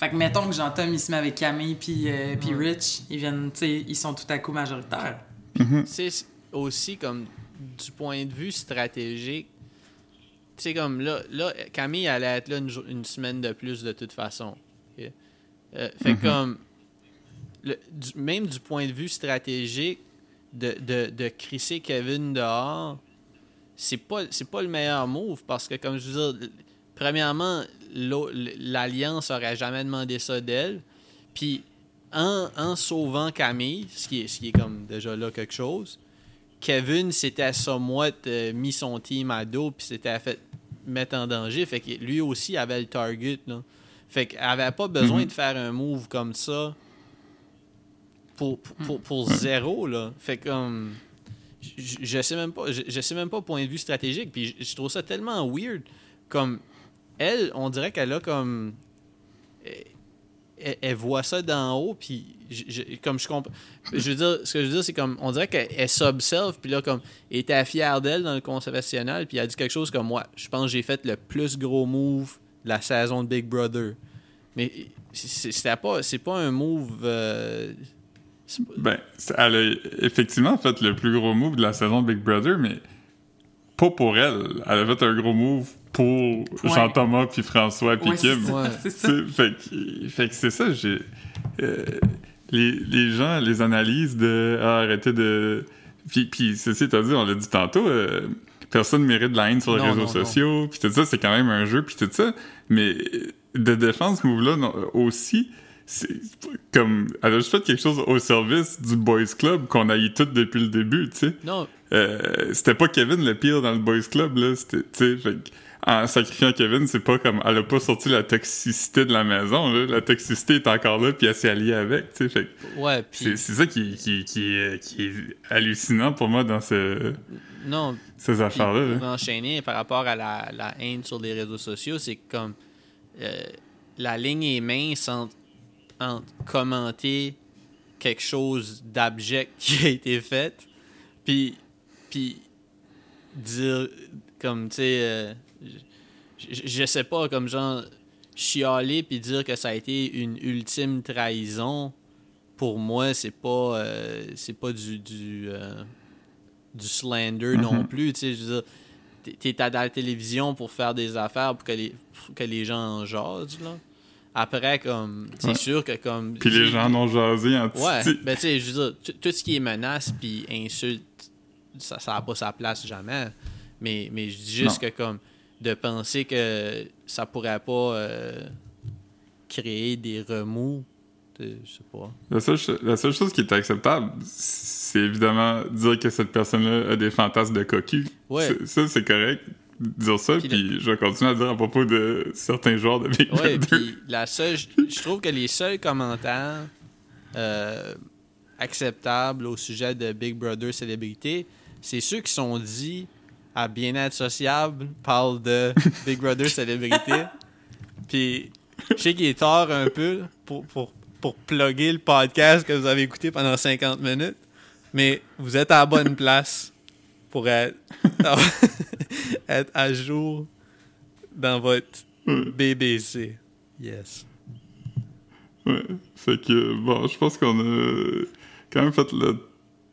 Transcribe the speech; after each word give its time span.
Fait 0.00 0.08
que 0.10 0.16
mettons 0.16 0.46
que 0.48 0.54
Jean-Tom, 0.54 0.92
il 0.94 0.98
se 0.98 1.10
met 1.12 1.18
avec 1.18 1.34
Camille 1.34 1.74
puis 1.74 2.04
euh, 2.10 2.34
puis 2.34 2.54
Rich, 2.54 3.02
ils 3.10 3.18
viennent, 3.18 3.50
tu 3.52 3.58
sais, 3.58 3.84
ils 3.86 3.94
sont 3.96 4.14
tout 4.14 4.24
à 4.30 4.38
coup 4.38 4.50
majoritaires. 4.52 5.20
c'est 5.86 6.08
aussi 6.52 6.96
comme 6.96 7.26
du 7.78 7.92
point 7.92 8.24
de 8.24 8.32
vue 8.32 8.50
stratégique. 8.50 9.48
Tu 10.56 10.62
sais, 10.62 10.74
comme 10.74 11.00
là, 11.02 11.20
là, 11.30 11.52
Camille 11.72 12.08
allait 12.08 12.26
être 12.38 12.48
là 12.48 12.56
une, 12.56 12.68
jour- 12.70 12.86
une 12.88 13.04
semaine 13.04 13.42
de 13.42 13.52
plus 13.52 13.82
de 13.82 13.92
toute 13.92 14.12
façon. 14.12 14.56
Euh, 15.76 15.88
fait 16.02 16.16
que 16.16 16.22
comme, 16.22 16.58
le- 17.62 17.78
du- 17.92 18.12
même 18.18 18.46
du 18.46 18.58
point 18.58 18.86
de 18.86 18.92
vue 18.92 19.08
stratégique, 19.08 20.00
de, 20.52 20.74
de, 20.80 21.10
de 21.10 21.28
crisser 21.28 21.78
Kevin 21.80 22.32
dehors, 22.32 22.98
c'est 23.76 23.96
pas, 23.98 24.22
c'est 24.30 24.50
pas 24.50 24.62
le 24.62 24.68
meilleur 24.68 25.06
move 25.06 25.44
parce 25.46 25.68
que, 25.68 25.74
comme 25.76 25.96
je 25.98 26.10
veux 26.10 26.32
dire, 26.32 26.48
premièrement, 27.00 27.62
l'Alliance 27.94 29.30
aurait 29.30 29.56
jamais 29.56 29.82
demandé 29.82 30.18
ça 30.18 30.40
d'elle. 30.40 30.80
Puis, 31.34 31.62
en, 32.12 32.48
en 32.56 32.76
sauvant 32.76 33.32
Camille, 33.32 33.86
ce 33.90 34.06
qui, 34.06 34.20
est, 34.20 34.28
ce 34.28 34.38
qui 34.38 34.48
est 34.48 34.52
comme 34.52 34.84
déjà 34.86 35.16
là 35.16 35.30
quelque 35.30 35.54
chose, 35.54 35.98
Kevin 36.60 37.10
s'était 37.10 37.54
somewhat 37.54 38.12
euh, 38.26 38.52
mis 38.52 38.72
son 38.72 39.00
team 39.00 39.30
à 39.30 39.46
dos 39.46 39.70
puis 39.70 39.86
s'était 39.86 40.18
fait 40.18 40.38
mettre 40.86 41.16
en 41.16 41.26
danger. 41.26 41.64
Fait 41.64 41.80
que 41.80 41.92
lui 41.92 42.20
aussi 42.20 42.56
avait 42.58 42.78
le 42.80 42.86
target. 42.86 43.38
Là. 43.46 43.62
Fait 44.10 44.26
qu'elle 44.26 44.40
avait 44.42 44.70
pas 44.72 44.86
besoin 44.88 45.20
Mhm. 45.20 45.26
de 45.26 45.32
faire 45.32 45.56
un 45.56 45.72
move 45.72 46.06
comme 46.08 46.34
ça 46.34 46.74
pour, 48.36 48.58
pour, 48.58 48.76
pour, 48.76 49.00
pour 49.00 49.30
zéro. 49.32 49.86
Là. 49.86 50.12
Fait 50.18 50.36
que, 50.36 50.50
comme. 50.50 50.94
Je, 51.78 51.96
je 52.02 52.22
sais 52.22 52.36
même 52.36 52.52
pas. 52.52 52.70
Je, 52.72 52.82
je 52.86 53.00
sais 53.00 53.14
même 53.14 53.30
pas 53.30 53.40
point 53.40 53.64
de 53.64 53.70
vue 53.70 53.78
stratégique. 53.78 54.30
Puis 54.32 54.54
je, 54.58 54.64
je 54.64 54.76
trouve 54.76 54.90
ça 54.90 55.02
tellement 55.02 55.48
weird. 55.48 55.82
Comme 56.28 56.58
elle, 57.20 57.52
on 57.54 57.70
dirait 57.70 57.92
qu'elle 57.92 58.12
a 58.12 58.18
comme. 58.18 58.72
Elle, 60.82 60.94
voit 60.94 61.22
ça 61.22 61.40
d'en 61.40 61.74
haut, 61.78 61.94
puis 61.98 62.36
comme 63.02 63.18
je 63.18 63.26
comprends. 63.26 63.52
Je 63.92 64.10
veux 64.10 64.14
dire, 64.14 64.38
ce 64.44 64.52
que 64.52 64.60
je 64.60 64.66
veux 64.66 64.72
dire, 64.72 64.84
c'est 64.84 64.92
comme. 64.92 65.16
On 65.20 65.32
dirait 65.32 65.48
qu'elle 65.48 65.68
elle 65.74 65.88
s'observe, 65.88 66.58
puis 66.60 66.70
là, 66.70 66.82
comme. 66.82 67.00
Était 67.30 67.64
fière 67.64 68.00
d'elle 68.00 68.22
dans 68.22 68.34
le 68.34 68.40
conservationnel, 68.42 69.26
puis 69.26 69.38
elle 69.38 69.44
a 69.44 69.46
dit 69.46 69.56
quelque 69.56 69.70
chose 69.70 69.90
comme 69.90 70.06
moi. 70.06 70.26
Je 70.36 70.48
pense 70.48 70.62
que 70.64 70.68
j'ai 70.68 70.82
fait 70.82 71.04
le 71.06 71.16
plus 71.16 71.56
gros 71.56 71.86
move 71.86 72.36
de 72.64 72.68
la 72.68 72.80
saison 72.82 73.22
de 73.22 73.28
Big 73.28 73.46
Brother. 73.46 73.94
Mais 74.56 74.70
c'est- 75.12 75.76
pas. 75.76 76.00
Pas 76.24 76.38
un 76.38 76.50
move. 76.50 76.98
euh, 77.04 77.72
Ben, 78.76 78.98
elle 79.38 79.54
a 79.56 79.70
effectivement 80.04 80.58
fait 80.58 80.80
le 80.82 80.94
plus 80.94 81.12
gros 81.18 81.32
move 81.34 81.56
de 81.56 81.62
la 81.62 81.72
saison 81.72 82.02
de 82.02 82.12
Big 82.12 82.22
Brother, 82.22 82.58
mais 82.58 82.80
pas 83.78 83.90
pour 83.90 84.18
elle. 84.18 84.62
Elle 84.66 84.78
a 84.80 84.86
fait 84.96 85.04
un 85.06 85.14
gros 85.14 85.32
move 85.32 85.70
pour 85.92 86.44
Jean-Thomas, 86.64 87.26
puis 87.26 87.42
François, 87.42 87.96
puis 87.96 88.10
Ouais, 88.10 88.16
c'est 88.16 88.28
Kim. 88.34 88.44
ça, 88.44 88.54
Ouais. 88.54 88.68
c'est 88.82 88.90
ça. 88.90 89.08
Fait, 89.32 89.52
que, 89.54 90.08
fait 90.08 90.28
que 90.28 90.34
c'est 90.34 90.50
ça, 90.50 90.72
j'ai. 90.72 90.98
euh, 91.62 91.84
les, 92.50 92.72
les 92.72 93.10
gens, 93.12 93.38
les 93.40 93.62
analyses 93.62 94.16
de. 94.16 94.58
Ah, 94.62 94.78
arrêtez 94.80 95.12
de. 95.12 95.64
Puis, 96.08 96.26
puis 96.26 96.56
ceci 96.56 96.84
étant 96.84 97.02
dit, 97.02 97.12
on 97.14 97.24
l'a 97.24 97.34
dit 97.34 97.48
tantôt, 97.48 97.86
euh, 97.86 98.22
personne 98.70 99.04
mérite 99.04 99.32
de 99.32 99.36
la 99.36 99.50
haine 99.50 99.60
sur 99.60 99.76
les 99.76 99.82
Non, 99.82 99.88
réseaux 99.90 100.00
non, 100.00 100.06
sociaux, 100.08 100.68
puis 100.68 100.80
tout 100.80 100.90
ça, 100.90 101.04
c'est 101.04 101.18
quand 101.18 101.30
même 101.30 101.48
un 101.48 101.64
jeu, 101.66 101.82
puis 101.82 101.94
tout 101.96 102.08
ça. 102.10 102.32
Mais 102.68 102.96
de 103.54 103.74
défendre 103.74 104.16
ce 104.16 104.26
move-là 104.26 104.56
aussi, 104.94 105.50
c'est 105.86 106.08
comme. 106.72 107.08
Elle 107.22 107.34
a 107.34 107.36
juste 107.38 107.50
fait 107.50 107.60
quelque 107.62 107.82
chose 107.82 108.02
au 108.06 108.18
service 108.18 108.80
du 108.80 108.96
Boys 108.96 109.24
Club 109.38 109.66
qu'on 109.66 109.88
haït 109.88 110.14
tout 110.14 110.24
depuis 110.24 110.60
le 110.60 110.68
début, 110.68 111.08
tu 111.10 111.16
sais. 111.18 111.34
Non, 111.44 111.66
Euh, 111.92 112.52
c'était 112.52 112.74
pas 112.74 112.86
Kevin 112.86 113.24
le 113.24 113.34
pire 113.34 113.60
dans 113.62 113.72
le 113.72 113.78
Boys 113.78 114.02
Club, 114.10 114.36
là. 114.38 114.54
C'était, 114.54 114.78
tu 114.78 114.84
sais, 114.92 115.16
fait 115.16 115.34
que, 115.34 115.50
en 115.86 116.06
sacrifiant 116.06 116.52
Kevin, 116.52 116.86
c'est 116.86 117.00
pas 117.00 117.18
comme, 117.18 117.40
elle 117.44 117.58
a 117.58 117.62
pas 117.62 117.80
sorti 117.80 118.10
la 118.10 118.22
toxicité 118.22 119.04
de 119.04 119.12
la 119.12 119.24
maison, 119.24 119.72
là. 119.72 119.86
La 119.86 120.00
toxicité 120.02 120.56
est 120.56 120.66
encore 120.66 120.98
là, 120.98 121.12
puis 121.12 121.26
elle 121.26 121.34
s'est 121.34 121.48
alliée 121.48 121.72
avec, 121.72 122.12
tu 122.12 122.24
sais. 122.24 122.28
Fait 122.28 122.48
ouais, 122.76 123.02
puis. 123.02 123.36
c'est, 123.38 123.54
ça 123.54 123.66
qui, 123.66 123.96
qui, 123.96 124.24
qui, 124.24 124.54
est, 124.56 124.82
qui 124.82 125.06
est 125.06 125.12
hallucinant 125.48 126.12
pour 126.12 126.28
moi 126.28 126.44
dans 126.44 126.60
ce, 126.60 127.14
Non, 127.64 127.96
ces 128.18 128.42
affaires-là. 128.42 128.98
là. 128.98 129.12
enchaîner 129.12 129.62
par 129.62 129.74
rapport 129.74 130.06
à 130.06 130.14
la, 130.16 130.50
la 130.52 130.74
haine 130.78 131.02
sur 131.02 131.18
les 131.18 131.32
réseaux 131.32 131.58
sociaux, 131.58 131.98
c'est 131.98 132.16
comme 132.16 132.54
euh, 133.20 133.42
la 133.96 134.18
ligne 134.18 134.44
est 134.44 134.60
mince 134.60 135.08
entre, 135.08 135.34
entre 135.98 136.24
commenter 136.44 137.34
quelque 137.98 138.22
chose 138.22 138.82
d'abject 138.84 139.52
qui 139.58 139.86
a 139.86 139.88
été 139.88 140.20
fait, 140.20 140.54
puis, 141.24 141.56
puis 142.10 142.42
dire 143.34 143.88
comme 144.40 144.68
tu 144.68 144.76
sais, 144.76 144.98
euh, 145.02 145.34
je, 146.50 146.86
sais 146.86 147.04
pas, 147.04 147.28
comme 147.28 147.48
genre 147.48 147.82
chialer 148.34 149.02
puis 149.02 149.20
dire 149.20 149.44
que 149.44 149.56
ça 149.56 149.68
a 149.70 149.74
été 149.74 150.12
une 150.20 150.36
ultime 150.42 151.02
trahison. 151.02 151.92
Pour 152.56 152.78
moi, 152.78 153.14
c'est 153.14 153.30
pas 153.30 153.78
euh, 153.78 154.24
c'est 154.34 154.52
pas 154.52 154.72
du 154.72 154.98
du 154.98 155.48
euh, 155.48 155.82
du 156.74 156.86
slander 156.86 157.56
non 157.56 157.74
Mhm. 157.74 157.86
plus. 157.88 158.12
Tu 158.12 158.20
sais, 158.20 158.34
je 158.34 158.44
veux 158.44 158.62
dire, 159.24 159.36
t'es- 159.38 159.60
à 159.62 159.70
la 159.70 159.88
télévision 159.90 160.54
pour 160.54 160.70
faire 160.70 160.94
des 160.94 161.16
affaires 161.16 161.54
pour 161.54 161.64
que 161.64 161.72
les, 161.72 161.94
pour 162.26 162.34
que 162.34 162.44
les 162.44 162.64
gens 162.64 163.00
en 163.00 163.04
jasent, 163.06 163.58
là. 163.60 163.76
Après, 164.32 164.78
comme, 164.78 165.28
c'est 165.40 165.48
Ouais. 165.48 165.54
sûr 165.56 165.82
que 165.82 165.96
comme... 165.96 166.34
Puis 166.38 166.50
les 166.50 166.66
gens 166.68 166.84
en 166.84 166.94
ont 166.94 167.08
jasé 167.08 167.56
en 167.58 167.64
Ouais, 167.64 168.14
ben 168.22 168.36
tu 168.36 168.42
sais, 168.42 168.60
je 168.60 168.70
veux 168.70 168.90
dire, 168.90 169.14
tout- 169.20 169.32
ce 169.32 169.42
qui 169.42 169.56
est 169.56 169.60
menace 169.60 170.12
puis 170.20 170.46
insulte, 170.48 171.02
ça 171.78 171.98
ça 171.98 172.12
n'a 172.12 172.22
pas 172.22 172.36
sa 172.36 172.52
place 172.52 172.86
jamais. 172.86 173.26
Mais, 173.80 174.08
mais 174.12 174.30
je 174.30 174.36
dis 174.38 174.52
juste 174.52 174.80
Non. 174.80 174.88
que 174.88 174.94
comme, 174.96 175.18
de 175.60 175.74
penser 175.74 176.24
que 176.24 176.86
ça 177.06 177.26
pourrait 177.26 177.60
pas 177.60 177.94
euh, 177.94 178.48
créer 179.48 179.96
des 179.96 180.22
remous, 180.22 180.84
sais, 181.38 181.56
je 181.64 181.70
sais 181.70 181.84
pas. 181.92 182.10
La 182.30 182.40
seule, 182.40 182.56
cho- 182.56 182.78
la 182.82 182.96
seule 182.96 183.12
chose 183.12 183.32
qui 183.32 183.40
est 183.42 183.52
acceptable, 183.52 184.12
c'est 184.24 185.00
évidemment 185.00 185.62
dire 185.70 185.98
que 185.98 186.08
cette 186.10 186.32
personne-là 186.32 186.92
a 186.92 186.96
des 186.96 187.10
fantasmes 187.10 187.54
de 187.54 187.62
cocu. 187.62 188.06
Ouais. 188.28 188.46
C'est- 188.48 188.66
Ça, 188.66 188.88
c'est 188.88 189.04
correct. 189.06 189.42
Dire 189.80 190.20
ça, 190.20 190.36
Puis 190.38 190.48
puis 190.48 190.80
je 190.80 190.90
vais 190.90 190.96
continuer 190.98 191.30
à 191.30 191.34
dire 191.34 191.48
à 191.48 191.56
propos 191.56 191.86
de 191.86 192.30
certains 192.34 192.76
genres 192.76 193.00
de 193.00 193.08
Big 193.08 193.32
Ouais, 193.32 193.56
Brother. 193.56 193.60
puis 193.78 193.96
la 194.08 194.26
seule, 194.26 194.56
je 194.58 194.66
je 194.88 195.00
trouve 195.00 195.20
que 195.22 195.30
les 195.30 195.48
seuls 195.48 195.78
commentaires 195.78 196.66
euh, 197.34 197.94
acceptables 198.58 199.46
au 199.46 199.56
sujet 199.56 199.94
de 199.94 200.12
Big 200.12 200.36
Brother 200.36 200.72
célébrité, 200.74 201.46
c'est 201.80 202.00
ceux 202.00 202.20
qui 202.20 202.30
sont 202.32 202.58
dits 202.58 203.06
à 203.62 203.68
bien-être 203.68 204.14
sociable, 204.14 204.88
parlent 205.02 205.42
de 205.42 205.74
Big 206.06 206.18
Brother 206.18 206.48
célébrité. 206.48 207.24
Puis 208.08 208.50
je 208.90 209.02
sais 209.02 209.14
qu'il 209.14 209.26
est 209.26 209.38
tard 209.38 209.70
un 209.70 209.88
peu 209.88 210.22
pour, 210.46 210.64
pour, 210.66 210.92
pour 211.20 211.34
plugger 211.34 211.92
le 211.92 211.98
podcast 211.98 212.66
que 212.66 212.72
vous 212.72 212.86
avez 212.86 213.02
écouté 213.02 213.30
pendant 213.30 213.56
50 213.56 214.00
minutes, 214.00 214.36
mais 214.94 215.22
vous 215.38 215.56
êtes 215.56 215.70
à 215.70 215.80
la 215.80 215.86
bonne 215.86 216.16
place 216.16 216.72
pour 217.30 217.48
être, 217.48 217.76
être 219.48 219.70
à 219.74 219.92
jour 219.92 220.46
dans 221.34 221.60
votre 221.60 222.04
BBC. 222.26 223.36
Yes. 223.80 224.26
Ouais. 225.66 225.84
Fait 226.16 226.40
que, 226.40 226.74
bon, 226.82 227.06
je 227.06 227.18
pense 227.18 227.36
qu'on 227.36 227.60
a 227.60 228.24
quand 228.70 228.82
même 228.82 228.92
fait 228.92 229.12
le 229.12 229.38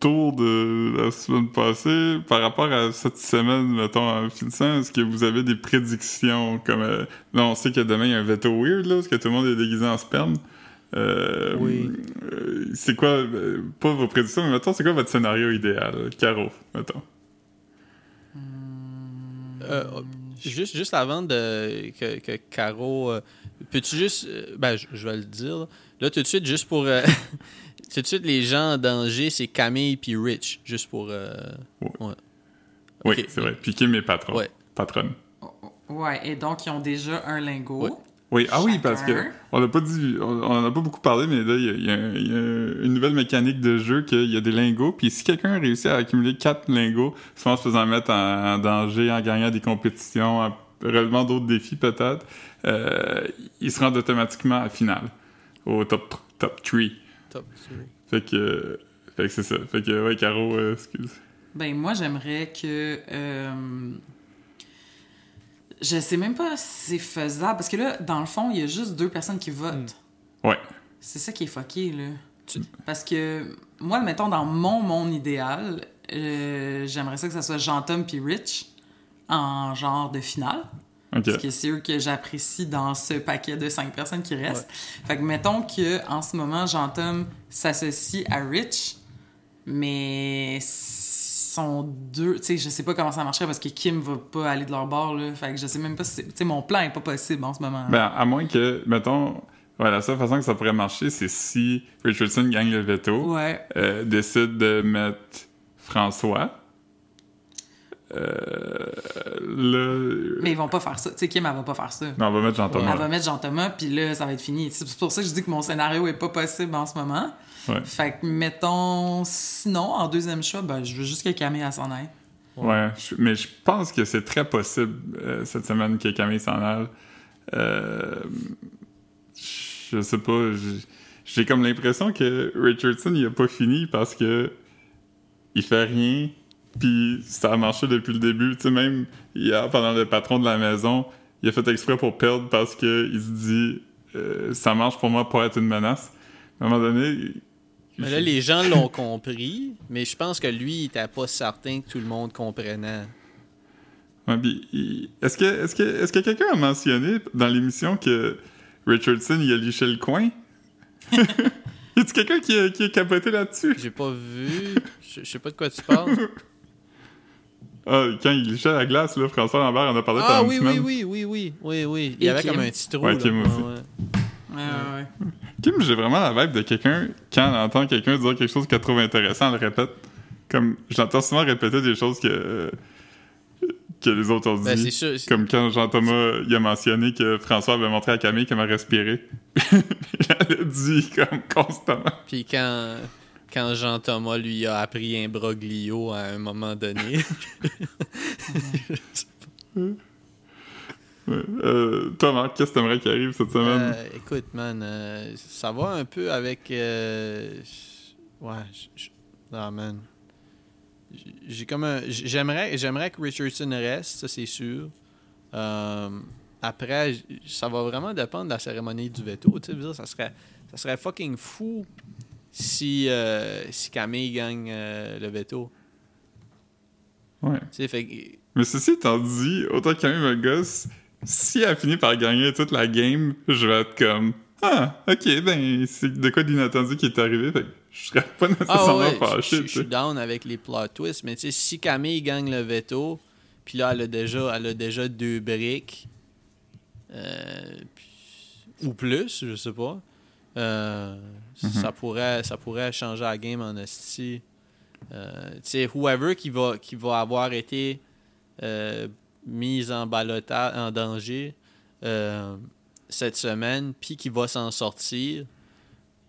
tour 0.08 0.34
de 0.34 0.98
la 0.98 1.12
semaine 1.12 1.50
passée. 1.50 2.20
Par 2.28 2.42
rapport 2.42 2.72
à 2.72 2.92
cette 2.94 3.18
semaine, 3.18 3.68
mettons, 3.76 4.08
en 4.08 4.30
finissant, 4.30 4.80
est-ce 4.80 4.92
que 4.92 5.02
vous 5.02 5.24
avez 5.24 5.44
des 5.44 5.56
prédictions 5.56 6.60
comme... 6.66 6.82
euh, 6.82 7.06
là, 7.34 7.44
on 7.44 7.56
sait 7.56 7.72
que 7.74 7.82
demain, 7.82 8.06
il 8.06 8.12
y 8.12 8.14
a 8.14 8.20
un 8.20 8.24
veto 8.24 8.50
weird, 8.50 8.86
là, 8.86 8.96
parce 8.96 9.08
que 9.10 9.16
tout 9.18 9.28
le 9.28 9.34
monde 9.34 9.48
est 9.48 9.56
déguisé 9.56 9.86
en 9.86 9.98
sperme. 9.98 10.36
Euh, 10.96 11.56
Oui. 11.60 11.92
euh, 12.32 12.68
c'est 12.74 12.96
quoi, 12.96 13.10
euh, 13.10 13.62
pas 13.82 13.94
vos 13.94 14.08
prédictions, 14.08 14.44
mais 14.46 14.52
mettons, 14.52 14.72
c'est 14.72 14.84
quoi 14.84 14.94
votre 14.94 15.10
scénario 15.10 15.52
idéal? 15.52 16.10
Caro, 16.18 16.50
mettons? 16.74 17.02
Juste, 20.42 20.78
juste 20.78 20.94
avant 20.94 21.22
de, 21.22 21.90
que, 22.00 22.20
que 22.20 22.38
Caro. 22.50 23.12
Peux-tu 23.72 23.98
juste. 23.98 24.28
ben, 24.58 24.78
je, 24.78 24.86
je 24.94 25.10
vais 25.10 25.18
le 25.18 25.26
dire. 25.26 25.58
Là, 25.58 25.68
Là, 26.00 26.10
tout 26.12 26.22
de 26.22 26.28
suite, 26.28 26.46
juste 26.46 26.70
pour. 26.70 26.86
tout 27.94 28.02
de 28.02 28.08
suite, 28.08 28.26
les 28.26 28.42
gens 28.42 28.74
en 28.74 28.78
danger, 28.78 29.30
c'est 29.30 29.48
Camille 29.48 29.98
puis 29.98 30.16
Rich. 30.16 30.60
Juste 30.66 30.90
pour. 30.90 31.08
euh, 31.10 31.34
Ouais. 31.82 31.90
ouais. 32.08 32.14
Oui, 33.06 33.26
c'est 33.28 33.42
vrai. 33.42 33.56
Puis 33.62 33.74
Kim 33.74 33.94
est 33.96 34.02
patron. 34.02 34.36
Ouais. 34.36 34.50
Patronne. 34.76 35.12
Ouais, 35.90 36.20
et 36.28 36.36
donc 36.36 36.66
ils 36.66 36.70
ont 36.70 36.80
déjà 36.80 37.24
un 37.26 37.40
lingot. 37.40 37.84
Ouais. 37.84 37.90
Oui, 38.30 38.46
ah 38.52 38.62
oui, 38.62 38.78
parce 38.84 39.04
que 39.04 39.14
on 39.54 39.62
n'a 39.62 39.70
pas 39.70 39.80
dit, 39.80 40.18
on 40.20 40.26
on 40.26 40.52
en 40.52 40.66
a 40.66 40.70
pas 40.72 40.82
beaucoup 40.82 41.00
parlé, 41.00 41.28
mais 41.28 41.44
là, 41.46 41.56
il 41.56 41.86
y 41.86 41.90
a, 41.90 41.96
y 41.96 42.24
y 42.24 42.86
une 42.86 42.94
nouvelle 42.94 43.14
mécanique 43.14 43.62
de 43.62 43.78
jeu 43.78 44.02
qu'il 44.02 44.26
y 44.26 44.36
a 44.36 44.42
des 44.42 44.52
lingots, 44.52 44.92
puis 44.92 45.10
si 45.10 45.24
quelqu'un 45.24 45.58
réussit 45.58 45.86
à 45.86 45.96
accumuler 45.96 46.36
quatre 46.36 46.70
lingots, 46.70 47.16
souvent 47.36 47.54
en 47.54 47.58
se 47.58 47.64
faisant 47.64 47.86
mettre 47.86 48.12
en, 48.12 48.56
en 48.56 48.58
danger, 48.58 49.10
en 49.10 49.22
gagnant 49.22 49.50
des 49.50 49.62
compétitions, 49.62 50.42
en 50.42 50.58
relevant 50.84 51.24
d'autres 51.24 51.46
défis 51.48 51.78
peut-être, 51.78 52.26
euh, 52.66 53.26
il 53.62 53.72
se 53.72 53.80
rend 53.80 53.94
automatiquement 53.96 54.58
à 54.58 54.64
la 54.64 54.70
finale, 54.70 55.04
au 55.66 55.86
top, 55.86 56.16
top 56.38 56.62
3. 56.64 56.82
Fait 58.08 58.22
que, 58.24 58.80
fait 59.16 59.24
que 59.24 59.28
c'est 59.30 59.44
ça. 59.44 59.56
Fait 59.70 59.82
que, 59.82 60.08
ouais, 60.08 60.16
Caro, 60.16 60.56
euh, 60.56 60.74
excuse. 60.74 61.12
Ben 61.56 61.76
moi 61.76 61.94
j'aimerais 61.96 62.52
que 62.54 63.00
euh, 63.12 63.92
je 65.82 66.00
sais 66.00 66.18
même 66.18 66.36
pas 66.36 66.56
si 66.58 66.92
c'est 66.92 67.00
faisable 67.00 67.54
parce 67.58 67.70
que 67.70 67.78
là 67.78 67.98
dans 67.98 68.20
le 68.20 68.26
fond 68.26 68.52
il 68.52 68.60
y 68.60 68.64
a 68.64 68.68
juste 68.68 68.96
deux 68.96 69.10
personnes 69.10 69.40
qui 69.40 69.52
votent. 69.52 69.96
Ouais. 70.44 70.58
C'est 71.00 71.20
ça 71.20 71.32
qui 71.32 71.44
est 71.46 71.48
fucké 71.48 71.92
là. 71.92 72.10
Tu- 72.46 72.62
Parce 72.86 73.04
que 73.04 73.56
moi 73.80 74.00
mettons 74.02 74.30
dans 74.30 74.46
mon 74.46 74.82
monde 74.82 75.14
idéal, 75.14 75.82
euh, 76.14 76.86
j'aimerais 76.88 77.18
ça 77.18 77.28
que 77.28 77.34
ça 77.34 77.42
soit 77.42 77.58
Jean-Tom 77.58 78.06
puis 78.06 78.20
Rich 78.20 78.68
en 79.30 79.76
genre 79.76 80.12
de 80.12 80.20
finale. 80.22 80.64
Ok. 81.16 81.24
Parce 81.26 81.38
que 81.38 81.50
c'est 81.50 81.70
eux 81.70 81.80
que 81.80 82.00
j'apprécie 82.00 82.66
dans 82.66 82.94
ce 82.94 83.14
paquet 83.16 83.56
de 83.56 83.70
cinq 83.70 83.94
personnes 83.94 84.22
qui 84.22 84.36
restent. 84.36 84.68
Fait 85.06 85.18
que 85.18 85.22
mettons 85.22 85.62
que 85.62 86.06
en 86.10 86.22
ce 86.22 86.36
moment, 86.36 86.66
Jean-Tom 86.66 87.26
s'associe 87.50 88.26
à 88.30 88.44
Rich, 88.44 88.98
mais 89.66 90.60
sont 90.62 91.84
deux. 92.14 92.36
Tu 92.36 92.44
sais, 92.44 92.58
je 92.58 92.70
sais 92.70 92.84
pas 92.84 92.94
comment 92.94 93.12
ça 93.12 93.24
marcherait 93.24 93.46
parce 93.46 93.60
que 93.60 93.70
Kim 93.70 94.00
va 94.00 94.18
pas 94.18 94.52
aller 94.52 94.66
de 94.66 94.72
leur 94.72 94.86
bord, 94.86 95.16
là. 95.16 95.34
Fait 95.34 95.52
que 95.52 95.58
je 95.58 95.66
sais 95.68 95.80
même 95.80 95.96
pas 95.96 96.04
si. 96.04 96.24
Tu 96.26 96.32
sais, 96.36 96.44
mon 96.44 96.62
plan 96.62 96.82
est 96.82 96.92
pas 96.94 97.00
possible 97.00 97.44
en 97.44 97.54
ce 97.54 97.62
moment. 97.62 97.86
Ben, 97.90 98.12
à 98.16 98.26
moins 98.26 98.46
que, 98.46 98.84
mettons, 98.86 99.42
ouais, 99.80 99.90
la 99.90 100.02
seule 100.02 100.18
façon 100.18 100.36
que 100.36 100.42
ça 100.44 100.56
pourrait 100.56 100.74
marcher, 100.74 101.10
c'est 101.10 101.30
si 101.30 101.84
Richardson 102.04 102.44
gagne 102.50 102.70
le 102.72 102.82
veto. 102.82 103.34
ouais. 103.34 103.66
euh, 103.76 104.04
décide 104.04 104.58
de 104.58 104.82
mettre 104.84 105.48
François. 105.78 106.52
Euh, 108.16 108.86
le... 109.46 110.40
Mais 110.42 110.52
ils 110.52 110.58
vont 110.58 110.70
pas 110.70 110.80
faire 110.80 110.98
ça. 110.98 111.10
Tu 111.12 111.18
sais, 111.18 111.28
Kim, 111.28 111.46
elle 111.46 111.56
va 111.56 111.64
pas 111.64 111.74
faire 111.74 111.92
ça. 111.92 112.06
Non, 112.18 112.28
on 112.28 112.32
va 112.32 112.42
mettre 112.42 112.58
Jean-Thomas. 112.58 112.92
Elle 112.94 112.98
va 113.00 113.08
mettre 113.08 113.26
Jean-Thomas, 113.26 113.70
puis 113.72 113.90
là, 113.90 114.14
ça 114.16 114.26
va 114.26 114.34
être 114.34 114.42
fini. 114.42 114.70
C'est 114.72 114.98
pour 114.98 115.12
ça 115.12 115.22
que 115.22 115.28
je 115.28 115.34
dis 115.34 115.44
que 115.44 115.50
mon 115.50 115.62
scénario 115.62 116.08
est 116.08 116.14
pas 116.14 116.30
possible 116.30 116.74
en 116.76 116.86
ce 116.86 116.98
moment. 116.98 117.34
Ouais. 117.68 117.82
Fait 117.84 118.18
que, 118.22 118.26
mettons, 118.26 119.24
sinon, 119.26 119.92
en 119.92 120.08
deuxième 120.08 120.42
choix, 120.42 120.62
ben, 120.62 120.84
je 120.86 120.96
veux 120.96 121.04
juste 121.04 121.24
que 121.24 121.32
Camille 121.32 121.62
elle 121.66 121.74
s'en 121.74 121.92
aille. 121.92 122.10
Ouais, 122.56 122.90
je- 122.98 123.16
mais 123.20 123.36
je 123.36 123.48
pense 123.66 123.92
que 123.92 124.06
c'est 124.06 124.24
très 124.24 124.48
possible 124.48 124.96
euh, 125.22 125.44
cette 125.46 125.66
semaine 125.66 125.98
que 125.98 126.08
Camille 126.10 126.40
s'en 126.40 126.60
aille. 126.62 126.88
Euh, 127.54 128.16
je 129.92 130.02
sais 130.02 130.18
pas, 130.18 130.52
j'ai- 130.54 130.86
j'ai 131.26 131.46
comme 131.46 131.64
l'impression 131.64 132.12
que 132.12 132.52
Richardson 132.56 133.14
il 133.14 133.26
a 133.26 133.30
pas 133.30 133.48
fini 133.48 133.86
parce 133.88 134.16
que 134.16 134.52
il 135.56 135.62
fait 135.64 135.84
rien, 135.86 136.30
puis 136.80 137.20
ça 137.24 137.54
a 137.54 137.58
marché 137.58 137.88
depuis 137.88 138.14
le 138.14 138.20
début. 138.20 138.56
Tu 138.56 138.64
sais, 138.64 138.72
même 138.72 139.06
hier, 139.36 139.70
pendant 139.70 139.94
le 139.94 140.06
patron 140.06 140.40
de 140.40 140.46
la 140.46 140.58
maison, 140.58 141.06
il 141.44 141.50
a 141.50 141.52
fait 141.52 141.68
exprès 141.68 141.98
pour 141.98 142.18
perdre 142.18 142.50
parce 142.50 142.76
que 142.76 143.10
il 143.12 143.22
se 143.22 143.30
dit 143.32 143.82
euh, 144.16 144.54
ça 144.54 144.74
marche 144.74 144.98
pour 144.98 145.10
moi 145.10 145.28
pour 145.30 145.44
être 145.44 145.58
une 145.58 145.68
menace. 145.68 146.12
À 146.60 146.66
un 146.66 146.70
moment 146.70 146.82
donné, 146.82 147.34
Mais 148.00 148.10
là, 148.10 148.20
les 148.20 148.42
gens 148.42 148.64
l'ont 148.64 148.90
compris, 148.90 149.74
mais 149.90 150.06
je 150.06 150.16
pense 150.16 150.40
que 150.40 150.48
lui, 150.48 150.74
il 150.74 150.86
était 150.86 151.08
pas 151.08 151.28
certain 151.28 151.82
que 151.82 151.90
tout 151.90 152.00
le 152.00 152.06
monde 152.06 152.34
comprenait. 152.34 153.04
Ouais, 154.28 154.38
puis, 154.38 154.68
il- 154.74 155.10
est-ce 155.22 155.38
que, 155.38 155.46
est-ce 155.46 155.76
que, 155.76 155.84
est-ce 155.84 156.12
que 156.12 156.20
quelqu'un 156.20 156.46
a 156.54 156.56
mentionné 156.58 157.20
dans 157.34 157.48
l'émission 157.48 157.96
que 157.96 158.38
Richardson, 158.86 159.38
il 159.42 159.54
a 159.54 159.58
liché 159.58 159.86
le 159.86 159.98
coin? 159.98 160.30
y 161.12 161.20
a-tu 162.00 162.14
quelqu'un 162.14 162.40
qui 162.40 162.58
a, 162.60 162.70
qui 162.70 162.84
a 162.84 162.90
capoté 162.90 163.32
là-dessus? 163.32 163.76
J'ai 163.78 163.92
pas 163.92 164.10
vu. 164.12 164.76
Je 165.02 165.22
je 165.24 165.26
sais 165.30 165.40
pas 165.40 165.52
de 165.52 165.56
quoi 165.56 165.70
tu 165.70 165.82
parles. 165.82 166.16
Ah, 167.90 168.06
quand 168.22 168.32
il 168.32 168.44
lichait 168.52 168.72
la 168.72 168.86
glace, 168.86 169.16
là, 169.18 169.28
François 169.30 169.60
Lambert 169.62 169.84
en 169.84 169.96
a 169.96 170.04
parlé 170.04 170.22
Ah 170.24 170.28
pendant 170.28 170.44
une 170.44 170.50
oui, 170.50 170.56
semaine. 170.58 170.80
oui, 170.80 171.04
oui, 171.04 171.26
oui, 171.26 171.26
oui, 171.26 171.54
oui, 171.62 171.86
oui. 171.86 172.18
Il 172.20 172.24
y 172.24 172.28
Et 172.28 172.30
avait 172.30 172.42
Kim? 172.42 172.52
comme 172.52 172.60
un 172.62 172.70
petit 172.70 172.90
trou. 172.90 173.06
Ouais, 173.06 173.14
là. 173.14 173.20
Kim 173.20 173.42
aussi. 173.42 173.52
Ouais, 173.52 174.56
ouais. 174.56 174.62
Ouais. 174.96 175.28
Kim, 175.62 175.74
j'ai 175.82 175.96
vraiment 175.96 176.20
la 176.20 176.34
vibe 176.34 176.56
de 176.56 176.62
quelqu'un, 176.62 177.08
quand 177.34 177.50
on 177.52 177.56
entend 177.56 177.88
quelqu'un 177.88 178.18
dire 178.18 178.36
quelque 178.36 178.52
chose 178.52 178.68
qu'elle 178.68 178.80
trouve 178.82 179.00
intéressant, 179.00 179.48
elle 179.54 179.60
le 179.62 179.68
répète. 179.68 179.90
Comme, 180.50 180.76
j'entends 180.90 181.22
souvent 181.22 181.44
répéter 181.46 181.82
des 181.82 181.96
choses 181.96 182.20
que, 182.20 182.28
euh, 182.28 182.72
que 184.02 184.10
les 184.10 184.30
autres 184.32 184.50
ont 184.50 184.56
dit. 184.58 184.64
Ben, 184.64 184.78
c'est 184.78 184.92
sûr. 184.92 185.12
Comme 185.28 185.48
quand 185.48 185.70
Jean-Thomas 185.72 186.32
il 186.48 186.56
a 186.56 186.60
mentionné 186.60 187.14
que 187.14 187.38
François 187.38 187.74
avait 187.74 187.90
montré 187.90 188.12
à 188.14 188.18
Camille 188.18 188.46
comment 188.46 188.66
respirer. 188.66 189.22
Elle 189.72 190.60
a 190.62 190.64
dit 190.64 191.10
comme 191.16 191.40
constamment. 191.54 192.04
Puis 192.28 192.46
quand, 192.46 192.96
quand 193.52 193.74
Jean-Thomas 193.76 194.38
lui 194.38 194.66
a 194.66 194.80
appris 194.80 195.24
un 195.24 195.30
broglio 195.30 196.12
à 196.12 196.20
un 196.20 196.38
moment 196.38 196.76
donné. 196.76 197.20
Ouais. 201.28 201.44
Euh, 201.64 202.10
toi, 202.18 202.32
Marc, 202.32 202.56
qu'est-ce 202.56 202.70
que 202.72 202.76
t'aimerais 202.76 203.00
qu'il 203.00 203.12
arrive 203.12 203.34
cette 203.34 203.52
semaine? 203.52 203.94
Euh, 203.94 204.08
écoute, 204.16 204.46
man, 204.54 204.82
euh, 204.82 205.34
ça 205.36 205.74
va 205.74 205.90
un 205.90 206.06
peu 206.06 206.32
avec. 206.32 206.72
euh, 206.72 207.60
ouais, 208.40 208.54
j- 208.72 208.90
j- 208.96 209.12
ah, 209.52 209.70
man. 209.70 210.00
J'ai 211.46 211.66
comme 211.66 211.84
un. 211.84 212.00
J'aimerais, 212.08 212.78
j'aimerais 212.78 213.12
que 213.12 213.22
Richardson 213.22 213.70
reste, 213.72 214.20
ça 214.20 214.28
c'est 214.30 214.46
sûr. 214.46 214.90
Euh, 215.54 216.10
après, 216.62 217.16
ça 217.46 217.68
va 217.68 217.84
vraiment 217.84 218.14
dépendre 218.14 218.46
de 218.46 218.50
la 218.52 218.60
cérémonie 218.60 219.10
du 219.10 219.22
veto. 219.22 219.52
Tu 219.60 219.66
sais, 219.66 219.72
je 219.74 219.78
veux 219.78 219.84
dire, 219.84 219.96
ça 219.96 220.06
serait, 220.06 220.34
ça 220.72 220.78
serait 220.78 220.96
fucking 220.98 221.36
fou 221.36 221.86
si, 222.52 223.08
euh, 223.10 223.64
si 223.72 223.90
Camille 223.90 224.32
gagne 224.32 224.70
euh, 224.72 225.20
le 225.20 225.28
veto. 225.28 225.72
Ouais. 227.42 227.60
Fait 227.88 228.40
Mais 228.56 228.64
ceci 228.64 228.92
étant 228.92 229.20
dit, 229.20 229.66
autant 229.72 229.94
que 229.94 230.02
Camille 230.02 230.20
me 230.22 230.36
gosse, 230.36 230.88
si 231.24 231.62
elle 231.62 231.76
finit 231.78 231.98
par 231.98 232.18
gagner 232.18 232.52
toute 232.54 232.72
la 232.72 232.88
game, 232.88 233.36
je 233.48 233.68
vais 233.68 233.82
être 233.82 233.96
comme 233.96 234.34
Ah, 234.62 235.04
ok, 235.08 235.42
ben, 235.44 235.86
c'est 235.86 236.12
de 236.14 236.30
quoi 236.30 236.44
d'inattendu 236.44 236.96
qui 236.98 237.06
est 237.06 237.20
arrivé, 237.20 237.52
fait 237.52 237.62
que 237.64 237.68
je 237.92 238.08
serais 238.08 238.26
pas 238.40 238.48
Ah 238.48 238.50
nécessairement 238.50 238.98
ouais, 239.00 239.12
je- 239.14 239.18
fâché, 239.26 239.58
je 239.64 239.68
suis 239.68 239.86
down 239.86 240.18
avec 240.18 240.46
les 240.46 240.58
plot 240.58 240.88
twists, 240.94 241.24
mais 241.24 241.36
tu 241.36 241.42
sais, 241.42 241.52
si 241.52 241.80
Camille 241.80 242.22
gagne 242.24 242.50
le 242.50 242.62
veto, 242.62 243.20
puis 243.66 243.78
là, 243.78 243.92
elle 243.94 244.02
a 244.02 244.08
déjà, 244.08 244.54
elle 244.56 244.66
a 244.68 244.74
déjà 244.74 245.08
deux 245.08 245.40
briques, 245.40 246.08
euh, 247.12 247.78
ou 248.84 248.94
plus, 248.94 249.44
je 249.46 249.56
sais 249.56 249.74
pas, 249.74 250.02
euh, 250.58 251.16
Mhm. 251.64 251.70
ça, 251.72 251.92
pourrait, 251.92 252.44
ça 252.44 252.56
pourrait 252.58 252.92
changer 252.92 253.24
la 253.24 253.38
game 253.38 253.62
en 253.62 253.76
esti. 253.78 254.42
Euh, 255.12 255.52
tu 255.56 255.60
sais, 255.64 255.90
whoever 255.94 256.36
qui 256.36 256.50
va, 256.52 256.78
qui 256.78 256.96
va 256.96 257.20
avoir 257.20 257.52
été 257.54 258.00
euh, 258.64 259.08
mise 259.46 259.92
en 259.92 260.06
balotage, 260.06 260.76
en 260.78 260.92
danger 260.92 261.56
euh, 262.04 262.58
cette 263.10 263.36
semaine, 263.38 263.94
puis 264.00 264.16
qui 264.18 264.30
va 264.30 264.48
s'en 264.48 264.70
sortir, 264.70 265.46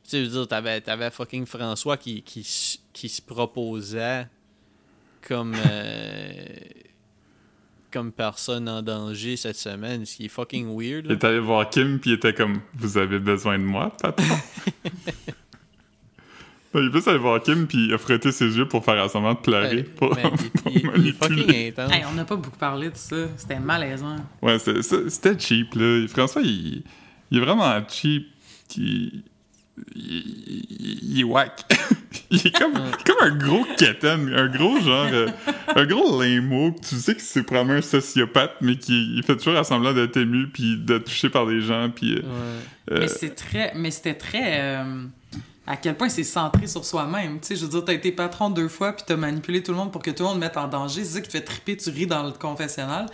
tu 0.04 0.10
sais, 0.10 0.24
je 0.24 0.30
veux 0.30 0.36
dire, 0.38 0.48
t'avais, 0.48 0.80
t'avais 0.80 1.10
fucking 1.10 1.44
François 1.44 1.96
qui, 1.98 2.22
qui, 2.22 2.80
qui 2.92 3.08
se 3.10 3.20
proposait 3.20 4.26
comme, 5.26 5.54
euh, 5.66 6.46
comme 7.92 8.12
personne 8.12 8.68
en 8.68 8.82
danger 8.82 9.36
cette 9.36 9.56
semaine, 9.56 10.04
ce 10.06 10.16
qui 10.16 10.26
est 10.26 10.28
fucking 10.28 10.66
weird. 10.68 11.04
Il 11.06 11.08
là. 11.08 11.14
est 11.14 11.24
allé 11.24 11.38
voir 11.40 11.68
Kim, 11.70 11.98
puis 11.98 12.10
il 12.10 12.14
était 12.14 12.34
comme 12.34 12.60
Vous 12.74 12.98
avez 12.98 13.18
besoin 13.18 13.58
de 13.58 13.64
moi, 13.64 13.94
patron? 14.00 14.24
Non, 16.74 16.82
il 16.82 16.90
peut 16.90 17.00
aller 17.08 17.18
voir 17.18 17.42
Kim, 17.42 17.66
puis 17.66 17.86
il 17.86 17.94
a 17.94 17.98
frotté 17.98 18.30
ses 18.30 18.58
yeux 18.58 18.68
pour 18.68 18.84
faire 18.84 19.08
semblant 19.08 19.32
de 19.32 19.38
pleurer. 19.38 19.76
Ouais, 19.76 19.82
pour, 19.84 20.14
mais 20.14 20.22
il, 20.66 20.72
il- 20.76 20.82
pour 20.82 20.96
il 20.98 21.08
est 21.08 21.12
fucking 21.12 21.36
manipuler. 21.36 21.68
intense. 21.68 21.92
Hey, 21.92 22.02
on 22.06 22.12
n'a 22.12 22.24
pas 22.26 22.36
beaucoup 22.36 22.58
parlé 22.58 22.90
de 22.90 22.96
ça. 22.96 23.16
C'était 23.38 23.58
malaisant. 23.58 24.16
Ouais, 24.42 24.58
c'était 24.58 25.38
cheap, 25.38 25.74
là. 25.74 26.06
François, 26.08 26.42
il, 26.42 26.82
il 27.30 27.38
est 27.38 27.40
vraiment 27.40 27.80
cheap. 27.88 28.26
Il, 28.76 29.22
il, 29.94 31.20
est 31.20 31.24
whack. 31.24 31.64
il 32.30 32.46
est 32.46 32.56
comme, 32.56 32.74
comme 32.74 33.16
un 33.20 33.36
gros 33.36 33.64
keten, 33.76 34.32
un 34.34 34.48
gros 34.48 34.80
genre, 34.80 35.08
euh, 35.12 35.28
un 35.74 35.86
gros 35.86 36.22
limo 36.22 36.74
tu 36.86 36.96
sais 36.96 37.14
que 37.14 37.22
c'est 37.22 37.42
probablement 37.42 37.78
un 37.78 37.82
sociopathe, 37.82 38.56
mais 38.60 38.76
qui 38.76 39.16
il 39.16 39.22
fait 39.22 39.36
toujours 39.36 39.64
semblant 39.64 39.92
d'être 39.92 40.16
ému, 40.16 40.48
puis 40.48 40.76
d'être 40.78 41.04
touché 41.04 41.28
par 41.30 41.46
des 41.46 41.60
gens, 41.60 41.90
puis... 41.94 42.22
euh, 42.24 42.60
Mais 42.90 43.08
c'est 43.08 43.34
très. 43.34 43.72
Mais 43.74 43.90
c'était 43.90 44.14
très. 44.14 44.60
euh, 44.60 45.04
à 45.68 45.76
quel 45.76 45.94
point 45.96 46.08
c'est 46.08 46.24
centré 46.24 46.66
sur 46.66 46.84
soi-même. 46.84 47.40
Tu 47.40 47.48
sais, 47.48 47.56
je 47.56 47.64
veux 47.66 47.70
dire, 47.70 47.84
t'as 47.84 47.92
été 47.92 48.10
patron 48.10 48.48
deux 48.48 48.68
fois, 48.68 48.94
puis 48.94 49.04
t'as 49.06 49.16
manipulé 49.16 49.62
tout 49.62 49.72
le 49.72 49.76
monde 49.76 49.92
pour 49.92 50.02
que 50.02 50.10
tout 50.10 50.22
le 50.22 50.30
monde 50.30 50.38
mette 50.38 50.56
en 50.56 50.66
danger. 50.66 51.04
C'est 51.04 51.16
ça 51.16 51.20
qui 51.20 51.28
te 51.28 51.32
fait 51.32 51.44
triper, 51.44 51.76
tu 51.76 51.90
ris 51.90 52.06
dans 52.06 52.22
le 52.22 52.32
confessionnal. 52.32 53.06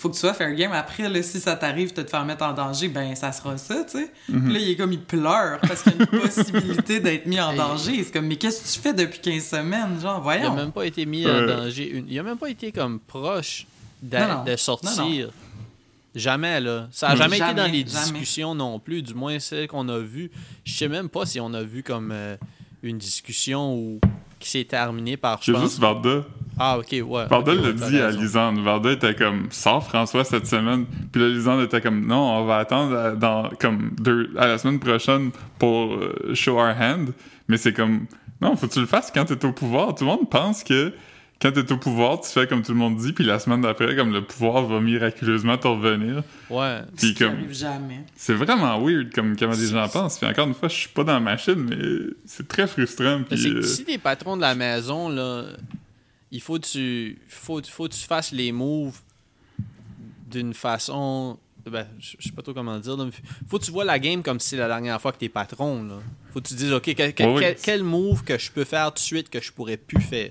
Faut 0.00 0.08
que 0.08 0.14
tu 0.14 0.20
sois 0.20 0.32
fair 0.32 0.54
game. 0.54 0.72
Après, 0.72 1.08
là, 1.10 1.22
si 1.22 1.38
ça 1.40 1.56
t'arrive 1.56 1.94
de 1.94 2.00
te 2.00 2.08
faire 2.10 2.24
mettre 2.24 2.42
en 2.42 2.54
danger, 2.54 2.88
ben 2.88 3.14
ça 3.14 3.32
sera 3.32 3.58
ça, 3.58 3.84
tu 3.84 3.98
sais. 3.98 4.10
Mhm. 4.30 4.44
Puis 4.44 4.52
Là, 4.54 4.58
il 4.60 4.70
est 4.70 4.76
comme, 4.76 4.92
il 4.92 5.00
pleure 5.00 5.58
parce 5.60 5.82
qu'il 5.82 5.92
y 5.92 5.96
a 5.96 5.98
une 6.10 6.20
possibilité 6.22 7.00
d'être 7.00 7.26
mis 7.26 7.38
en 7.38 7.52
danger. 7.54 8.02
C'est 8.02 8.10
comme, 8.12 8.26
mais 8.26 8.36
qu'est-ce 8.36 8.62
que 8.62 8.74
tu 8.74 8.80
fais 8.80 8.94
depuis 8.94 9.20
15 9.20 9.44
semaines? 9.44 10.00
Genre, 10.00 10.14
Il 10.14 10.16
a 10.16 10.20
voyons. 10.20 10.54
même 10.54 10.72
pas 10.72 10.86
été 10.86 11.04
mis 11.04 11.26
en 11.26 11.46
danger. 11.46 11.90
une- 11.90 12.06
Il 12.08 12.18
a 12.18 12.22
même 12.22 12.38
pas 12.38 12.48
été 12.48 12.72
comme 12.72 12.98
proche 12.98 13.66
d'a- 14.02 14.26
Non, 14.26 14.34
non. 14.38 14.44
de 14.44 14.56
sortir. 14.56 15.28
Jamais, 16.14 16.60
là. 16.60 16.88
Ça 16.90 17.08
a 17.10 17.14
Hmm. 17.14 17.18
jamais, 17.18 17.36
été 17.36 17.54
dans 17.54 17.64
les 17.70 17.70
jamais. 17.70 17.84
discussions 17.84 18.54
non 18.54 18.78
plus, 18.80 19.02
du 19.02 19.14
moins 19.14 19.38
celles 19.38 19.68
qu'on 19.68 19.88
a 19.88 19.98
vues. 19.98 20.30
Je 20.64 20.72
sais 20.72 20.88
même 20.88 21.08
pas 21.08 21.24
si 21.26 21.38
on 21.40 21.52
a 21.54 21.62
vu 21.62 21.82
comme 21.82 22.10
euh, 22.12 22.36
une 22.82 22.98
discussion 22.98 23.74
où 23.76 24.00
qui 24.40 24.48
s'est 24.48 24.64
terminée 24.64 25.16
par, 25.18 25.38
pense... 25.38 25.60
juste 25.60 25.78
Varda. 25.78 26.24
Ah, 26.58 26.78
ok, 26.78 26.88
ouais. 26.92 27.26
Varda 27.26 27.52
ok, 27.52 27.58
l'a 27.58 27.68
ouais, 27.68 27.74
t'as 27.74 27.90
dit 27.90 28.00
à. 28.00 28.10
Lisande. 28.10 28.58
Varda 28.60 28.92
était 28.92 29.14
comme, 29.14 29.46
sors 29.50 29.84
François 29.84 30.24
cette 30.24 30.46
semaine. 30.46 30.86
Puis 31.12 31.20
là, 31.20 31.28
Lisande 31.28 31.62
était 31.62 31.80
comme, 31.80 32.06
non, 32.06 32.38
on 32.38 32.44
va 32.44 32.58
attendre 32.58 32.96
à, 32.96 33.10
dans, 33.12 33.50
comme 33.60 33.92
deux, 33.98 34.30
à 34.36 34.46
la 34.46 34.58
semaine 34.58 34.78
prochaine 34.78 35.30
pour 35.58 35.94
euh, 35.94 36.34
show 36.34 36.58
our 36.58 36.74
hand. 36.78 37.12
Mais 37.48 37.56
c'est 37.56 37.72
comme, 37.72 38.06
non, 38.40 38.56
faut 38.56 38.66
que 38.66 38.72
tu 38.72 38.80
le 38.80 38.86
fasses 38.86 39.10
quand 39.12 39.24
t'es 39.24 39.44
au 39.44 39.52
pouvoir. 39.52 39.94
Tout 39.94 40.04
le 40.04 40.10
monde 40.10 40.30
pense 40.30 40.64
que 40.64 40.92
quand 41.40 41.52
t'es 41.52 41.72
au 41.72 41.78
pouvoir, 41.78 42.20
tu 42.20 42.30
fais 42.30 42.46
comme 42.46 42.62
tout 42.62 42.72
le 42.72 42.78
monde 42.78 42.96
dit, 42.98 43.12
puis 43.12 43.24
la 43.24 43.38
semaine 43.38 43.62
d'après, 43.62 43.96
comme 43.96 44.12
le 44.12 44.22
pouvoir 44.22 44.66
va 44.66 44.80
miraculeusement 44.80 45.56
te 45.56 45.66
revenir. 45.68 46.22
Ouais. 46.50 46.80
Puis 46.96 47.14
comme, 47.14 47.50
jamais. 47.50 48.04
c'est 48.14 48.34
vraiment 48.34 48.78
weird 48.78 49.10
comme 49.14 49.36
comment 49.36 49.54
les 49.54 49.68
gens 49.68 49.88
pensent. 49.88 50.18
Puis 50.18 50.26
encore 50.26 50.46
une 50.46 50.54
fois, 50.54 50.68
je 50.68 50.74
suis 50.76 50.88
pas 50.90 51.04
dans 51.04 51.14
la 51.14 51.20
machine, 51.20 51.66
mais 51.68 52.12
c'est 52.26 52.46
très 52.46 52.66
frustrant. 52.66 53.20
Mais 53.20 53.36
Puis, 53.36 53.54
euh, 53.54 53.62
si 53.62 53.84
t'es 53.84 53.96
patron 53.96 54.36
de 54.36 54.42
la 54.42 54.54
maison, 54.54 55.08
là, 55.08 55.44
il 56.32 56.40
faut 56.40 56.58
que 56.58 56.66
tu, 56.66 57.18
faut, 57.28 57.60
faut 57.64 57.88
que 57.88 57.94
tu 57.94 58.00
fasses 58.06 58.32
les 58.32 58.52
moves 58.52 59.00
d'une 60.30 60.54
façon. 60.54 61.38
Ben, 61.70 61.86
je 61.98 62.16
sais 62.20 62.32
pas 62.32 62.42
trop 62.42 62.54
comment 62.54 62.78
dire. 62.78 62.96
là, 62.96 63.04
mais 63.04 63.10
faut 63.48 63.58
que 63.58 63.64
tu 63.64 63.70
vois 63.70 63.84
la 63.84 63.98
game 63.98 64.22
comme 64.22 64.40
si 64.40 64.50
c'est 64.50 64.56
la 64.56 64.66
dernière 64.68 65.00
fois 65.00 65.12
que 65.12 65.18
t'es 65.18 65.28
patron. 65.28 65.82
Là. 65.84 65.98
Faut 66.32 66.40
que 66.40 66.48
tu 66.48 66.54
te 66.54 66.58
dises, 66.58 66.72
OK, 66.72 66.94
quel, 66.96 67.12
quel 67.62 67.82
move 67.82 68.24
que 68.24 68.38
je 68.38 68.50
peux 68.50 68.64
faire 68.64 68.88
tout 68.88 68.94
de 68.94 68.98
suite 69.00 69.28
que 69.28 69.40
je 69.40 69.52
pourrais 69.52 69.76
plus 69.76 70.00
faire? 70.00 70.30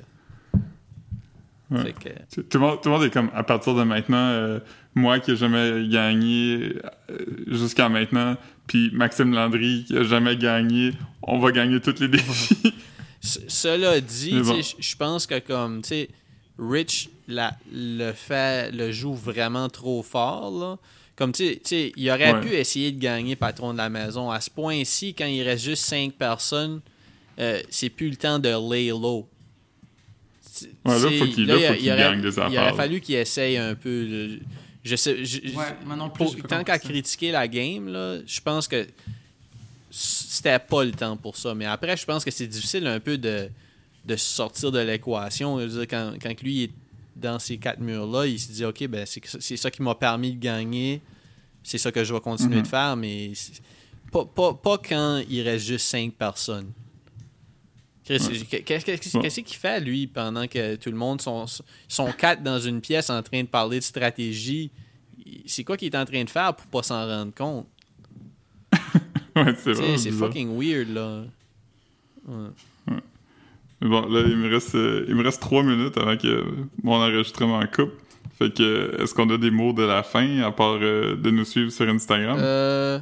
Ouais. 1.69 1.83
Fait 1.83 1.93
que- 1.93 2.41
Tout 2.41 2.57
le, 2.57 2.59
monde, 2.65 2.81
tout 2.81 2.89
le 2.89 2.95
monde 2.95 3.03
est 3.05 3.11
comme, 3.13 3.29
à 3.35 3.43
partir 3.43 3.75
de 3.75 3.83
maintenant, 3.83 4.17
euh, 4.17 4.59
moi 4.95 5.19
qui 5.19 5.31
ai 5.31 5.35
jamais 5.35 5.87
gagné 5.87 6.73
euh, 7.11 7.17
jusqu'à 7.47 7.89
maintenant, 7.89 8.37
puis 8.65 8.89
Maxime 8.93 9.31
Landry 9.31 9.83
qui 9.87 9.95
a 9.95 10.03
jamais 10.03 10.35
gagné, 10.35 10.93
on 11.21 11.37
va 11.37 11.51
gagner 11.51 11.79
tous 11.79 11.99
les 11.99 12.07
défis. 12.07 12.73
Ce- 13.22 13.39
Cela 13.47 13.99
dit, 14.01 14.39
bon. 14.41 14.61
je 14.80 14.95
pense 14.95 15.26
que 15.28 15.39
comme, 15.39 15.82
tu 15.82 15.89
sais, 15.89 16.09
Rich 16.57 17.09
la, 17.28 17.55
le 17.74 18.11
fait, 18.11 18.72
le 18.72 18.91
joue 18.91 19.13
vraiment 19.13 19.70
trop 19.70 20.03
fort, 20.03 20.51
là. 20.51 20.78
Comme, 21.15 21.32
tu 21.34 21.45
sais- 21.47 21.55
tu 21.55 21.61
sais, 21.65 21.91
il 21.95 22.09
aurait 22.09 22.34
Ouais. 22.34 22.41
pu 22.41 22.49
essayer 22.53 22.91
de 22.91 22.99
gagner 22.99 23.36
patron 23.36 23.74
de 23.74 23.78
la 23.78 23.89
maison. 23.89 24.30
À 24.32 24.39
ce 24.41 24.49
point-ci, 24.49 25.13
quand 25.13 25.26
il 25.26 25.41
reste 25.43 25.63
juste 25.65 25.84
5 25.84 26.13
personnes, 26.13 26.82
euh, 27.39 27.61
c'est 27.70 27.89
plus 27.89 28.09
le 28.09 28.15
temps 28.15 28.39
de 28.39 28.49
lay 28.74 28.88
low. 28.89 29.28
Ouais, 30.86 30.99
là, 30.99 30.99
faut 30.99 31.26
qu'il- 31.26 31.45
là, 31.45 31.55
là, 31.55 31.59
il- 31.61 31.67
faut 31.67 31.74
il 31.74 31.80
qu'il 31.80 31.91
aurait- 31.91 31.97
gagne 31.99 32.22
des 32.22 32.36
Il 32.36 32.57
aurait 32.59 32.74
fallu 32.74 32.99
qu'il 33.01 33.15
essaye 33.15 33.57
un 33.57 33.76
peu. 33.76 34.39
Je 34.84 34.95
sais, 34.95 35.24
je- 35.24 35.39
je- 35.45 35.55
Ouais, 35.55 35.76
moi 35.86 35.95
non 35.95 36.09
plus, 36.09 36.26
pour- 36.26 36.36
tant 36.47 36.63
qu'à 36.63 36.80
critiquer 36.80 37.32
la 37.32 37.47
game, 37.47 37.88
là, 37.89 38.17
je 38.26 38.41
pense 38.41 38.67
que 38.67 38.86
c'était 39.91 40.59
pas 40.59 40.83
le 40.83 40.91
temps 40.91 41.17
pour 41.17 41.35
ça. 41.37 41.53
Mais 41.55 41.65
après, 41.65 41.95
je 41.97 42.05
pense 42.05 42.23
que 42.25 42.31
c'est 42.31 42.47
difficile 42.47 42.85
un 42.87 42.99
peu 42.99 43.17
de, 43.17 43.49
de 44.05 44.15
sortir 44.15 44.71
de 44.71 44.79
l'équation. 44.79 45.57
Quand, 45.89 46.13
quand 46.21 46.41
lui 46.41 46.63
est 46.63 46.71
dans 47.15 47.39
ces 47.39 47.57
quatre 47.57 47.79
murs-là, 47.79 48.25
il 48.27 48.39
se 48.39 48.51
dit 48.51 48.63
OK, 48.65 48.85
ben 48.87 49.05
c'est 49.05 49.57
ça 49.57 49.69
qui 49.71 49.81
m'a 49.81 49.95
permis 49.95 50.33
de 50.33 50.39
gagner. 50.39 51.01
C'est 51.63 51.77
ça 51.77 51.91
que 51.91 52.03
je 52.03 52.13
vais 52.13 52.21
continuer 52.21 52.57
Mhm. 52.57 52.61
de 52.63 52.67
faire, 52.67 52.95
mais 52.95 53.31
pas, 54.11 54.25
pas, 54.25 54.53
pas 54.53 54.77
quand 54.77 55.21
il 55.29 55.41
reste 55.41 55.65
juste 55.65 55.85
cinq 55.87 56.13
personnes. 56.13 56.71
Qu'est-ce 58.05 59.39
qu'il 59.41 59.57
fait, 59.57 59.79
lui, 59.81 60.07
pendant 60.07 60.47
que 60.47 60.75
tout 60.77 60.89
le 60.89 60.95
monde 60.97 61.21
sont, 61.21 61.45
sont 61.87 62.11
quatre 62.13 62.41
dans 62.41 62.59
une 62.59 62.81
pièce 62.81 63.09
en 63.11 63.21
train 63.21 63.41
de 63.43 63.47
parler 63.47 63.77
de 63.79 63.83
stratégie? 63.83 64.71
C'est 65.45 65.63
quoi 65.63 65.77
qu'il 65.77 65.93
est 65.93 65.97
en 65.97 66.05
train 66.05 66.23
de 66.23 66.29
faire 66.29 66.55
pour 66.55 66.65
pas 66.67 66.81
s'en 66.83 67.05
rendre 67.05 67.33
compte? 67.35 67.67
ouais, 69.36 69.97
c'est 69.97 70.11
fucking 70.11 70.57
weird, 70.57 70.89
là. 70.93 71.23
Ouais. 72.27 72.49
Mais 73.82 73.88
Bon, 73.88 74.01
là, 74.07 74.23
il 74.27 74.36
me 74.36 74.49
reste, 74.49 74.75
euh, 74.75 75.05
il 75.07 75.15
me 75.15 75.23
reste 75.23 75.41
trois 75.41 75.63
minutes 75.63 75.97
avant 75.97 76.17
que 76.17 76.43
mon 76.84 76.95
enregistrement 76.95 77.63
coupe. 77.73 77.93
Fait 78.38 78.53
que, 78.53 79.01
est-ce 79.01 79.13
qu'on 79.13 79.30
a 79.30 79.38
des 79.38 79.51
mots 79.51 79.73
de 79.73 79.84
la 79.84 80.03
fin, 80.03 80.39
à 80.41 80.51
part 80.51 80.77
euh, 80.82 81.15
de 81.15 81.30
nous 81.30 81.45
suivre 81.45 81.71
sur 81.71 81.88
Instagram? 81.88 82.38
Euh, 82.39 82.99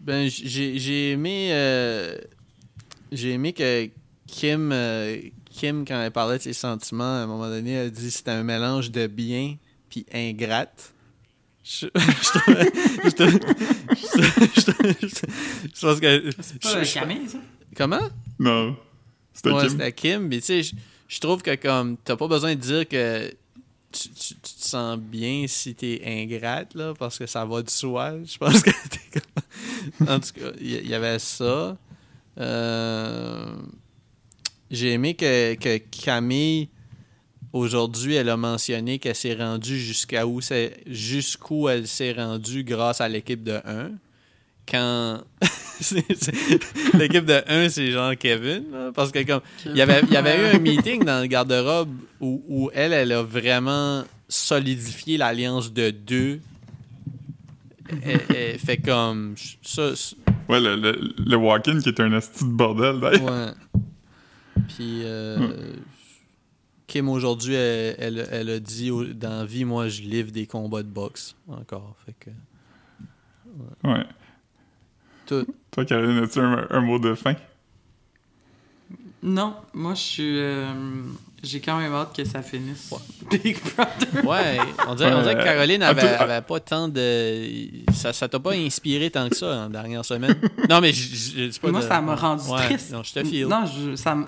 ben, 0.00 0.28
j'ai 0.28 1.12
aimé. 1.12 1.48
j'ai 3.10 3.32
aimé 3.32 3.52
que 3.52 3.88
Kim, 4.26 4.74
Kim, 5.50 5.84
quand 5.86 6.00
elle 6.00 6.10
parlait 6.10 6.38
de 6.38 6.42
ses 6.42 6.52
sentiments, 6.52 7.04
à 7.04 7.22
un 7.22 7.26
moment 7.26 7.48
donné, 7.48 7.72
elle 7.72 7.90
dit 7.90 8.06
que 8.06 8.12
c'était 8.12 8.30
un 8.30 8.44
mélange 8.44 8.90
de 8.90 9.06
bien 9.06 9.56
puis 9.88 10.04
ingrate. 10.12 10.92
Je, 11.68 11.86
je 14.06 15.80
pense 15.80 16.00
que. 16.00 16.30
C'est 16.40 16.62
pas 16.62 16.82
je- 16.84 16.94
Camille, 16.94 17.28
ça? 17.28 17.38
Comment? 17.76 18.08
Non. 18.38 18.76
C'était 19.32 19.50
Ouais, 19.50 19.60
Kim? 19.62 19.70
c'était 19.70 19.92
Kim. 19.92 20.28
Mais 20.28 20.38
tu 20.38 20.44
sais, 20.46 20.62
je, 20.62 20.74
je 21.08 21.20
trouve 21.20 21.42
que 21.42 21.54
comme 21.56 21.96
t'as 21.98 22.16
pas 22.16 22.28
besoin 22.28 22.54
de 22.54 22.60
dire 22.60 22.88
que 22.88 23.28
tu, 23.92 24.08
tu- 24.10 24.34
tu 24.34 24.54
te 24.54 24.62
sens 24.62 24.98
bien 24.98 25.44
si 25.48 25.74
t'es 25.74 26.00
ingrate, 26.06 26.74
là, 26.74 26.94
parce 26.98 27.18
que 27.18 27.26
ça 27.26 27.44
va 27.44 27.62
de 27.62 27.70
soi. 27.70 28.14
Je 28.24 28.38
pense 28.38 28.62
que 28.62 28.70
t'es 28.70 29.20
comme... 29.20 30.08
En 30.08 30.20
tout 30.20 30.32
cas, 30.38 30.52
il 30.60 30.70
y, 30.70 30.74
il 30.76 30.88
y 30.88 30.94
avait 30.94 31.18
ça. 31.18 31.76
Euh, 32.38 33.56
J'ai 34.70 34.92
aimé 34.92 35.14
que, 35.14 35.54
que 35.54 35.78
Camille, 35.78 36.68
aujourd'hui, 37.56 38.14
elle 38.14 38.28
a 38.28 38.36
mentionné 38.36 38.98
qu'elle 38.98 39.14
s'est 39.14 39.34
rendue 39.34 39.78
jusqu'à 39.78 40.26
où 40.26 40.40
c'est 40.40 40.78
jusqu'où 40.86 41.68
elle 41.68 41.86
s'est 41.86 42.12
rendue 42.12 42.64
grâce 42.64 43.00
à 43.00 43.08
l'équipe 43.08 43.42
de 43.42 43.58
1. 43.64 43.90
Quand 44.68 45.20
l'équipe 46.98 47.24
de 47.24 47.40
1, 47.46 47.68
c'est 47.68 47.90
genre 47.92 48.12
Kevin, 48.18 48.64
là, 48.72 48.90
parce 48.94 49.12
que 49.12 49.22
comme 49.24 49.40
il 49.64 49.76
y 49.76 49.80
avait, 49.80 50.00
il 50.02 50.12
y 50.12 50.16
avait 50.16 50.40
eu 50.40 50.56
un 50.56 50.58
meeting 50.58 51.04
dans 51.04 51.20
le 51.20 51.26
garde-robe 51.28 51.90
où, 52.20 52.42
où 52.48 52.70
elle, 52.74 52.92
elle 52.92 53.12
a 53.12 53.22
vraiment 53.22 54.02
solidifié 54.28 55.18
l'alliance 55.18 55.72
de 55.72 55.90
deux. 55.90 56.40
Fait 58.58 58.78
comme 58.78 59.34
ça. 59.62 59.94
ça- 59.94 60.16
Ouais, 60.48 60.60
le, 60.60 60.76
le, 60.76 61.14
le 61.18 61.36
walk-in 61.36 61.80
qui 61.80 61.88
est 61.88 62.00
un 62.00 62.12
asti 62.12 62.44
de 62.44 62.50
bordel, 62.50 63.00
d'ailleurs. 63.00 63.24
Ouais. 63.24 63.80
Puis 64.68 65.00
euh, 65.04 65.38
Kim 66.86 67.08
aujourd'hui, 67.08 67.54
elle, 67.54 67.96
elle, 67.98 68.28
elle 68.30 68.50
a 68.50 68.60
dit 68.60 68.90
dans 69.14 69.38
la 69.38 69.44
vie, 69.44 69.64
moi 69.64 69.88
je 69.88 70.02
livre 70.02 70.30
des 70.30 70.46
combats 70.46 70.82
de 70.82 70.88
boxe 70.88 71.34
encore. 71.48 71.96
Fait 72.06 72.14
que 72.18 72.30
Ouais. 73.84 74.04
tout. 75.26 75.46
Toi, 75.70 75.84
Caroline, 75.84 76.22
as-tu 76.22 76.38
un, 76.40 76.66
un 76.70 76.80
mot 76.80 76.98
de 76.98 77.14
fin? 77.14 77.34
Non, 79.22 79.54
moi, 79.74 79.94
je 79.94 80.00
suis... 80.00 80.38
euh, 80.38 80.72
J'ai 81.42 81.60
quand 81.60 81.78
même 81.78 81.92
hâte 81.92 82.14
que 82.14 82.24
ça 82.24 82.42
finisse. 82.42 82.92
Big 83.30 83.56
Brother. 83.74 84.24
Ouais, 84.24 84.58
on 84.86 84.94
dirait, 84.94 85.12
on 85.14 85.22
dirait 85.22 85.34
que 85.34 85.38
Ouais. 85.40 85.44
Caroline 85.44 85.82
À 85.82 85.88
avait, 85.88 86.02
tout- 86.16 86.22
avait 86.22 86.42
pas 86.42 86.60
tant 86.60 86.86
de. 86.88 87.46
Ça, 87.92 88.12
ça 88.12 88.28
t'a 88.28 88.38
pas 88.38 88.52
inspiré 88.52 89.10
tant 89.10 89.28
que 89.28 89.34
ça 89.36 89.64
en 89.66 89.70
dernière 89.70 90.04
semaine? 90.04 90.36
Non, 90.70 90.80
mais 90.80 90.92
je- 90.92 91.14
je 91.16 91.42
je 91.44 91.48
dis 91.48 91.58
pas 91.58 91.70
Moi, 91.72 91.80
de- 91.80 91.88
ça 91.88 92.00
m'a 92.00 92.14
rendu 92.14 92.48
Ouais, 92.48 92.64
triste. 92.66 92.92
Non, 92.92 93.02
je 93.02 93.12
te 93.14 93.24
file. 93.24 93.46
Non, 93.46 93.64
je, 93.66 93.96
ça 93.96 94.14
me- 94.14 94.26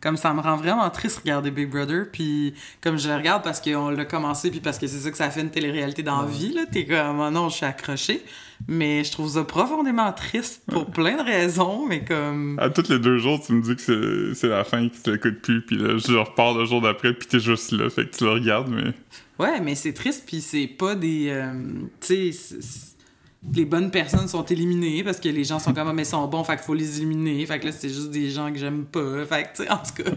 comme 0.00 0.16
ça 0.16 0.32
me 0.34 0.40
rend 0.40 0.56
vraiment 0.56 0.88
triste 0.90 1.18
regarder 1.18 1.50
Big 1.50 1.68
Brother, 1.70 2.06
puis 2.12 2.54
comme 2.82 2.98
je 2.98 3.08
le 3.08 3.14
regarde 3.14 3.42
parce 3.42 3.60
qu'on 3.60 3.88
l'a 3.90 4.04
commencé, 4.04 4.50
puis 4.50 4.60
parce 4.60 4.78
que 4.78 4.86
c'est 4.86 4.98
ça 4.98 5.10
que 5.10 5.16
ça 5.16 5.30
fait 5.30 5.40
une 5.40 5.50
télé-réalité 5.50 6.02
dans 6.02 6.22
la 6.22 6.28
vie, 6.28 6.52
là, 6.52 6.62
t'es 6.70 6.86
comme, 6.86 7.20
oh 7.20 7.30
non, 7.30 7.48
je 7.48 7.56
suis 7.56 7.66
accroché, 7.66 8.22
mais 8.68 9.04
je 9.04 9.12
trouve 9.12 9.30
ça 9.30 9.44
profondément 9.44 10.12
triste 10.12 10.62
pour 10.70 10.86
plein 10.86 11.16
de 11.16 11.22
raisons, 11.22 11.86
mais 11.86 12.04
comme... 12.04 12.58
À 12.60 12.70
tous 12.70 12.88
les 12.88 12.98
deux 12.98 13.18
jours, 13.18 13.40
tu 13.44 13.52
me 13.52 13.62
dis 13.62 13.74
que 13.76 14.34
c'est- 14.34 14.48
la 14.48 14.64
fin, 14.64 14.88
que 14.88 14.94
tu 15.02 15.10
l'écoutes 15.12 15.40
plus, 15.42 15.62
puis 15.62 15.76
là, 15.76 15.96
je 15.98 16.14
repars 16.14 16.54
le 16.56 16.64
jour 16.66 16.80
d'après, 16.82 17.12
puis 17.14 17.26
t'es 17.26 17.40
juste 17.40 17.72
là, 17.72 17.88
fait 17.90 18.08
que 18.08 18.16
tu 18.16 18.24
le 18.24 18.30
regardes, 18.30 18.68
mais... 18.68 18.92
Ouais, 19.38 19.60
mais 19.60 19.74
c'est 19.74 19.92
triste, 19.92 20.24
puis 20.26 20.40
c'est 20.40 20.66
pas 20.66 20.94
des... 20.94 21.28
euh, 21.30 21.52
tu 22.00 22.32
sais, 22.32 22.56
les 23.54 23.64
bonnes 23.64 23.90
personnes 23.90 24.26
sont 24.28 24.44
éliminées 24.44 25.04
parce 25.04 25.20
que 25.20 25.28
les 25.28 25.44
gens 25.44 25.58
sont 25.58 25.72
comme, 25.72 25.88
Ah, 25.88 25.92
mais 25.92 26.02
ils 26.02 26.06
sont 26.06 26.26
bons, 26.26 26.42
fait 26.44 26.56
qu'il 26.56 26.64
faut 26.64 26.74
les 26.74 26.98
éliminer, 26.98 27.44
fait 27.46 27.58
que 27.60 27.66
là, 27.66 27.72
c'est 27.72 27.88
juste 27.88 28.10
des 28.10 28.28
gens 28.30 28.52
que 28.52 28.58
j'aime 28.58 28.84
pas, 28.84 29.24
fait 29.24 29.44
que, 29.44 29.56
tu 29.56 29.62
sais, 29.64 29.70
en 29.70 29.76
tout 29.78 30.02
cas, 30.02 30.10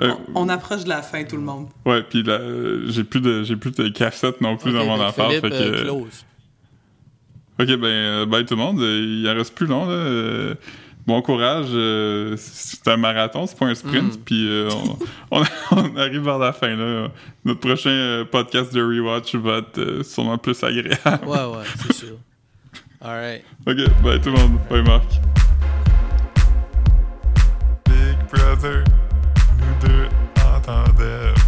on, 0.00 0.16
on 0.44 0.48
approche 0.48 0.84
de 0.84 0.88
la 0.88 1.02
fin, 1.02 1.22
tout 1.24 1.36
le 1.36 1.42
monde. 1.42 1.68
Ouais, 1.84 2.02
puis 2.02 2.22
là, 2.22 2.38
j'ai 2.86 3.04
plus 3.04 3.20
de 3.20 3.42
j'ai 3.42 3.56
plus 3.56 3.72
de 3.72 3.88
cassette 3.88 4.40
non 4.40 4.56
plus 4.56 4.72
dans 4.72 4.86
mon 4.86 4.96
que 4.96 5.02
affaire, 5.02 5.28
Philippe, 5.28 5.42
fait 5.44 5.50
que... 5.50 5.54
euh, 5.54 5.82
close. 5.84 6.24
Ok, 7.60 7.66
ben, 7.76 7.84
euh, 7.86 8.26
bye 8.26 8.44
tout 8.46 8.54
le 8.54 8.60
monde. 8.62 8.78
Il 8.80 9.28
en 9.28 9.34
reste 9.34 9.54
plus 9.54 9.66
long, 9.66 9.84
là. 9.86 9.92
Euh, 9.94 10.54
Bon 11.04 11.20
courage. 11.20 11.66
euh, 11.72 12.36
c'est 12.38 12.86
un 12.86 12.96
marathon, 12.96 13.44
c'est 13.48 13.58
pas 13.58 13.66
un 13.66 13.74
sprint. 13.74 14.14
Mm. 14.18 14.22
Puis 14.24 14.46
euh, 14.48 14.68
on, 15.32 15.40
on- 15.40 15.44
on 15.72 15.96
arrive 15.96 16.22
vers 16.22 16.38
la 16.38 16.52
fin, 16.52 16.76
là. 16.76 17.08
Notre 17.44 17.58
prochain 17.58 18.24
podcast 18.30 18.72
de 18.72 18.80
Rewatch 18.80 19.34
va 19.34 19.58
être 19.58 20.02
sûrement 20.04 20.38
plus 20.38 20.62
agréable. 20.62 21.26
Ouais, 21.26 21.38
ouais, 21.38 21.64
c'est 21.88 21.92
sûr. 21.92 22.16
Alright. 23.04 23.44
Ok, 23.66 23.76
bye 24.02 24.20
tout 24.20 24.30
le 24.30 24.38
monde. 24.38 24.58
Bye 24.70 24.82
Marc. 24.84 25.04
Big 27.86 28.16
Brother, 28.30 28.84
nous 29.58 29.88
deux 29.88 30.08
entendaient. 30.54 31.41